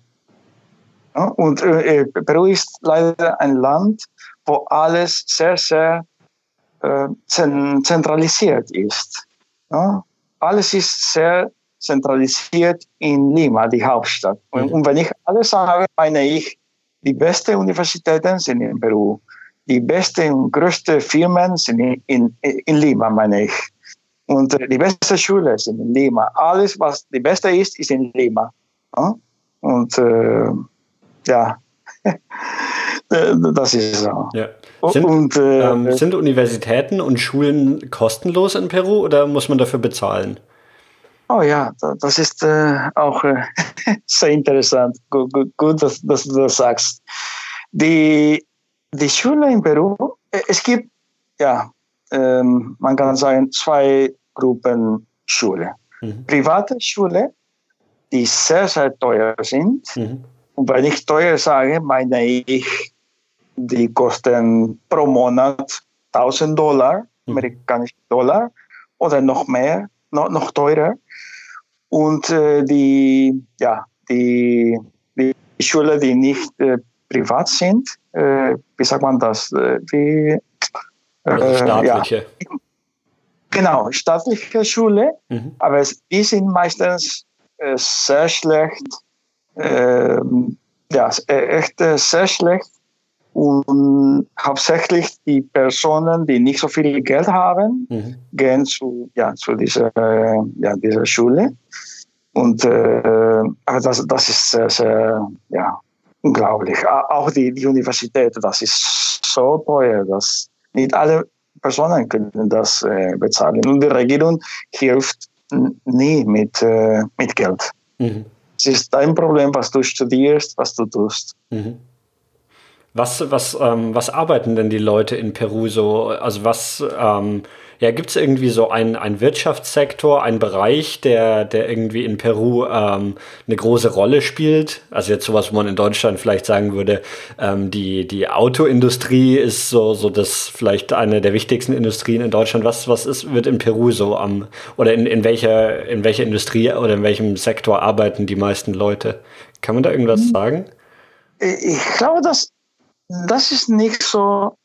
Ja, 1.15 1.25
und 1.25 1.63
äh, 1.63 2.05
Peru 2.07 2.47
ist 2.47 2.79
leider 2.83 3.41
ein 3.41 3.57
Land, 3.57 4.05
wo 4.47 4.65
alles 4.71 5.25
sehr, 5.27 5.57
sehr 5.57 6.05
äh, 6.83 7.09
zentralisiert 7.27 8.71
ist. 8.71 9.27
Ja, 9.71 10.05
alles 10.41 10.75
ist 10.75 11.13
sehr 11.13 11.51
zentralisiert 11.79 12.85
in 12.99 13.35
Lima, 13.35 13.67
die 13.69 13.85
Hauptstadt. 13.85 14.39
Und, 14.51 14.67
mhm. 14.67 14.73
und 14.73 14.87
wenn 14.87 14.99
ich 14.99 15.11
alles 15.25 15.51
sage, 15.51 15.87
meine 15.97 16.23
ich, 16.23 16.59
die 17.03 17.15
besten 17.15 17.57
Universitäten 17.57 18.39
sind 18.39 18.61
in 18.61 18.79
Peru. 18.79 19.19
Die 19.67 19.81
besten 19.81 20.33
und 20.33 20.53
größten 20.53 21.01
Firmen 21.01 21.57
sind 21.57 21.81
in, 21.81 22.03
in, 22.07 22.37
in 22.43 22.77
Lima, 22.77 23.09
meine 23.09 23.45
ich. 23.45 23.53
Und 24.27 24.57
die 24.71 24.79
besten 24.79 25.17
Schulen 25.17 25.57
sind 25.59 25.81
in 25.81 25.95
Lima. 25.95 26.31
Alles, 26.35 26.79
was 26.79 27.07
die 27.09 27.21
beste 27.21 27.51
ist, 27.51 27.79
ist 27.79 27.91
in 27.91 28.13
Lima. 28.13 28.53
Und 29.61 29.99
äh, 29.99 30.51
ja, 31.27 31.59
das 33.11 33.75
ist 33.75 34.03
so. 34.03 34.29
Ja. 34.35 34.49
Sind, 34.89 35.05
und, 35.05 35.37
äh, 35.37 35.71
ähm, 35.71 35.93
sind 35.93 36.15
Universitäten 36.15 37.01
und 37.01 37.19
Schulen 37.19 37.91
kostenlos 37.91 38.55
in 38.55 38.69
Peru 38.69 39.05
oder 39.05 39.27
muss 39.27 39.49
man 39.49 39.59
dafür 39.59 39.81
bezahlen? 39.81 40.39
Oh 41.29 41.43
ja, 41.43 41.73
das 42.01 42.19
ist 42.19 42.43
äh, 42.43 42.91
auch 42.95 43.23
äh, 43.25 43.43
sehr 44.07 44.31
interessant. 44.31 44.97
Gut, 45.11 45.33
gut, 45.33 45.57
gut 45.57 45.83
dass, 45.83 46.01
dass, 46.03 46.25
du 46.25 46.41
das 46.41 46.57
sagst. 46.57 47.03
Die, 47.73 48.45
die 48.93 49.09
Schule 49.09 49.53
in 49.53 49.63
Peru, 49.63 49.97
äh, 50.31 50.41
es 50.49 50.63
gibt, 50.63 50.89
ja, 51.39 51.71
ähm, 52.13 52.77
man 52.79 52.97
kann 52.97 53.17
sagen, 53.17 53.51
zwei 53.53 54.13
Gruppen 54.35 55.07
Schule. 55.27 55.73
Mhm. 56.01 56.27
Private 56.27 56.77
Schule, 56.81 57.33
die 58.13 58.27
sehr, 58.27 58.67
sehr 58.67 58.97
teuer 58.99 59.35
sind. 59.43 59.87
Mhm. 59.97 60.25
Und 60.55 60.69
wenn 60.69 60.85
ich 60.85 61.07
teuer 61.07 61.39
sage, 61.39 61.81
meine 61.81 62.25
ich, 62.25 62.90
die 63.67 63.93
kosten 63.93 64.81
pro 64.89 65.07
Monat 65.07 65.83
1000 66.13 66.59
Dollar, 66.59 67.07
mhm. 67.27 67.33
amerikanische 67.33 67.95
Dollar 68.09 68.51
oder 68.99 69.21
noch 69.21 69.47
mehr, 69.47 69.89
noch, 70.11 70.29
noch 70.31 70.51
teurer. 70.51 70.95
Und 71.89 72.31
äh, 72.31 72.63
die, 72.65 73.45
ja, 73.59 73.85
die, 74.09 74.79
die 75.17 75.35
Schulen, 75.61 76.01
die 76.01 76.15
nicht 76.15 76.51
äh, 76.59 76.79
privat 77.09 77.49
sind, 77.49 77.89
äh, 78.13 78.57
wie 78.77 78.85
sagt 78.85 79.03
man 79.03 79.19
das? 79.19 79.51
Äh, 79.53 79.81
wie, 79.91 80.39
äh, 81.25 81.57
staatliche. 81.57 82.17
Ja. 82.17 82.57
Genau, 83.51 83.91
staatliche 83.91 84.65
Schule, 84.65 85.13
mhm. 85.29 85.57
aber 85.59 85.83
die 86.13 86.23
sind 86.23 86.47
meistens 86.47 87.27
äh, 87.59 87.75
sehr 87.77 88.29
schlecht, 88.29 88.87
ähm, 89.57 90.57
ja, 90.93 91.11
echt 91.27 91.75
sehr 91.79 92.27
schlecht 92.29 92.71
und 93.33 94.27
hauptsächlich 94.41 95.17
die 95.27 95.43
Personen, 95.43 96.27
die 96.27 96.41
nicht 96.41 96.61
so 96.61 96.69
viel 96.69 97.01
Geld 97.01 97.29
haben, 97.29 97.87
mhm. 97.89 98.17
gehen 98.33 98.65
zu, 98.65 99.11
ja, 99.15 99.35
zu 99.35 99.55
dieser, 99.55 99.93
ja, 99.95 100.77
dieser 100.77 101.07
Schule. 101.07 101.53
Und 102.33 102.65
äh, 102.65 103.43
das, 103.67 104.07
das 104.07 104.29
ist 104.29 104.51
sehr, 104.51 104.71
sehr 104.71 105.29
ja, 105.49 105.79
unglaublich. 106.23 106.79
Auch 106.87 107.31
die, 107.31 107.53
die 107.53 107.67
Universität, 107.67 108.37
das 108.41 108.63
ist 108.63 109.21
so 109.25 109.59
teuer, 109.59 110.05
dass 110.05 110.49
nicht 110.73 110.95
alle 110.95 111.27
Personen 111.63 112.09
können 112.09 112.49
das 112.49 112.83
äh, 112.83 113.17
bezahlen. 113.17 113.65
Und 113.67 113.83
die 113.83 113.89
Regierung 113.89 114.41
hilft 114.75 115.29
nie 115.85 116.25
mit, 116.25 116.63
äh, 116.63 117.03
mit 117.19 117.35
Geld. 117.37 117.71
Mhm. 117.99 118.25
Es 118.57 118.67
ist 118.67 118.95
dein 118.95 119.15
Problem, 119.15 119.55
was 119.55 119.71
du 119.71 119.83
studierst, 119.83 120.57
was 120.59 120.75
du 120.75 120.85
tust. 120.87 121.35
Mhm. 121.51 121.79
Was, 122.93 123.31
was, 123.31 123.57
ähm, 123.61 123.95
was 123.95 124.11
arbeiten 124.11 124.57
denn 124.57 124.69
die 124.69 124.79
Leute 124.79 125.17
in 125.17 125.33
Peru 125.33 125.69
so? 125.69 126.09
Also 126.09 126.45
was, 126.45 126.85
ähm, 126.99 127.43
ja, 127.81 127.93
gibt 127.93 128.11
es 128.11 128.17
irgendwie 128.17 128.51
so 128.51 128.69
einen, 128.69 128.95
einen 128.95 129.21
Wirtschaftssektor, 129.21 130.23
einen 130.23 130.39
Bereich, 130.39 131.01
der, 131.01 131.47
der 131.47 131.71
irgendwie 131.71 132.05
in 132.05 132.19
Peru 132.19 132.67
ähm, 132.67 133.15
eine 133.47 133.57
große 133.57 133.95
Rolle 133.95 134.21
spielt? 134.21 134.83
Also 134.91 135.13
jetzt 135.13 135.25
sowas, 135.25 135.51
wo 135.51 135.57
man 135.57 135.67
in 135.67 135.77
Deutschland 135.77 136.21
vielleicht 136.21 136.45
sagen 136.45 136.75
würde, 136.75 137.01
ähm, 137.39 137.71
die, 137.71 138.07
die 138.07 138.29
Autoindustrie 138.29 139.37
ist 139.37 139.71
so, 139.71 139.95
so 139.95 140.11
das 140.11 140.49
vielleicht 140.49 140.93
eine 140.93 141.23
der 141.23 141.33
wichtigsten 141.33 141.73
Industrien 141.73 142.21
in 142.21 142.31
Deutschland. 142.31 142.67
Was, 142.67 142.87
was 142.87 143.07
ist, 143.07 143.33
wird 143.33 143.47
in 143.47 143.57
Peru 143.57 143.93
so 143.93 144.15
am, 144.15 144.49
oder 144.77 144.93
in, 144.93 145.07
in 145.07 145.25
welcher, 145.25 145.87
in 145.87 146.05
welcher 146.05 146.25
Industrie 146.25 146.71
oder 146.73 146.93
in 146.93 147.03
welchem 147.03 147.39
Sektor 147.39 147.81
arbeiten 147.81 148.27
die 148.27 148.37
meisten 148.37 148.75
Leute? 148.75 149.21
Kann 149.63 149.75
man 149.75 149.85
da 149.85 149.91
irgendwas 149.91 150.21
hm. 150.21 150.31
sagen? 150.33 150.65
Ich 151.39 151.97
glaube, 151.97 152.21
dass 152.21 152.51
das 153.27 153.51
ist 153.51 153.69
nicht 153.69 154.03
so. 154.03 154.57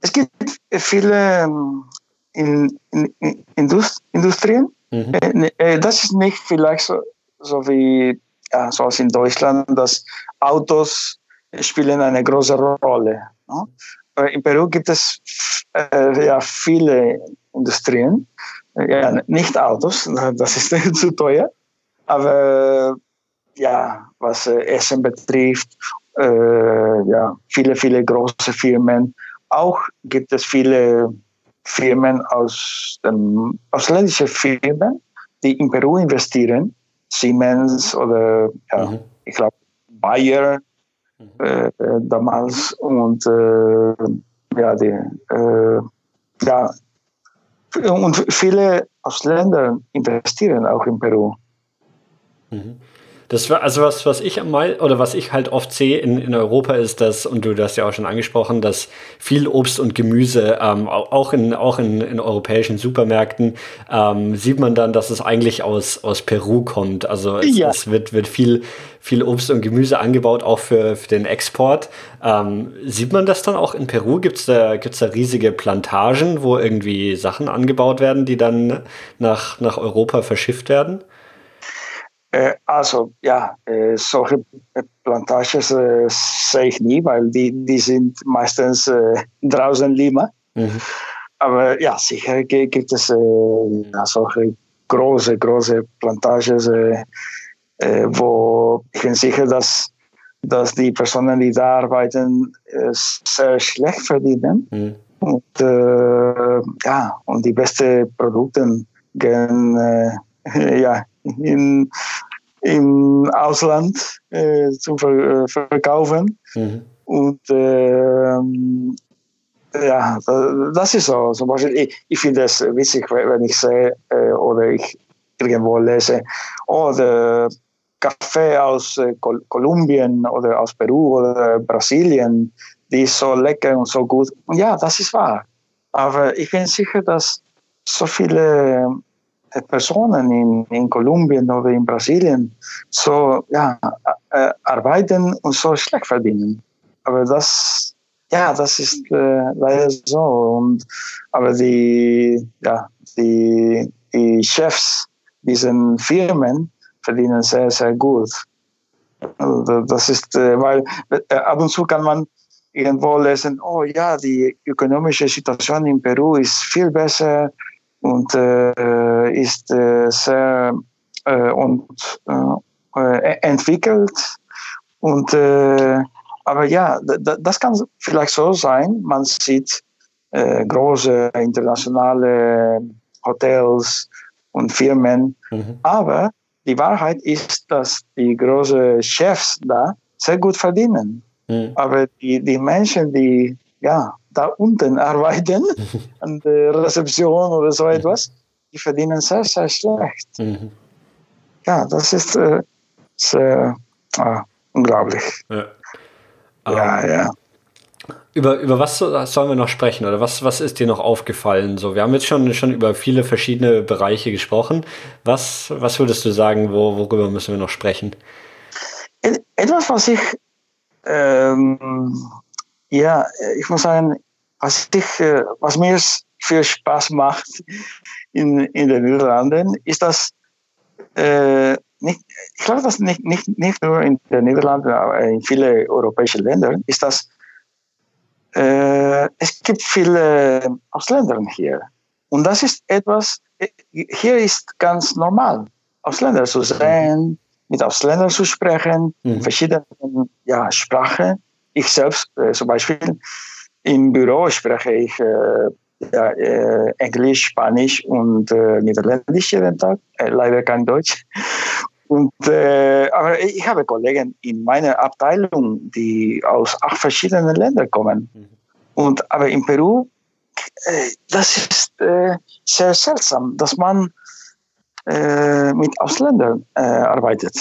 Es 0.00 0.12
gibt 0.12 0.30
viele 0.70 1.44
ähm, 1.44 1.84
in, 2.32 2.78
in, 2.90 3.14
in 3.20 3.44
Indust 3.56 4.02
Industrien. 4.12 4.68
Mhm. 4.90 5.14
Äh, 5.14 5.32
ne, 5.32 5.58
äh, 5.58 5.78
das 5.78 6.04
ist 6.04 6.12
nicht 6.12 6.36
vielleicht 6.36 6.84
so, 6.84 7.00
so 7.38 7.66
wie 7.66 8.20
ja, 8.52 8.70
so 8.70 8.84
als 8.84 9.00
in 9.00 9.08
Deutschland, 9.08 9.66
dass 9.78 10.04
Autos 10.40 11.18
spielen 11.60 12.00
eine 12.00 12.22
große 12.22 12.54
Rolle. 12.54 13.22
Ne? 13.48 14.28
In 14.32 14.42
Peru 14.42 14.68
gibt 14.68 14.90
es 14.90 15.18
äh, 15.72 16.26
ja, 16.26 16.38
viele 16.40 17.18
Industrien, 17.54 18.26
ja, 18.74 19.22
nicht 19.26 19.56
Autos, 19.58 20.08
das 20.34 20.56
ist 20.56 20.94
zu 20.96 21.10
teuer, 21.12 21.50
aber 22.06 22.96
ja, 23.56 24.06
was 24.18 24.46
Essen 24.46 25.02
betrifft 25.02 25.78
äh, 26.18 27.10
ja, 27.10 27.36
viele, 27.48 27.76
viele 27.76 28.04
große 28.04 28.52
Firmen. 28.52 29.14
Auch 29.48 29.78
gibt 30.04 30.32
es 30.32 30.44
viele 30.44 31.12
Firmen 31.64 32.20
aus 32.26 32.98
den 33.04 33.58
ausländischen 33.70 34.26
Firmen, 34.26 35.00
die 35.42 35.52
in 35.52 35.70
Peru 35.70 35.98
investieren. 35.98 36.74
Siemens 37.08 37.94
oder 37.94 38.48
ja, 38.70 38.86
mhm. 38.86 38.98
ich 39.26 39.34
glaube 39.34 39.54
Bayer 39.88 40.58
mhm. 41.18 41.44
äh, 41.46 41.70
damals 42.00 42.72
und 42.74 43.26
äh, 43.26 43.94
ja, 44.58 44.74
die, 44.74 44.98
äh, 45.30 45.80
ja, 46.42 46.70
und 47.90 48.24
viele 48.28 48.88
Ausländer 49.02 49.78
investieren 49.92 50.66
auch 50.66 50.86
in 50.86 50.98
Peru. 50.98 51.34
Mhm. 52.50 52.80
Das 53.32 53.48
war 53.48 53.62
also 53.62 53.80
was, 53.80 54.04
was 54.04 54.20
ich 54.20 54.44
mal 54.44 54.74
oder 54.78 54.98
was 54.98 55.14
ich 55.14 55.32
halt 55.32 55.50
oft 55.50 55.72
sehe 55.72 55.96
in, 55.96 56.18
in 56.18 56.34
Europa 56.34 56.74
ist, 56.74 57.00
dass, 57.00 57.24
und 57.24 57.46
du 57.46 57.56
hast 57.56 57.76
ja 57.76 57.88
auch 57.88 57.92
schon 57.94 58.04
angesprochen, 58.04 58.60
dass 58.60 58.88
viel 59.18 59.48
Obst 59.48 59.80
und 59.80 59.94
Gemüse, 59.94 60.58
ähm, 60.60 60.86
auch 60.86 61.32
in, 61.32 61.54
auch 61.54 61.78
in, 61.78 62.02
in 62.02 62.20
europäischen 62.20 62.76
Supermärkten, 62.76 63.54
ähm, 63.90 64.36
sieht 64.36 64.60
man 64.60 64.74
dann, 64.74 64.92
dass 64.92 65.08
es 65.08 65.22
eigentlich 65.22 65.62
aus, 65.62 66.04
aus 66.04 66.20
Peru 66.20 66.60
kommt. 66.60 67.08
Also 67.08 67.38
es, 67.38 67.56
ja. 67.56 67.70
es 67.70 67.90
wird, 67.90 68.12
wird 68.12 68.28
viel, 68.28 68.64
viel 69.00 69.22
Obst 69.22 69.50
und 69.50 69.62
Gemüse 69.62 69.98
angebaut, 69.98 70.42
auch 70.42 70.58
für, 70.58 70.94
für 70.94 71.08
den 71.08 71.24
Export. 71.24 71.88
Ähm, 72.22 72.74
sieht 72.84 73.14
man 73.14 73.24
das 73.24 73.42
dann 73.42 73.56
auch 73.56 73.74
in 73.74 73.86
Peru? 73.86 74.20
Gibt 74.20 74.36
es 74.36 74.44
da, 74.44 74.76
gibt's 74.76 74.98
da 74.98 75.06
riesige 75.06 75.52
Plantagen, 75.52 76.42
wo 76.42 76.58
irgendwie 76.58 77.16
Sachen 77.16 77.48
angebaut 77.48 77.98
werden, 77.98 78.26
die 78.26 78.36
dann 78.36 78.80
nach, 79.18 79.58
nach 79.58 79.78
Europa 79.78 80.20
verschifft 80.20 80.68
werden? 80.68 81.02
Äh, 82.32 82.54
also 82.64 83.12
ja, 83.22 83.54
äh, 83.66 83.94
solche 83.96 84.42
Plantages 85.04 85.70
äh, 85.70 86.06
sehe 86.08 86.68
ich 86.68 86.80
nie, 86.80 87.04
weil 87.04 87.30
die, 87.30 87.52
die 87.52 87.78
sind 87.78 88.18
meistens 88.24 88.88
äh, 88.88 89.22
draußen 89.42 89.92
Lima. 89.92 90.30
Mhm. 90.54 90.80
Aber 91.40 91.80
ja, 91.80 91.98
sicher 91.98 92.42
gibt 92.42 92.92
es 92.92 93.10
äh, 93.10 93.14
ja, 93.92 94.06
solche 94.06 94.56
große, 94.88 95.36
große 95.36 95.84
Plantages, 96.00 96.68
äh, 96.68 97.04
wo 98.06 98.82
ich 98.92 99.02
bin 99.02 99.14
sicher, 99.14 99.46
dass, 99.46 99.92
dass 100.40 100.74
die 100.74 100.92
Personen, 100.92 101.38
die 101.40 101.50
da 101.50 101.80
arbeiten, 101.80 102.54
sehr 102.92 103.60
schlecht 103.60 104.06
verdienen. 104.06 104.66
Mhm. 104.70 104.94
Und 105.20 105.44
ja, 106.84 107.16
und 107.26 107.44
die 107.44 107.52
besten 107.52 108.12
Produkte 108.16 108.84
gehen 109.14 109.76
ja, 110.54 111.04
in, 111.24 111.90
im 112.62 113.30
Ausland 113.34 114.20
äh, 114.30 114.70
zu 114.70 114.96
ver 114.96 115.44
äh, 115.44 115.48
verkaufen. 115.48 116.38
Mhm. 116.54 116.82
Und 117.04 117.40
ähm, 117.50 118.96
ja, 119.74 120.18
das 120.74 120.94
ist 120.94 121.06
so. 121.06 121.32
Zum 121.32 121.48
Beispiel, 121.48 121.76
ich, 121.76 122.04
ich 122.08 122.18
finde 122.18 122.42
es 122.42 122.60
witzig, 122.60 123.10
wenn 123.10 123.44
ich 123.44 123.58
sehe 123.58 123.96
äh, 124.10 124.32
oder 124.32 124.70
ich 124.70 124.98
irgendwo 125.40 125.78
lese, 125.78 126.22
oh, 126.66 126.92
der 126.96 127.48
Kaffee 128.00 128.58
aus 128.58 128.98
äh, 128.98 129.14
Kol 129.20 129.42
Kolumbien 129.48 130.26
oder 130.26 130.60
aus 130.60 130.74
Peru 130.74 131.18
oder 131.18 131.58
Brasilien, 131.60 132.52
die 132.90 133.02
ist 133.02 133.18
so 133.18 133.34
lecker 133.34 133.76
und 133.78 133.88
so 133.88 134.06
gut. 134.06 134.28
Und 134.46 134.56
ja, 134.58 134.76
das 134.76 135.00
ist 135.00 135.12
wahr. 135.12 135.44
Aber 135.92 136.36
ich 136.36 136.50
bin 136.50 136.66
sicher, 136.66 137.02
dass 137.02 137.42
so 137.88 138.06
viele 138.06 138.88
Personen 139.60 140.30
in, 140.30 140.64
in 140.70 140.88
Kolumbien 140.88 141.50
oder 141.50 141.70
in 141.70 141.84
Brasilien 141.84 142.54
so 142.90 143.44
ja, 143.50 143.78
äh, 144.30 144.50
arbeiten 144.64 145.34
und 145.42 145.54
so 145.54 145.76
schlecht 145.76 146.06
verdienen. 146.06 146.62
Aber 147.04 147.24
das, 147.24 147.94
ja, 148.30 148.54
das 148.54 148.78
ist 148.78 149.04
äh, 149.10 149.52
leider 149.54 149.90
so. 149.90 150.20
Und, 150.58 150.84
aber 151.32 151.52
die, 151.52 152.46
ja, 152.60 152.86
die, 153.16 153.92
die 154.12 154.42
Chefs 154.42 155.06
dieser 155.42 155.74
Firmen 155.98 156.70
verdienen 157.02 157.42
sehr, 157.42 157.70
sehr 157.70 157.94
gut. 157.94 158.30
Also 159.38 159.82
das 159.82 160.08
ist, 160.08 160.34
äh, 160.36 160.58
weil 160.58 160.82
äh, 161.10 161.34
ab 161.34 161.60
und 161.60 161.68
zu 161.68 161.84
kann 161.84 162.02
man 162.02 162.26
irgendwo 162.72 163.18
lesen, 163.18 163.60
oh 163.60 163.84
ja, 163.84 164.16
die 164.16 164.56
ökonomische 164.66 165.28
Situation 165.28 165.86
in 165.86 166.00
Peru 166.00 166.36
ist 166.36 166.62
viel 166.64 166.90
besser 166.90 167.52
und 168.02 168.34
äh, 168.34 169.32
ist 169.32 169.70
äh, 169.70 170.10
sehr 170.10 170.74
äh, 171.24 171.50
und, 171.50 172.20
äh, 172.94 173.38
entwickelt. 173.42 174.36
Und, 175.00 175.32
äh, 175.32 176.02
aber 176.44 176.64
ja, 176.64 177.00
das 177.40 177.58
kann 177.58 177.80
vielleicht 177.98 178.32
so 178.32 178.52
sein. 178.52 179.00
Man 179.02 179.24
sieht 179.24 179.82
äh, 180.32 180.64
große 180.66 181.30
internationale 181.34 182.80
Hotels 183.24 184.08
und 184.52 184.72
Firmen. 184.72 185.36
Mhm. 185.50 185.78
Aber 185.82 186.30
die 186.66 186.78
Wahrheit 186.78 187.22
ist, 187.22 187.70
dass 187.70 188.00
die 188.16 188.36
großen 188.36 189.02
Chefs 189.02 189.58
da 189.64 189.94
sehr 190.18 190.38
gut 190.38 190.56
verdienen. 190.56 191.22
Mhm. 191.48 191.72
Aber 191.76 192.06
die, 192.20 192.42
die 192.42 192.58
Menschen, 192.58 193.12
die 193.12 193.56
ja, 193.80 194.14
da 194.32 194.46
unten 194.46 194.98
arbeiten, 194.98 195.64
an 196.20 196.40
der 196.40 196.74
Rezeption 196.74 197.52
oder 197.52 197.72
so 197.72 197.86
etwas, 197.88 198.30
die 198.72 198.78
verdienen 198.78 199.20
sehr, 199.20 199.44
sehr 199.44 199.68
schlecht. 199.68 200.28
Mhm. 200.38 200.70
Ja, 201.66 201.86
das 201.86 202.12
ist 202.12 202.36
äh, 202.36 202.60
sehr 203.16 203.76
äh, 204.18 204.40
unglaublich. 204.72 205.22
Ja, 205.48 205.66
ja. 206.66 207.00
Um, 207.00 207.08
ja. 207.08 207.30
Über, 208.34 208.60
über 208.60 208.78
was 208.78 208.98
sollen 208.98 209.48
wir 209.48 209.54
noch 209.54 209.68
sprechen 209.68 210.06
oder 210.06 210.18
was, 210.18 210.42
was 210.42 210.60
ist 210.62 210.78
dir 210.80 210.86
noch 210.86 211.00
aufgefallen? 211.00 211.76
So, 211.76 211.94
wir 211.94 212.02
haben 212.02 212.14
jetzt 212.14 212.26
schon, 212.26 212.52
schon 212.54 212.72
über 212.72 212.94
viele 212.94 213.24
verschiedene 213.24 213.82
Bereiche 213.82 214.32
gesprochen. 214.32 214.86
Was, 215.24 215.70
was 215.70 215.98
würdest 215.98 216.24
du 216.24 216.30
sagen, 216.30 216.72
wo, 216.72 216.96
worüber 216.96 217.28
müssen 217.30 217.52
wir 217.52 217.58
noch 217.58 217.68
sprechen? 217.68 218.16
Etwas, 219.56 219.90
was 219.90 220.08
ich 220.08 220.20
ähm, 221.04 221.78
ja, 222.92 223.26
ich 223.58 223.68
muss 223.70 223.82
sagen, 223.82 224.16
was, 224.60 224.88
ich, 224.94 225.20
äh, 225.20 225.44
was 225.60 225.78
mir 225.78 225.98
viel 226.38 226.62
Spaß 226.62 227.10
macht 227.10 227.48
in, 228.32 228.60
in 228.60 228.88
den 228.88 229.04
Niederlanden, 229.04 229.74
ist, 229.84 230.02
dass 230.02 230.30
äh, 231.14 231.72
nicht, 232.00 232.20
ich 232.58 232.64
glaube, 232.64 232.82
dass 232.82 232.98
nicht, 232.98 233.24
nicht, 233.24 233.48
nicht 233.58 233.82
nur 233.82 234.02
in 234.02 234.20
den 234.30 234.44
Niederlanden, 234.44 234.90
aber 234.90 235.20
in 235.20 235.40
vielen 235.40 235.88
europäischen 235.88 236.44
Ländern, 236.44 236.82
ist, 236.86 237.02
dass 237.02 237.28
äh, 238.54 239.28
es 239.38 239.60
gibt 239.62 239.82
viele 239.82 240.76
Ausländer 240.90 241.40
hier. 241.54 241.80
Und 242.28 242.44
das 242.44 242.62
ist 242.62 242.82
etwas, 242.88 243.40
äh, 243.58 243.68
hier 243.90 244.36
ist 244.36 244.78
ganz 244.78 245.16
normal, 245.16 245.64
Ausländer 246.02 246.44
zu 246.44 246.62
sehen, 246.62 247.38
mit 247.68 247.82
Ausländern 247.82 248.28
zu 248.28 248.44
sprechen, 248.44 249.14
mhm. 249.22 249.40
verschiedenen 249.40 250.28
ja, 250.44 250.70
Sprachen 250.70 251.42
ich 251.74 251.88
selbst 251.88 252.26
äh, 252.36 252.52
zum 252.52 252.68
Beispiel 252.68 252.98
im 253.84 254.12
Büro 254.12 254.48
spreche 254.50 254.92
ich 254.92 255.18
äh, 255.18 255.68
ja, 256.12 256.30
äh, 256.32 256.92
Englisch, 256.98 257.46
Spanisch 257.46 258.04
und 258.04 258.50
äh, 258.50 258.80
Niederländisch 258.80 259.52
jeden 259.52 259.78
Tag, 259.78 259.98
leider 260.18 260.62
kein 260.62 260.84
Deutsch. 260.84 261.24
Und, 262.08 262.30
aber 262.46 263.40
ich 263.40 263.66
habe 263.66 263.86
Kollegen 263.86 264.34
in 264.42 264.64
meiner 264.64 264.98
Abteilung, 264.98 265.80
die 265.92 266.42
aus 266.44 266.76
acht 266.82 266.98
verschiedenen 266.98 267.56
Ländern 267.56 267.90
kommen. 267.90 268.28
Mhm. 268.34 268.48
Und, 268.94 269.32
aber 269.32 269.48
in 269.48 269.64
Peru, 269.64 270.06
das 271.30 271.56
ist 271.56 271.94
sehr 272.66 272.92
seltsam, 272.92 273.56
dass 273.56 273.78
man 273.78 274.12
mit 275.06 276.00
Ausländern 276.00 276.66
arbeitet. 276.74 277.56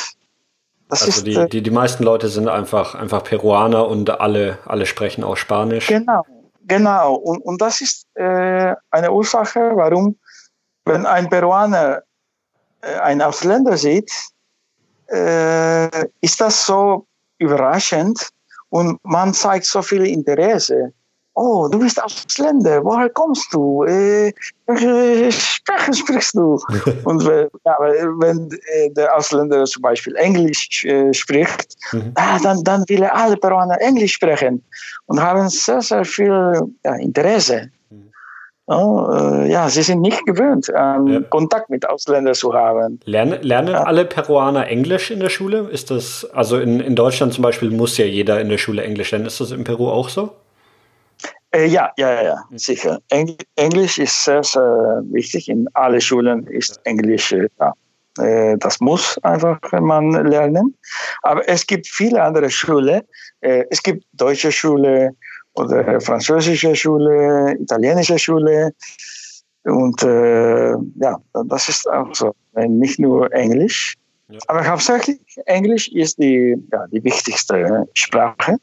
Das 0.91 1.03
also 1.03 1.17
ist, 1.17 1.27
die, 1.27 1.35
äh, 1.35 1.47
die, 1.47 1.63
die 1.63 1.71
meisten 1.71 2.03
Leute 2.03 2.27
sind 2.27 2.47
einfach, 2.47 2.93
einfach 2.95 3.23
Peruaner 3.23 3.87
und 3.87 4.09
alle, 4.09 4.59
alle 4.65 4.85
sprechen 4.85 5.23
auch 5.23 5.37
Spanisch. 5.37 5.87
Genau, 5.87 6.23
genau. 6.67 7.15
Und, 7.15 7.41
und 7.41 7.61
das 7.61 7.81
ist 7.81 8.05
eine 8.15 9.11
Ursache, 9.11 9.71
warum, 9.73 10.19
wenn 10.85 11.05
ein 11.05 11.29
Peruaner 11.29 12.03
einen 12.81 13.21
Ausländer 13.21 13.77
sieht, 13.77 14.11
äh, 15.07 16.07
ist 16.21 16.41
das 16.41 16.65
so 16.65 17.05
überraschend 17.37 18.29
und 18.69 18.99
man 19.03 19.33
zeigt 19.33 19.65
so 19.65 19.81
viel 19.81 20.05
Interesse. 20.05 20.93
Oh, 21.43 21.67
du 21.67 21.79
bist 21.79 21.99
Ausländer, 22.03 22.83
woher 22.85 23.09
kommst 23.09 23.51
du? 23.51 23.83
Äh, 23.85 24.31
Sprachen 25.31 25.91
sprichst 25.91 26.35
du? 26.35 26.61
und 27.03 27.23
ja, 27.23 27.77
wenn 27.79 28.47
äh, 28.51 28.91
der 28.91 29.15
Ausländer 29.15 29.65
zum 29.65 29.81
Beispiel 29.81 30.15
Englisch 30.17 30.85
äh, 30.85 31.11
spricht, 31.11 31.77
mhm. 31.93 32.11
ah, 32.13 32.37
dann, 32.43 32.63
dann 32.63 32.83
will 32.87 33.03
alle 33.05 33.37
Peruaner 33.37 33.81
Englisch 33.81 34.13
sprechen 34.13 34.63
und 35.07 35.19
haben 35.19 35.49
sehr, 35.49 35.81
sehr 35.81 36.05
viel 36.05 36.61
ja, 36.85 36.95
Interesse. 36.97 37.71
Oh, 38.67 39.43
ja, 39.47 39.67
sie 39.67 39.81
sind 39.81 40.01
nicht 40.01 40.23
gewöhnt, 40.27 40.71
ähm, 40.73 41.07
ja. 41.07 41.19
Kontakt 41.21 41.71
mit 41.71 41.89
Ausländern 41.89 42.35
zu 42.35 42.53
haben. 42.53 42.99
Lernen, 43.05 43.41
lernen 43.41 43.69
ja. 43.69 43.83
alle 43.83 44.05
Peruaner 44.05 44.67
Englisch 44.67 45.09
in 45.09 45.19
der 45.19 45.29
Schule? 45.29 45.67
Ist 45.71 45.89
das, 45.89 46.29
also 46.33 46.59
in, 46.59 46.79
in 46.79 46.95
Deutschland 46.95 47.33
zum 47.33 47.41
Beispiel 47.41 47.71
muss 47.71 47.97
ja 47.97 48.05
jeder 48.05 48.39
in 48.39 48.47
der 48.47 48.59
Schule 48.59 48.83
Englisch 48.83 49.09
lernen. 49.09 49.25
Ist 49.25 49.41
das 49.41 49.49
in 49.49 49.63
Peru 49.63 49.89
auch 49.89 50.07
so? 50.07 50.35
Äh, 51.53 51.67
ja, 51.67 51.91
ja, 51.97 52.23
ja, 52.23 52.49
hm. 52.49 52.57
sicher. 52.57 52.99
Eng 53.09 53.35
Englisch 53.55 53.99
ist 53.99 54.23
sehr, 54.23 54.43
sehr 54.43 55.01
wichtig. 55.11 55.49
In 55.49 55.67
allen 55.73 56.01
Schulen 56.01 56.47
ist 56.47 56.79
Englisch 56.85 57.31
äh, 57.33 57.47
ja. 57.59 57.73
Äh, 58.19 58.57
das 58.57 58.79
muss 58.79 59.17
einfach 59.23 59.59
man 59.71 60.11
lernen. 60.11 60.77
Aber 61.23 61.47
es 61.47 61.65
gibt 61.65 61.87
viele 61.87 62.21
andere 62.21 62.49
Schulen. 62.49 63.01
Es 63.43 63.81
gibt 63.81 64.05
deutsche 64.13 64.51
Schulen, 64.51 65.17
oder 65.53 65.99
französische 66.01 66.75
Schule, 66.75 67.55
italienische 67.59 68.17
Schule. 68.17 68.73
Und 69.63 70.01
äh, 70.03 70.71
ja, 70.71 71.17
das 71.45 71.69
ist 71.69 71.89
auch 71.89 72.13
so. 72.13 72.33
Nicht 72.53 72.99
nur 72.99 73.31
Englisch. 73.33 73.95
Ja. 74.29 74.39
Aber 74.47 74.65
hauptsächlich 74.65 75.19
Englisch 75.45 75.87
ist 75.89 76.17
die, 76.17 76.55
ja, 76.71 76.85
die 76.87 77.03
wichtigste 77.03 77.87
Sprache. 77.93 78.57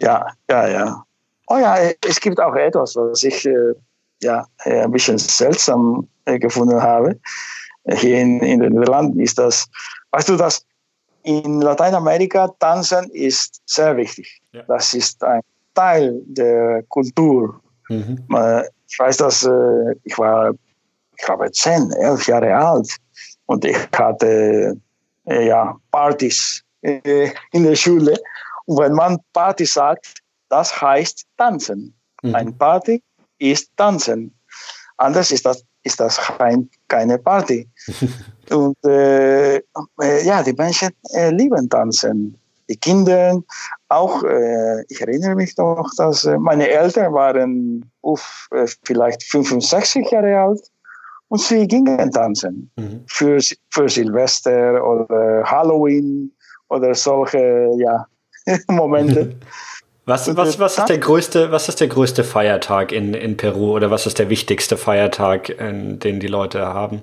Ja, 0.00 0.26
ja, 0.48 0.68
ja. 0.68 1.04
Oh 1.50 1.58
ja, 1.58 1.76
es 2.06 2.20
gibt 2.20 2.40
auch 2.40 2.54
etwas, 2.54 2.94
was 2.94 3.24
ich 3.24 3.44
äh, 3.44 3.74
ja, 4.22 4.46
ein 4.58 4.92
bisschen 4.92 5.18
seltsam 5.18 6.08
äh, 6.24 6.38
gefunden 6.38 6.80
habe. 6.80 7.18
Hier 7.96 8.20
in, 8.20 8.38
in 8.40 8.60
den 8.60 8.72
Niederlanden 8.74 9.18
ist 9.18 9.36
das, 9.36 9.66
weißt 10.12 10.28
du, 10.28 10.36
dass 10.36 10.64
in 11.24 11.60
Lateinamerika 11.60 12.48
tanzen 12.60 13.10
ist 13.10 13.60
sehr 13.66 13.96
wichtig. 13.96 14.40
Ja. 14.52 14.62
Das 14.68 14.94
ist 14.94 15.24
ein 15.24 15.40
Teil 15.74 16.22
der 16.26 16.84
Kultur. 16.84 17.60
Mhm. 17.88 18.24
Ich 18.88 18.98
weiß, 18.98 19.16
dass 19.16 19.44
äh, 19.44 19.94
ich 20.04 20.16
war, 20.18 20.52
ich 21.16 21.24
glaube, 21.24 21.50
zehn, 21.50 21.90
elf 22.00 22.28
Jahre 22.28 22.54
alt 22.54 22.96
und 23.46 23.64
ich 23.64 23.76
hatte 23.96 24.76
äh, 25.26 25.48
ja, 25.48 25.76
Partys 25.90 26.62
äh, 26.82 27.30
in 27.50 27.64
der 27.64 27.74
Schule. 27.74 28.16
Und 28.66 28.78
wenn 28.78 28.92
man 28.92 29.18
Party 29.32 29.66
sagt, 29.66 30.19
das 30.50 30.80
heißt 30.80 31.24
tanzen. 31.36 31.94
Mhm. 32.22 32.34
Ein 32.34 32.58
Party 32.58 33.02
ist 33.38 33.70
tanzen. 33.76 34.34
Anders 34.98 35.30
ist 35.30 35.46
das, 35.46 35.64
ist 35.82 35.98
das 35.98 36.18
kein, 36.18 36.68
keine 36.88 37.18
Party. 37.18 37.68
und 38.50 38.76
äh, 38.84 39.56
äh, 39.56 40.24
ja, 40.24 40.42
die 40.42 40.52
Menschen 40.52 40.90
äh, 41.14 41.30
lieben 41.30 41.68
tanzen 41.70 42.36
die 42.70 42.76
Kinder. 42.76 43.42
Auch, 43.88 44.22
äh, 44.22 44.82
ich 44.88 45.00
erinnere 45.00 45.34
mich 45.34 45.56
noch, 45.56 45.90
dass 45.96 46.24
äh, 46.24 46.38
meine 46.38 46.68
Eltern 46.68 47.12
waren 47.12 47.90
uff, 48.02 48.48
vielleicht 48.84 49.24
65 49.24 50.10
Jahre 50.10 50.38
alt 50.38 50.70
und 51.28 51.40
sie 51.40 51.66
gingen 51.66 52.10
tanzen 52.12 52.70
mhm. 52.76 53.04
für, 53.08 53.40
für 53.70 53.88
Silvester 53.88 54.84
oder 54.86 55.44
Halloween 55.44 56.32
oder 56.68 56.94
solche 56.94 57.70
ja, 57.76 58.06
Momente. 58.68 59.36
Was, 60.10 60.36
was, 60.36 60.58
was, 60.58 60.76
ist 60.76 60.88
der 60.88 60.98
größte, 60.98 61.52
was 61.52 61.68
ist 61.68 61.80
der 61.80 61.86
größte 61.86 62.24
Feiertag 62.24 62.90
in, 62.90 63.14
in 63.14 63.36
Peru 63.36 63.76
oder 63.76 63.92
was 63.92 64.06
ist 64.06 64.18
der 64.18 64.28
wichtigste 64.28 64.76
Feiertag, 64.76 65.56
den 65.56 66.18
die 66.18 66.26
Leute 66.26 66.66
haben? 66.66 67.02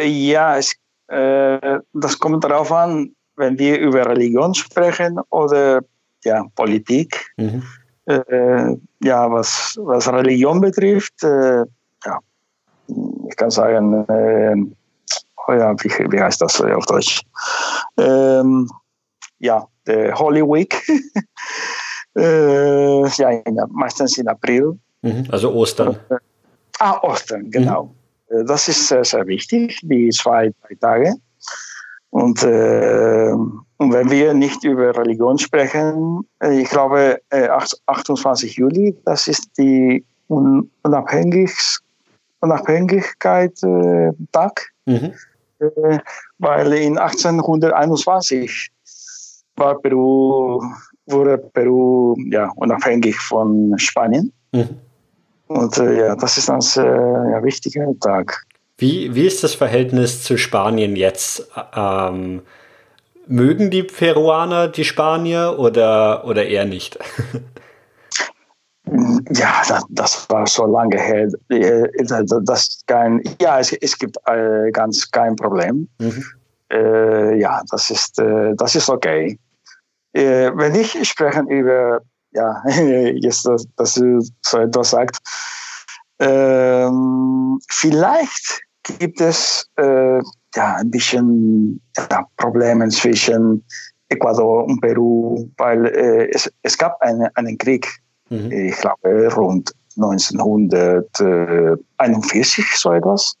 Ja, 0.00 0.56
es, 0.56 0.76
äh, 1.08 1.80
das 1.92 2.16
kommt 2.20 2.44
darauf 2.44 2.70
an, 2.70 3.16
wenn 3.34 3.58
wir 3.58 3.80
über 3.80 4.06
Religion 4.06 4.54
sprechen 4.54 5.18
oder 5.30 5.80
ja, 6.24 6.44
Politik, 6.54 7.32
mhm. 7.36 7.64
äh, 8.06 8.76
ja, 9.02 9.28
was, 9.28 9.76
was 9.82 10.06
Religion 10.06 10.60
betrifft, 10.60 11.20
äh, 11.24 11.64
ja, 12.04 12.18
ich 13.28 13.36
kann 13.36 13.50
sagen, 13.50 14.04
äh, 14.06 14.54
oh 15.48 15.52
ja, 15.52 15.74
wie, 15.82 16.12
wie 16.12 16.20
heißt 16.20 16.40
das 16.40 16.60
auf 16.60 16.86
Deutsch? 16.86 17.22
Ähm, 17.98 18.70
ja, 19.40 19.66
der 19.86 20.18
Holy 20.18 20.42
Week, 20.42 20.74
äh, 22.16 23.06
ja, 23.08 23.30
in, 23.30 23.58
meistens 23.70 24.18
in 24.18 24.28
April. 24.28 24.78
Mhm, 25.02 25.26
also 25.30 25.52
Ostern. 25.52 25.96
Äh, 26.10 26.16
ah, 26.78 26.98
Ostern, 27.02 27.50
genau. 27.50 27.94
Mhm. 28.30 28.46
Das 28.46 28.68
ist 28.68 28.88
sehr, 28.88 29.04
sehr 29.04 29.26
wichtig, 29.26 29.78
die 29.82 30.08
zwei, 30.10 30.52
drei 30.62 30.74
Tage. 30.80 31.14
Und, 32.10 32.42
äh, 32.42 33.32
und 33.32 33.92
wenn 33.92 34.10
wir 34.10 34.34
nicht 34.34 34.64
über 34.64 34.96
Religion 34.96 35.38
sprechen, 35.38 36.26
äh, 36.42 36.60
ich 36.60 36.68
glaube, 36.68 37.20
äh, 37.30 37.48
28. 37.86 38.56
Juli, 38.56 38.96
das 39.04 39.28
ist 39.28 39.50
die 39.58 40.04
Unabhängig 40.28 41.52
Unabhängigkeit 42.40 43.62
äh, 43.62 44.10
Tag, 44.32 44.72
mhm. 44.86 45.12
äh, 45.60 45.98
weil 46.38 46.72
in 46.72 46.98
1821 46.98 48.70
war 49.62 49.80
Peru, 49.80 50.60
wurde 51.06 51.38
Peru 51.38 52.16
ja, 52.30 52.50
unabhängig 52.56 53.18
von 53.18 53.72
Spanien. 53.78 54.32
Mhm. 54.52 54.68
Und 55.46 55.78
äh, 55.78 56.06
ja, 56.06 56.16
das 56.16 56.36
ist 56.36 56.50
ein 56.50 56.60
sehr 56.60 57.30
ja, 57.32 57.42
wichtiger 57.44 57.86
Tag. 58.00 58.44
Wie, 58.78 59.14
wie 59.14 59.26
ist 59.26 59.44
das 59.44 59.54
Verhältnis 59.54 60.22
zu 60.22 60.36
Spanien 60.36 60.96
jetzt? 60.96 61.46
Ähm, 61.76 62.42
mögen 63.26 63.70
die 63.70 63.82
Peruaner 63.82 64.68
die 64.68 64.84
Spanier 64.84 65.56
oder, 65.58 66.24
oder 66.26 66.46
eher 66.46 66.64
nicht? 66.64 66.98
Ja, 69.34 69.62
das, 69.66 69.84
das, 69.88 70.26
war 70.28 70.46
so 70.46 70.66
lange 70.66 70.98
her. 70.98 71.28
Äh, 71.48 71.88
das 72.42 72.80
kein, 72.86 73.22
ja, 73.40 73.58
es, 73.58 73.72
es 73.72 73.96
gibt 73.96 74.16
äh, 74.26 74.70
ganz 74.70 75.10
kein 75.10 75.36
Problem. 75.36 75.88
Mhm. 75.98 76.24
Äh, 76.70 77.38
ja, 77.38 77.62
das 77.70 77.90
ist, 77.90 78.18
äh, 78.18 78.54
das 78.56 78.74
ist 78.74 78.90
okay. 78.90 79.38
Äh, 80.12 80.50
wenn 80.54 80.74
ich 80.74 81.08
spreche 81.08 81.40
über, 81.48 82.02
ja, 82.32 82.62
jetzt, 82.66 83.46
dass, 83.46 83.66
dass 83.76 83.94
du 83.94 84.20
so 84.42 84.58
etwas 84.58 84.90
sagst, 84.90 85.22
ähm, 86.18 87.58
vielleicht 87.68 88.60
gibt 88.82 89.20
es 89.20 89.68
äh, 89.76 90.20
ja, 90.54 90.76
ein 90.76 90.90
bisschen 90.90 91.80
ja, 92.10 92.26
Probleme 92.36 92.88
zwischen 92.88 93.64
Ecuador 94.08 94.64
und 94.64 94.80
Peru, 94.80 95.48
weil 95.56 95.86
äh, 95.86 96.28
es, 96.30 96.52
es 96.62 96.76
gab 96.76 97.00
eine, 97.00 97.30
einen 97.36 97.56
Krieg, 97.58 97.88
mhm. 98.28 98.50
ich 98.52 98.76
glaube 98.76 99.32
rund 99.34 99.72
1941, 99.96 102.76
so 102.76 102.92
etwas. 102.92 103.34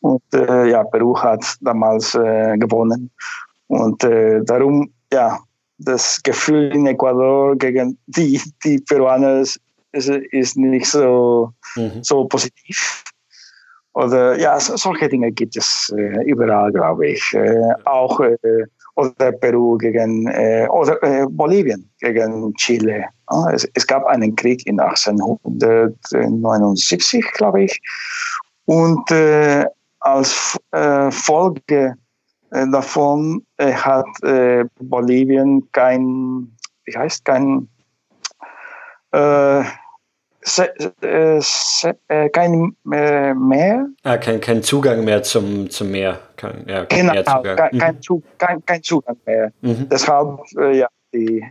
Und 0.00 0.22
äh, 0.32 0.70
ja, 0.70 0.82
Peru 0.84 1.18
hat 1.18 1.44
damals 1.60 2.14
äh, 2.14 2.56
gewonnen. 2.56 3.10
Und 3.66 4.02
äh, 4.04 4.40
darum, 4.42 4.90
ja, 5.12 5.38
das 5.80 6.22
Gefühl 6.22 6.70
in 6.74 6.86
Ecuador 6.86 7.56
gegen 7.56 7.98
die, 8.06 8.40
die 8.64 8.78
Peruaner 8.78 9.40
ist, 9.40 9.60
ist 9.92 10.56
nicht 10.56 10.86
so, 10.86 11.52
mhm. 11.76 12.02
so 12.02 12.24
positiv. 12.26 13.04
Oder 13.94 14.38
ja, 14.38 14.60
solche 14.60 15.08
Dinge 15.08 15.32
gibt 15.32 15.56
es 15.56 15.92
äh, 15.96 16.22
überall, 16.24 16.70
glaube 16.70 17.08
ich. 17.08 17.34
Äh, 17.34 17.72
auch 17.84 18.20
äh, 18.20 18.36
oder 18.94 19.32
Peru 19.32 19.76
gegen 19.78 20.28
äh, 20.28 20.68
oder 20.70 21.02
äh, 21.02 21.26
Bolivien 21.28 21.90
gegen 21.98 22.54
Chile. 22.54 23.06
Es, 23.52 23.68
es, 23.74 23.84
gab 23.86 24.06
einen 24.06 24.36
Krieg 24.36 24.64
in 24.66 24.78
1879, 24.78 27.32
glaube 27.32 27.64
ich. 27.64 27.80
Und 28.66 29.10
äh, 29.10 29.66
als 30.00 30.56
Folge 31.10 31.96
davon 32.50 33.44
äh, 33.56 33.72
hat 33.72 34.06
äh, 34.22 34.64
Bolivien 34.80 35.68
kein, 35.72 36.56
wie 36.84 36.96
heißt, 36.96 37.24
kein, 37.24 37.68
Se, 40.42 40.72
se, 41.40 41.94
kein 42.32 42.76
Meer. 42.84 43.88
Ah, 44.04 44.16
kein, 44.18 44.40
kein 44.40 44.62
Zugang 44.62 45.04
mehr 45.04 45.22
zum, 45.24 45.68
zum 45.68 45.90
Meer. 45.90 46.20
Kein, 46.36 46.64
ja, 46.68 46.86
kein 46.86 47.00
genau, 47.00 47.12
Meerzugang. 47.12 47.56
Kein, 47.56 47.78
kein, 47.78 47.94
mhm. 48.08 48.22
kein, 48.38 48.64
kein 48.64 48.82
Zugang 48.84 49.16
mehr. 49.26 49.52
Mhm. 49.60 49.88
Deshalb, 49.88 50.38
ja, 50.72 50.86
die, 51.12 51.44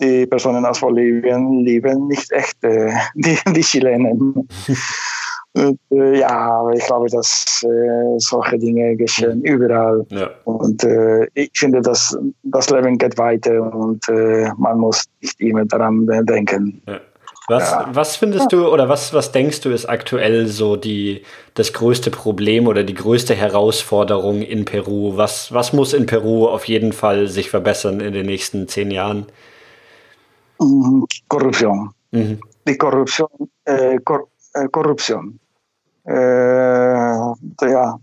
die 0.00 0.26
Personen 0.26 0.66
aus 0.66 0.80
Bolivien 0.80 1.64
lieben 1.64 2.08
nicht 2.08 2.30
echt 2.32 2.62
äh, 2.64 2.92
die, 3.14 3.38
die 3.46 3.60
Chilenen. 3.62 4.48
Und, 5.54 5.78
äh, 5.90 6.20
ja, 6.20 6.66
ich 6.70 6.84
glaube, 6.86 7.08
dass 7.10 7.62
äh, 7.62 8.18
solche 8.18 8.58
Dinge 8.58 8.96
geschehen 8.96 9.40
mhm. 9.40 9.44
überall. 9.44 10.06
Ja. 10.08 10.30
Und 10.44 10.82
äh, 10.84 11.26
ich 11.34 11.50
finde, 11.54 11.82
dass 11.82 12.16
das 12.42 12.70
Leben 12.70 12.96
geht 12.96 13.18
weiter 13.18 13.72
und 13.74 14.08
äh, 14.08 14.50
man 14.56 14.78
muss 14.78 15.04
nicht 15.20 15.38
immer 15.40 15.64
daran 15.66 16.06
denken. 16.26 16.80
Ja. 16.88 17.00
Was, 17.48 17.70
ja. 17.70 17.88
was 17.92 18.16
findest 18.16 18.52
du 18.52 18.68
oder 18.68 18.88
was, 18.88 19.12
was 19.12 19.32
denkst 19.32 19.60
du 19.62 19.70
ist 19.70 19.86
aktuell 19.86 20.46
so 20.46 20.76
die, 20.76 21.22
das 21.54 21.72
größte 21.72 22.10
Problem 22.10 22.68
oder 22.68 22.84
die 22.84 22.94
größte 22.94 23.34
Herausforderung 23.34 24.42
in 24.42 24.64
Peru? 24.64 25.16
Was, 25.16 25.52
was 25.52 25.72
muss 25.72 25.92
in 25.92 26.06
Peru 26.06 26.46
auf 26.46 26.66
jeden 26.66 26.92
Fall 26.92 27.26
sich 27.26 27.50
verbessern 27.50 28.00
in 28.00 28.12
den 28.12 28.26
nächsten 28.26 28.68
zehn 28.68 28.90
Jahren? 28.90 29.26
Mhm, 30.60 31.04
Korruption. 31.28 31.90
Mhm. 32.12 32.38
Die 32.66 32.78
Korruption, 32.78 33.28
äh, 33.64 33.98
Kor 34.04 34.28
äh, 34.54 34.68
Korruption. 34.68 35.38
Äh, 36.04 37.14
ja, 37.14 37.98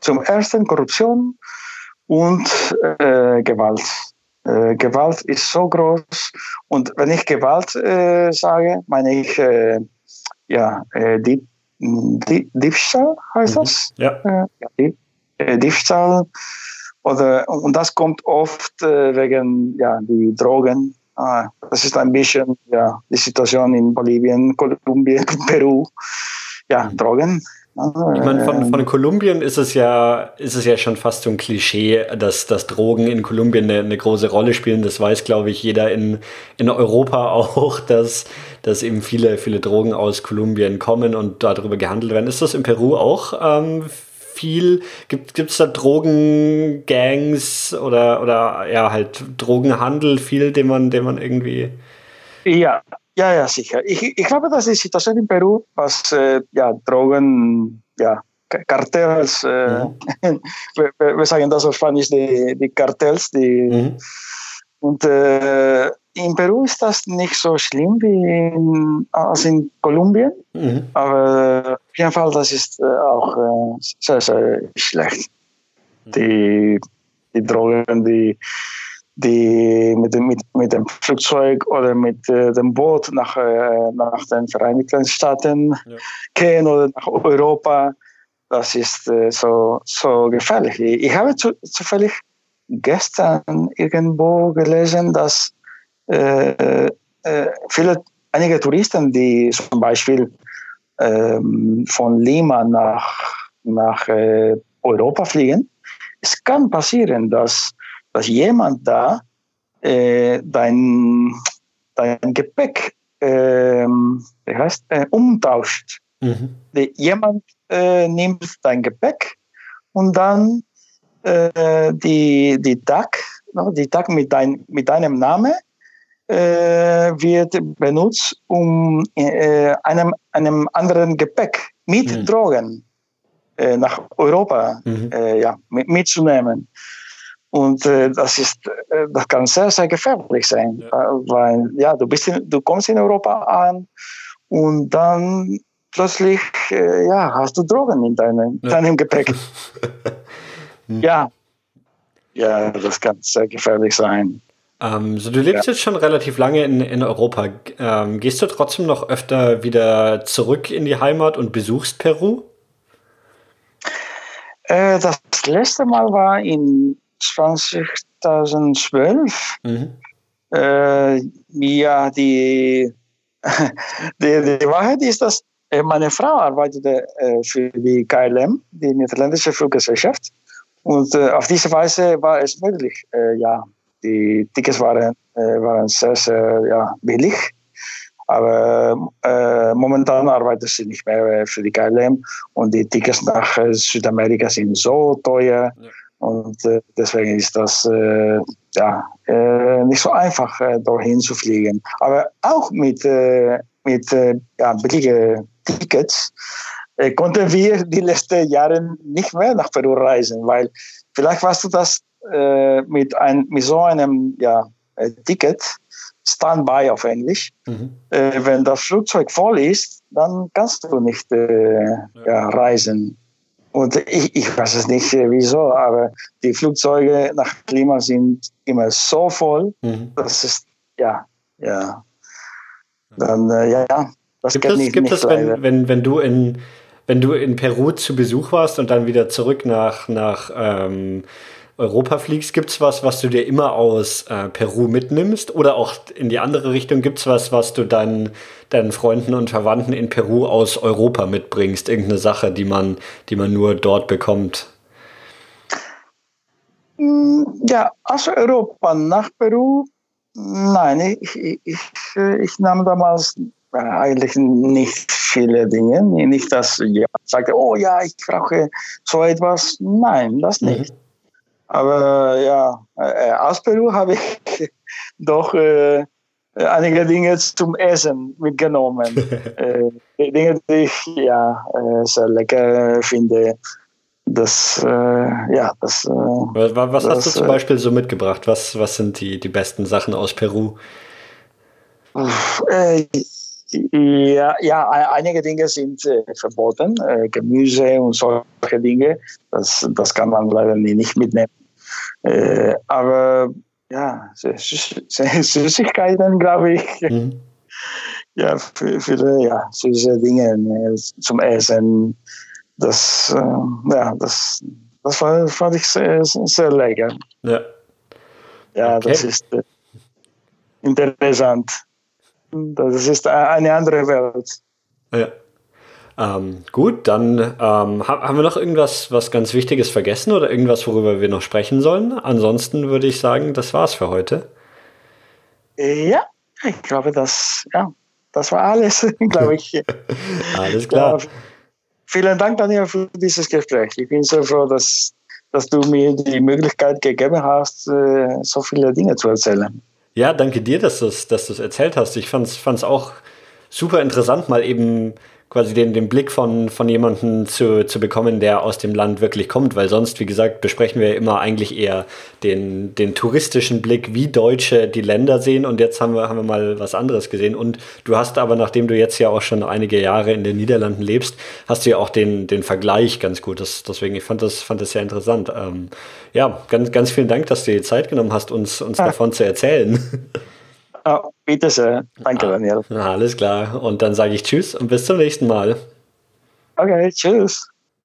zum 0.00 0.22
ersten 0.22 0.66
Korruption 0.66 1.38
und 2.06 2.76
äh, 2.98 3.42
Gewalt. 3.42 3.82
Äh, 4.44 4.76
Gewalt 4.76 5.22
ist 5.22 5.50
so 5.50 5.68
groß 5.68 6.32
und 6.68 6.92
wenn 6.96 7.10
ich 7.10 7.24
Gewalt 7.24 7.74
äh, 7.76 8.30
sage, 8.30 8.80
meine 8.86 9.20
ich 9.20 9.40
ja, 10.48 10.82
die, 11.20 11.42
die, 11.78 12.50
Diebstahl 12.52 13.16
heißt 13.34 13.56
mhm. 13.56 13.60
das? 13.60 13.90
Ja. 13.96 14.20
ja 14.24 14.46
die, 14.78 14.94
Diebstahl 15.58 16.24
oder 17.02 17.48
und 17.48 17.74
das 17.74 17.94
kommt 17.94 18.24
oft 18.26 18.82
wegen 18.82 19.74
ja 19.78 19.98
die 20.02 20.34
Drogen 20.36 20.94
Ah, 21.16 21.48
das 21.70 21.84
ist 21.84 21.96
ein 21.96 22.10
bisschen 22.10 22.58
ja, 22.72 23.00
die 23.08 23.16
Situation 23.16 23.74
in 23.74 23.94
Bolivien, 23.94 24.56
Kolumbien, 24.56 25.24
Peru. 25.46 25.86
Ja, 26.70 26.90
Drogen. 26.94 27.42
Ich 27.76 28.22
meine, 28.22 28.44
von, 28.44 28.70
von 28.70 28.84
Kolumbien 28.84 29.42
ist 29.42 29.56
es 29.56 29.74
ja, 29.74 30.30
ist 30.38 30.54
es 30.54 30.64
ja 30.64 30.76
schon 30.76 30.96
fast 30.96 31.24
so 31.24 31.30
ein 31.30 31.36
Klischee, 31.36 32.04
dass, 32.16 32.46
dass 32.46 32.68
Drogen 32.68 33.08
in 33.08 33.22
Kolumbien 33.22 33.64
eine, 33.64 33.80
eine 33.80 33.96
große 33.96 34.30
Rolle 34.30 34.54
spielen. 34.54 34.82
Das 34.82 35.00
weiß, 35.00 35.24
glaube 35.24 35.50
ich, 35.50 35.60
jeder 35.60 35.90
in, 35.90 36.20
in 36.56 36.70
Europa 36.70 37.28
auch, 37.32 37.80
dass, 37.80 38.26
dass 38.62 38.84
eben 38.84 39.02
viele, 39.02 39.38
viele 39.38 39.58
Drogen 39.58 39.92
aus 39.92 40.22
Kolumbien 40.22 40.78
kommen 40.78 41.16
und 41.16 41.42
darüber 41.42 41.76
gehandelt 41.76 42.12
werden. 42.12 42.28
Ist 42.28 42.42
das 42.42 42.54
in 42.54 42.62
Peru 42.62 42.96
auch 42.96 43.34
ähm, 43.42 43.86
viel? 43.88 44.82
Gibt 45.08 45.36
es 45.36 45.56
da 45.56 45.66
Drogengangs 45.66 47.74
oder, 47.74 48.22
oder 48.22 48.68
ja, 48.72 48.92
halt 48.92 49.20
Drogenhandel 49.36 50.18
viel, 50.18 50.52
den 50.52 50.68
man, 50.68 50.90
den 50.90 51.02
man 51.02 51.18
irgendwie. 51.18 51.70
Ja, 52.44 52.82
ja, 53.16 53.32
ja, 53.32 53.48
sicher. 53.48 53.80
Ich, 53.84 54.02
ich 54.02 54.26
glaube, 54.26 54.48
dass 54.48 54.64
die 54.64 54.74
Situation 54.74 55.18
in 55.18 55.26
Peru, 55.26 55.64
was 55.74 56.12
äh, 56.12 56.40
ja, 56.52 56.72
Drogen, 56.84 57.82
ja, 57.98 58.20
Kartells, 58.66 59.44
äh, 59.44 59.84
mhm. 59.84 59.98
wir, 60.76 61.16
wir, 61.16 61.26
sagen 61.26 61.50
das 61.50 61.64
auf 61.64 61.76
Spanisch, 61.76 62.08
die, 62.08 62.56
die 62.56 62.68
Kartells, 62.68 63.30
die. 63.30 63.68
Mhm. 63.70 63.98
Und 64.80 65.04
äh, 65.04 65.86
in 66.14 66.34
Peru 66.36 66.64
ist 66.64 66.82
das 66.82 67.06
nicht 67.06 67.34
so 67.34 67.56
schlimm 67.56 67.96
wie 68.00 68.54
in, 68.54 69.06
als 69.12 69.44
in 69.44 69.70
Kolumbien, 69.80 70.32
mhm. 70.52 70.88
aber 70.92 71.78
auf 71.80 71.98
jeden 71.98 72.12
Fall, 72.12 72.30
das 72.32 72.52
ist 72.52 72.80
äh, 72.80 72.84
auch 72.84 73.36
äh, 73.36 73.78
sehr, 74.00 74.20
sehr 74.20 74.60
schlecht. 74.76 75.30
Mhm. 76.04 76.12
Die, 76.12 76.80
die 77.34 77.42
Drogen, 77.42 78.04
die, 78.04 78.38
die 79.16 79.94
mit, 79.96 80.12
dem, 80.14 80.26
mit, 80.26 80.40
mit 80.54 80.72
dem 80.72 80.86
Flugzeug 80.86 81.64
oder 81.68 81.94
mit 81.94 82.28
äh, 82.28 82.52
dem 82.52 82.74
Boot 82.74 83.10
nach, 83.12 83.36
äh, 83.36 83.92
nach 83.94 84.24
den 84.26 84.48
Vereinigten 84.48 85.04
Staaten 85.04 85.72
ja. 85.86 85.96
gehen 86.34 86.66
oder 86.66 86.88
nach 86.94 87.06
Europa, 87.06 87.92
das 88.50 88.74
ist 88.74 89.08
äh, 89.08 89.30
so, 89.30 89.80
so 89.84 90.28
gefährlich. 90.30 90.80
Ich 90.80 91.14
habe 91.14 91.34
zu, 91.36 91.52
zufällig 91.62 92.12
gestern 92.68 93.68
irgendwo 93.76 94.52
gelesen, 94.52 95.12
dass 95.12 95.52
äh, 96.10 96.86
äh, 97.22 97.50
viele, 97.68 98.02
einige 98.32 98.58
Touristen, 98.58 99.12
die 99.12 99.50
zum 99.50 99.80
Beispiel 99.80 100.32
ähm, 101.00 101.84
von 101.88 102.20
Lima 102.20 102.64
nach, 102.64 103.50
nach 103.62 104.08
äh, 104.08 104.56
Europa 104.82 105.24
fliegen, 105.24 105.68
es 106.20 106.42
kann 106.42 106.70
passieren, 106.70 107.30
dass, 107.30 107.70
dass 108.14 108.28
jemand 108.28 108.86
da 108.86 109.20
äh, 109.82 110.40
dein, 110.42 111.34
dein 111.94 112.32
Gepäck 112.32 112.94
äh, 113.20 113.86
heißt, 114.48 114.84
äh, 114.88 115.06
umtauscht. 115.10 116.00
Mhm. 116.20 116.54
Jemand 116.94 117.44
äh, 117.68 118.08
nimmt 118.08 118.44
dein 118.62 118.82
Gepäck 118.82 119.34
und 119.92 120.16
dann 120.16 120.62
äh, 121.24 121.92
die, 121.92 122.56
die 122.60 122.80
Tag, 122.84 123.18
die 123.72 123.88
Tag 123.88 124.08
mit, 124.08 124.32
dein, 124.32 124.64
mit 124.68 124.88
deinem 124.88 125.18
Namen 125.18 125.52
äh, 126.28 127.12
wird 127.16 127.56
benutzt, 127.78 128.40
um 128.46 129.04
äh, 129.16 129.74
einem, 129.82 130.14
einem 130.32 130.68
anderen 130.72 131.16
Gepäck 131.16 131.58
mit 131.86 132.10
mhm. 132.16 132.24
Drogen 132.24 132.84
nach 133.76 134.00
Europa 134.16 134.80
mhm. 134.84 135.10
Ja, 135.40 135.56
mitzunehmen. 135.70 136.66
Und 137.54 137.86
äh, 137.86 138.10
das 138.10 138.36
ist, 138.38 138.66
äh, 138.66 139.06
das 139.10 139.28
kann 139.28 139.46
sehr, 139.46 139.70
sehr 139.70 139.86
gefährlich 139.86 140.44
sein, 140.44 140.80
ja. 140.80 140.90
weil 141.28 141.70
ja, 141.76 141.94
du 141.94 142.04
bist, 142.04 142.26
in, 142.26 142.50
du 142.50 142.60
kommst 142.60 142.88
in 142.88 142.98
Europa 142.98 143.42
an 143.44 143.86
und 144.48 144.90
dann 144.90 145.60
plötzlich 145.92 146.40
ja, 146.70 147.32
hast 147.32 147.56
du 147.56 147.62
Drogen 147.62 148.04
in 148.04 148.16
deinem, 148.16 148.58
ja. 148.60 148.70
deinem 148.70 148.96
Gepäck. 148.96 149.32
ja, 150.88 151.30
ja, 152.32 152.72
das 152.72 153.00
kann 153.00 153.18
sehr 153.20 153.46
gefährlich 153.46 153.94
sein. 153.94 154.40
Ähm, 154.80 155.20
so, 155.20 155.30
du 155.30 155.40
lebst 155.40 155.68
ja. 155.68 155.74
jetzt 155.74 155.80
schon 155.80 155.94
relativ 155.94 156.38
lange 156.38 156.64
in, 156.64 156.80
in 156.80 157.04
Europa. 157.04 157.50
Ähm, 157.78 158.18
gehst 158.18 158.42
du 158.42 158.46
trotzdem 158.46 158.86
noch 158.86 159.08
öfter 159.08 159.62
wieder 159.62 160.24
zurück 160.24 160.72
in 160.72 160.86
die 160.86 160.96
Heimat 160.96 161.38
und 161.38 161.52
besuchst 161.52 162.00
Peru? 162.00 162.42
Äh, 164.64 164.98
das 164.98 165.20
letzte 165.46 165.86
Mal 165.86 166.10
war 166.10 166.40
in 166.40 166.98
2012. 167.32 169.56
Mhm. 169.62 169.92
Äh, 170.54 171.22
ja, 171.48 172.10
die, 172.10 172.92
die, 174.22 174.58
die 174.60 174.66
Wahrheit 174.66 175.02
ist, 175.02 175.22
dass 175.22 175.42
äh, 175.74 175.82
meine 175.82 176.10
Frau 176.10 176.38
arbeitete 176.38 177.06
äh, 177.18 177.42
für 177.42 177.70
die 177.70 178.04
KLM, 178.04 178.62
die 178.70 178.94
niederländische 178.94 179.52
Fluggesellschaft. 179.52 180.28
Und 180.82 181.14
äh, 181.14 181.30
auf 181.30 181.46
diese 181.46 181.70
Weise 181.72 182.20
war 182.20 182.40
es 182.40 182.60
möglich, 182.60 183.04
ja, 183.38 183.64
die 184.02 184.46
Tickets 184.54 184.78
waren, 184.80 185.14
waren 185.34 185.88
sehr, 185.88 186.14
sehr 186.14 186.62
ja, 186.68 186.94
billig. 187.00 187.34
Aber 188.26 188.96
äh, 189.22 189.74
momentan 189.74 190.28
arbeitet 190.28 190.68
sie 190.68 190.84
nicht 190.84 191.06
mehr 191.06 191.46
für 191.46 191.62
die 191.62 191.70
KLM 191.70 192.22
und 192.52 192.74
die 192.74 192.86
Tickets 192.86 193.22
nach 193.22 193.58
Südamerika 193.72 194.50
sind 194.50 194.76
so 194.76 195.14
teuer. 195.24 195.72
Ja. 195.80 195.90
Und 196.24 196.64
äh, 196.64 196.80
deswegen 196.96 197.38
ist 197.38 197.54
das 197.54 197.84
äh, 197.84 198.40
ja, 198.74 199.04
äh, 199.26 199.84
nicht 199.84 200.00
so 200.00 200.10
einfach, 200.10 200.58
dorthin 200.80 201.20
zu 201.20 201.34
fliegen. 201.34 201.82
Aber 202.00 202.26
auch 202.40 202.70
mit, 202.70 203.04
mit 203.84 204.10
ja, 204.58 204.72
billigen 204.82 205.46
Tickets 205.64 206.32
konnten 207.16 207.52
wir 207.52 207.84
die 207.84 208.00
letzten 208.00 208.48
Jahre 208.48 208.96
nicht 209.04 209.34
mehr 209.34 209.54
nach 209.54 209.70
Peru 209.70 209.94
reisen, 209.94 210.46
weil 210.46 210.70
vielleicht 211.12 211.42
weißt 211.42 211.64
du 211.64 211.68
das, 211.68 212.00
äh, 212.32 212.82
mit, 212.82 213.14
ein, 213.16 213.46
mit 213.48 213.62
so 213.62 213.80
einem 213.80 214.36
ja, 214.40 214.66
äh, 214.96 215.10
Ticket, 215.24 215.62
Standby 216.26 216.88
auf 216.90 217.04
Englisch, 217.04 217.50
mhm. 217.66 217.90
äh, 218.10 218.32
wenn 218.44 218.64
das 218.64 218.80
Flugzeug 218.80 219.30
voll 219.30 219.58
ist, 219.58 220.02
dann 220.10 220.48
kannst 220.54 220.84
du 220.84 221.00
nicht 221.00 221.30
äh, 221.32 221.84
ja. 221.84 222.08
Ja, 222.26 222.48
reisen. 222.48 223.16
Und 223.74 223.96
ich, 224.08 224.36
ich 224.36 224.56
weiß 224.56 224.76
es 224.76 224.86
nicht 224.86 225.12
äh, 225.14 225.28
wieso, 225.28 225.72
aber 225.72 226.12
die 226.44 226.54
Flugzeuge 226.54 227.32
nach 227.34 227.52
Klima 227.66 227.98
sind 227.98 228.48
immer 228.66 228.88
so 228.92 229.28
voll, 229.28 229.74
mhm. 229.82 230.12
das 230.14 230.44
ist, 230.44 230.66
ja, 230.96 231.26
ja. 231.58 232.04
Dann, 233.16 233.50
äh, 233.50 233.72
ja, 233.72 233.84
das 234.42 234.52
gibt 234.52 234.66
es, 234.66 234.76
nicht, 234.76 234.92
gibt 234.92 235.10
nicht 235.10 235.24
es 235.24 235.28
wenn, 235.28 235.60
wenn, 235.60 235.88
wenn 235.88 236.04
du 236.04 236.20
in 236.20 236.58
wenn 237.08 237.20
du 237.20 237.32
in 237.32 237.56
Peru 237.56 237.90
zu 237.90 238.14
Besuch 238.14 238.52
warst 238.52 238.78
und 238.78 238.90
dann 238.90 239.06
wieder 239.06 239.28
zurück 239.28 239.66
nach, 239.66 240.08
nach 240.08 240.50
ähm, 240.54 241.24
Europa 241.76 242.18
fliegst, 242.18 242.52
gibt 242.52 242.70
es 242.70 242.80
was, 242.80 243.02
was 243.02 243.20
du 243.20 243.28
dir 243.28 243.46
immer 243.46 243.72
aus 243.72 244.22
äh, 244.28 244.48
Peru 244.48 244.86
mitnimmst? 244.86 245.54
Oder 245.54 245.74
auch 245.74 245.94
in 246.14 246.28
die 246.28 246.38
andere 246.38 246.70
Richtung, 246.70 247.02
gibt 247.02 247.18
es 247.18 247.26
was, 247.26 247.50
was 247.50 247.72
du 247.72 247.84
deinen, 247.84 248.30
deinen 248.70 248.92
Freunden 248.92 249.34
und 249.34 249.50
Verwandten 249.50 249.92
in 249.92 250.08
Peru 250.08 250.46
aus 250.46 250.76
Europa 250.78 251.26
mitbringst? 251.26 251.88
Irgendeine 251.88 252.18
Sache, 252.18 252.52
die 252.52 252.64
man, 252.64 252.98
die 253.28 253.34
man 253.34 253.52
nur 253.52 253.74
dort 253.74 254.06
bekommt? 254.06 254.68
Mm, 256.96 257.42
ja, 257.68 257.90
aus 258.04 258.28
Europa 258.28 258.94
nach 258.94 259.28
Peru, 259.36 259.84
nein, 260.34 261.18
ich, 261.20 261.36
ich, 261.36 261.58
ich, 261.64 261.80
ich 262.40 262.58
nahm 262.60 262.84
damals 262.84 263.34
äh, 263.72 263.78
eigentlich 263.78 264.36
nicht 264.36 265.10
viele 265.10 265.66
Dinge. 265.66 266.00
Nicht, 266.04 266.52
dass 266.52 266.78
jemand 266.78 267.10
sagte, 267.24 267.52
oh 267.52 267.74
ja, 267.74 268.00
ich 268.02 268.14
brauche 268.24 268.70
so 269.02 269.24
etwas. 269.24 269.76
Nein, 269.80 270.38
das 270.38 270.60
mhm. 270.60 270.68
nicht. 270.68 270.92
Mhm. 270.92 271.03
Aber 271.68 272.38
ja, 272.38 272.86
äh, 272.96 273.32
aus 273.32 273.62
Peru 273.62 273.92
habe 273.92 274.14
ich 274.14 274.70
doch 275.18 275.54
äh, 275.54 276.04
einige 276.54 277.04
Dinge 277.06 277.36
zum 277.38 277.74
Essen 277.76 278.34
mitgenommen. 278.38 279.16
äh, 279.56 280.30
Dinge, 280.30 280.60
die 280.68 280.74
ich 280.74 281.06
ja 281.16 281.64
äh, 281.74 282.04
sehr 282.04 282.28
lecker 282.28 283.02
finde. 283.02 283.58
Das, 284.26 284.82
äh, 284.82 284.88
ja, 284.88 285.72
das. 285.80 286.06
Was, 286.06 286.74
was 286.74 287.04
das, 287.04 287.16
hast 287.16 287.26
du 287.26 287.30
zum 287.30 287.46
Beispiel 287.46 287.78
so 287.78 287.90
mitgebracht? 287.90 288.46
Was, 288.46 288.78
was 288.78 288.96
sind 288.96 289.20
die, 289.20 289.38
die 289.38 289.48
besten 289.48 289.84
Sachen 289.84 290.14
aus 290.14 290.32
Peru? 290.32 290.76
Ja, 293.92 294.54
ja, 294.60 294.88
einige 295.12 295.42
Dinge 295.42 295.68
sind 295.68 296.04
äh, 296.06 296.22
verboten, 296.38 296.94
äh, 297.08 297.28
Gemüse 297.28 298.00
und 298.00 298.14
solche 298.14 298.80
Dinge. 298.80 299.18
Das, 299.50 299.88
das 299.92 300.14
kann 300.14 300.30
man 300.30 300.48
leider 300.50 300.76
nicht 300.76 301.16
mitnehmen. 301.16 301.50
Äh, 302.22 302.74
aber 302.86 303.50
ja, 303.90 304.30
Süßigkeiten, 304.34 306.38
glaube 306.38 306.74
ich. 306.74 307.00
Mhm. 307.00 307.40
Ja, 308.36 308.58
für, 308.58 309.00
für 309.00 309.42
ja, 309.42 309.62
süße 309.70 310.18
Dinge 310.18 310.54
äh, 310.54 310.94
zum 311.20 311.38
Essen. 311.38 312.16
Das, 312.78 313.32
äh, 313.36 313.94
ja, 313.94 314.12
das, 314.16 314.60
das 315.04 315.16
fand, 315.16 315.50
fand 315.50 315.76
ich 315.76 315.86
sehr, 315.86 316.24
sehr 316.24 316.72
lecker. 316.72 317.14
Ja, 317.42 317.60
ja 318.74 318.96
okay. 318.96 319.10
das 319.10 319.24
ist 319.24 319.44
äh, 319.52 319.62
interessant. 320.82 321.70
Das 322.54 323.06
ist 323.08 323.26
eine 323.26 323.72
andere 323.74 324.06
Welt. 324.06 324.50
Ja. 325.12 325.28
Ähm, 326.16 326.64
gut, 326.70 327.08
dann 327.08 327.38
ähm, 327.38 328.06
haben 328.06 328.36
wir 328.36 328.44
noch 328.44 328.56
irgendwas 328.56 329.10
was 329.10 329.32
ganz 329.32 329.52
Wichtiges 329.52 329.90
vergessen 329.90 330.32
oder 330.32 330.48
irgendwas, 330.48 330.86
worüber 330.86 331.20
wir 331.20 331.28
noch 331.28 331.42
sprechen 331.42 331.80
sollen? 331.80 332.12
Ansonsten 332.12 332.88
würde 332.88 333.08
ich 333.08 333.18
sagen, 333.18 333.52
das 333.52 333.74
war's 333.74 333.94
für 333.94 334.08
heute. 334.08 334.48
Ja, 335.76 336.24
ich 336.62 336.80
glaube, 336.82 337.10
das, 337.10 337.64
ja, 337.72 337.92
das 338.30 338.52
war 338.52 338.62
alles, 338.62 339.04
glaube 339.30 339.56
ich. 339.56 339.82
alles 340.56 340.88
klar. 340.88 341.18
Ja, 341.18 341.26
vielen 342.06 342.38
Dank, 342.38 342.58
Daniel, 342.58 342.86
für 342.86 343.08
dieses 343.16 343.48
Gespräch. 343.48 343.90
Ich 343.96 344.08
bin 344.08 344.22
so 344.22 344.40
froh, 344.44 344.66
dass, 344.66 345.12
dass 345.50 345.66
du 345.66 345.80
mir 345.80 346.14
die 346.14 346.40
Möglichkeit 346.40 347.00
gegeben 347.02 347.42
hast, 347.42 347.88
äh, 347.88 348.36
so 348.42 348.62
viele 348.62 348.92
Dinge 348.92 349.16
zu 349.16 349.30
erzählen. 349.30 349.82
Ja, 350.16 350.32
danke 350.32 350.62
dir, 350.62 350.78
dass 350.78 351.00
du 351.00 351.06
es 351.06 351.26
dass 351.26 351.46
erzählt 351.58 351.96
hast. 351.96 352.16
Ich 352.16 352.28
fand 352.28 352.46
es 352.46 352.84
auch 352.84 353.12
super 353.68 354.00
interessant, 354.00 354.48
mal 354.48 354.62
eben 354.62 355.14
quasi 355.50 355.72
den, 355.72 355.92
den 355.92 356.08
Blick 356.08 356.32
von, 356.32 356.68
von 356.68 356.88
jemandem 356.88 357.46
zu, 357.46 357.86
zu 357.86 358.00
bekommen, 358.00 358.40
der 358.40 358.62
aus 358.62 358.78
dem 358.78 358.92
Land 358.92 359.20
wirklich 359.20 359.48
kommt, 359.48 359.76
weil 359.76 359.88
sonst, 359.88 360.18
wie 360.18 360.26
gesagt, 360.26 360.60
besprechen 360.60 361.00
wir 361.00 361.14
immer 361.14 361.38
eigentlich 361.38 361.78
eher 361.78 362.06
den, 362.42 362.94
den 362.96 363.14
touristischen 363.14 363.80
Blick, 363.80 364.14
wie 364.14 364.26
Deutsche 364.26 364.88
die 364.88 365.00
Länder 365.00 365.40
sehen 365.40 365.64
und 365.64 365.78
jetzt 365.78 366.00
haben 366.00 366.14
wir, 366.14 366.28
haben 366.28 366.38
wir 366.38 366.42
mal 366.42 366.80
was 366.80 366.96
anderes 366.96 367.30
gesehen 367.30 367.54
und 367.54 367.78
du 368.02 368.16
hast 368.16 368.36
aber, 368.36 368.56
nachdem 368.56 368.88
du 368.88 368.96
jetzt 368.96 369.18
ja 369.20 369.28
auch 369.28 369.42
schon 369.42 369.62
einige 369.62 370.00
Jahre 370.00 370.32
in 370.32 370.42
den 370.42 370.56
Niederlanden 370.56 371.02
lebst, 371.02 371.36
hast 371.68 371.86
du 371.86 371.90
ja 371.90 371.98
auch 371.98 372.10
den, 372.10 372.48
den 372.48 372.64
Vergleich 372.64 373.20
ganz 373.20 373.40
gut, 373.40 373.60
das, 373.60 373.84
deswegen, 373.84 374.16
ich 374.16 374.24
fand 374.24 374.42
das, 374.42 374.60
fand 374.60 374.80
das 374.80 374.90
sehr 374.90 375.02
interessant. 375.02 375.52
Ähm, 375.54 375.88
ja, 376.32 376.64
ganz, 376.68 376.90
ganz 376.90 377.12
vielen 377.12 377.28
Dank, 377.28 377.46
dass 377.46 377.64
du 377.64 377.70
dir 377.70 377.78
die 377.78 377.84
Zeit 377.84 378.08
genommen 378.08 378.32
hast, 378.32 378.50
uns, 378.50 378.82
uns 378.82 378.98
ja. 378.98 379.06
davon 379.06 379.32
zu 379.32 379.44
erzählen. 379.44 380.00
Oh, 381.06 381.30
bitte 381.44 381.68
sehr. 381.68 382.04
Danke, 382.20 382.46
Daniel. 382.46 382.80
alles 382.90 383.36
klar. 383.36 383.82
Und 383.82 384.00
dann 384.00 384.14
sage 384.14 384.34
ich 384.34 384.42
Tschüss 384.42 384.74
und 384.74 384.88
bis 384.88 385.04
zum 385.04 385.18
nächsten 385.18 385.46
Mal. 385.46 385.76
Okay, 386.76 387.10
tschüss. 387.10 387.68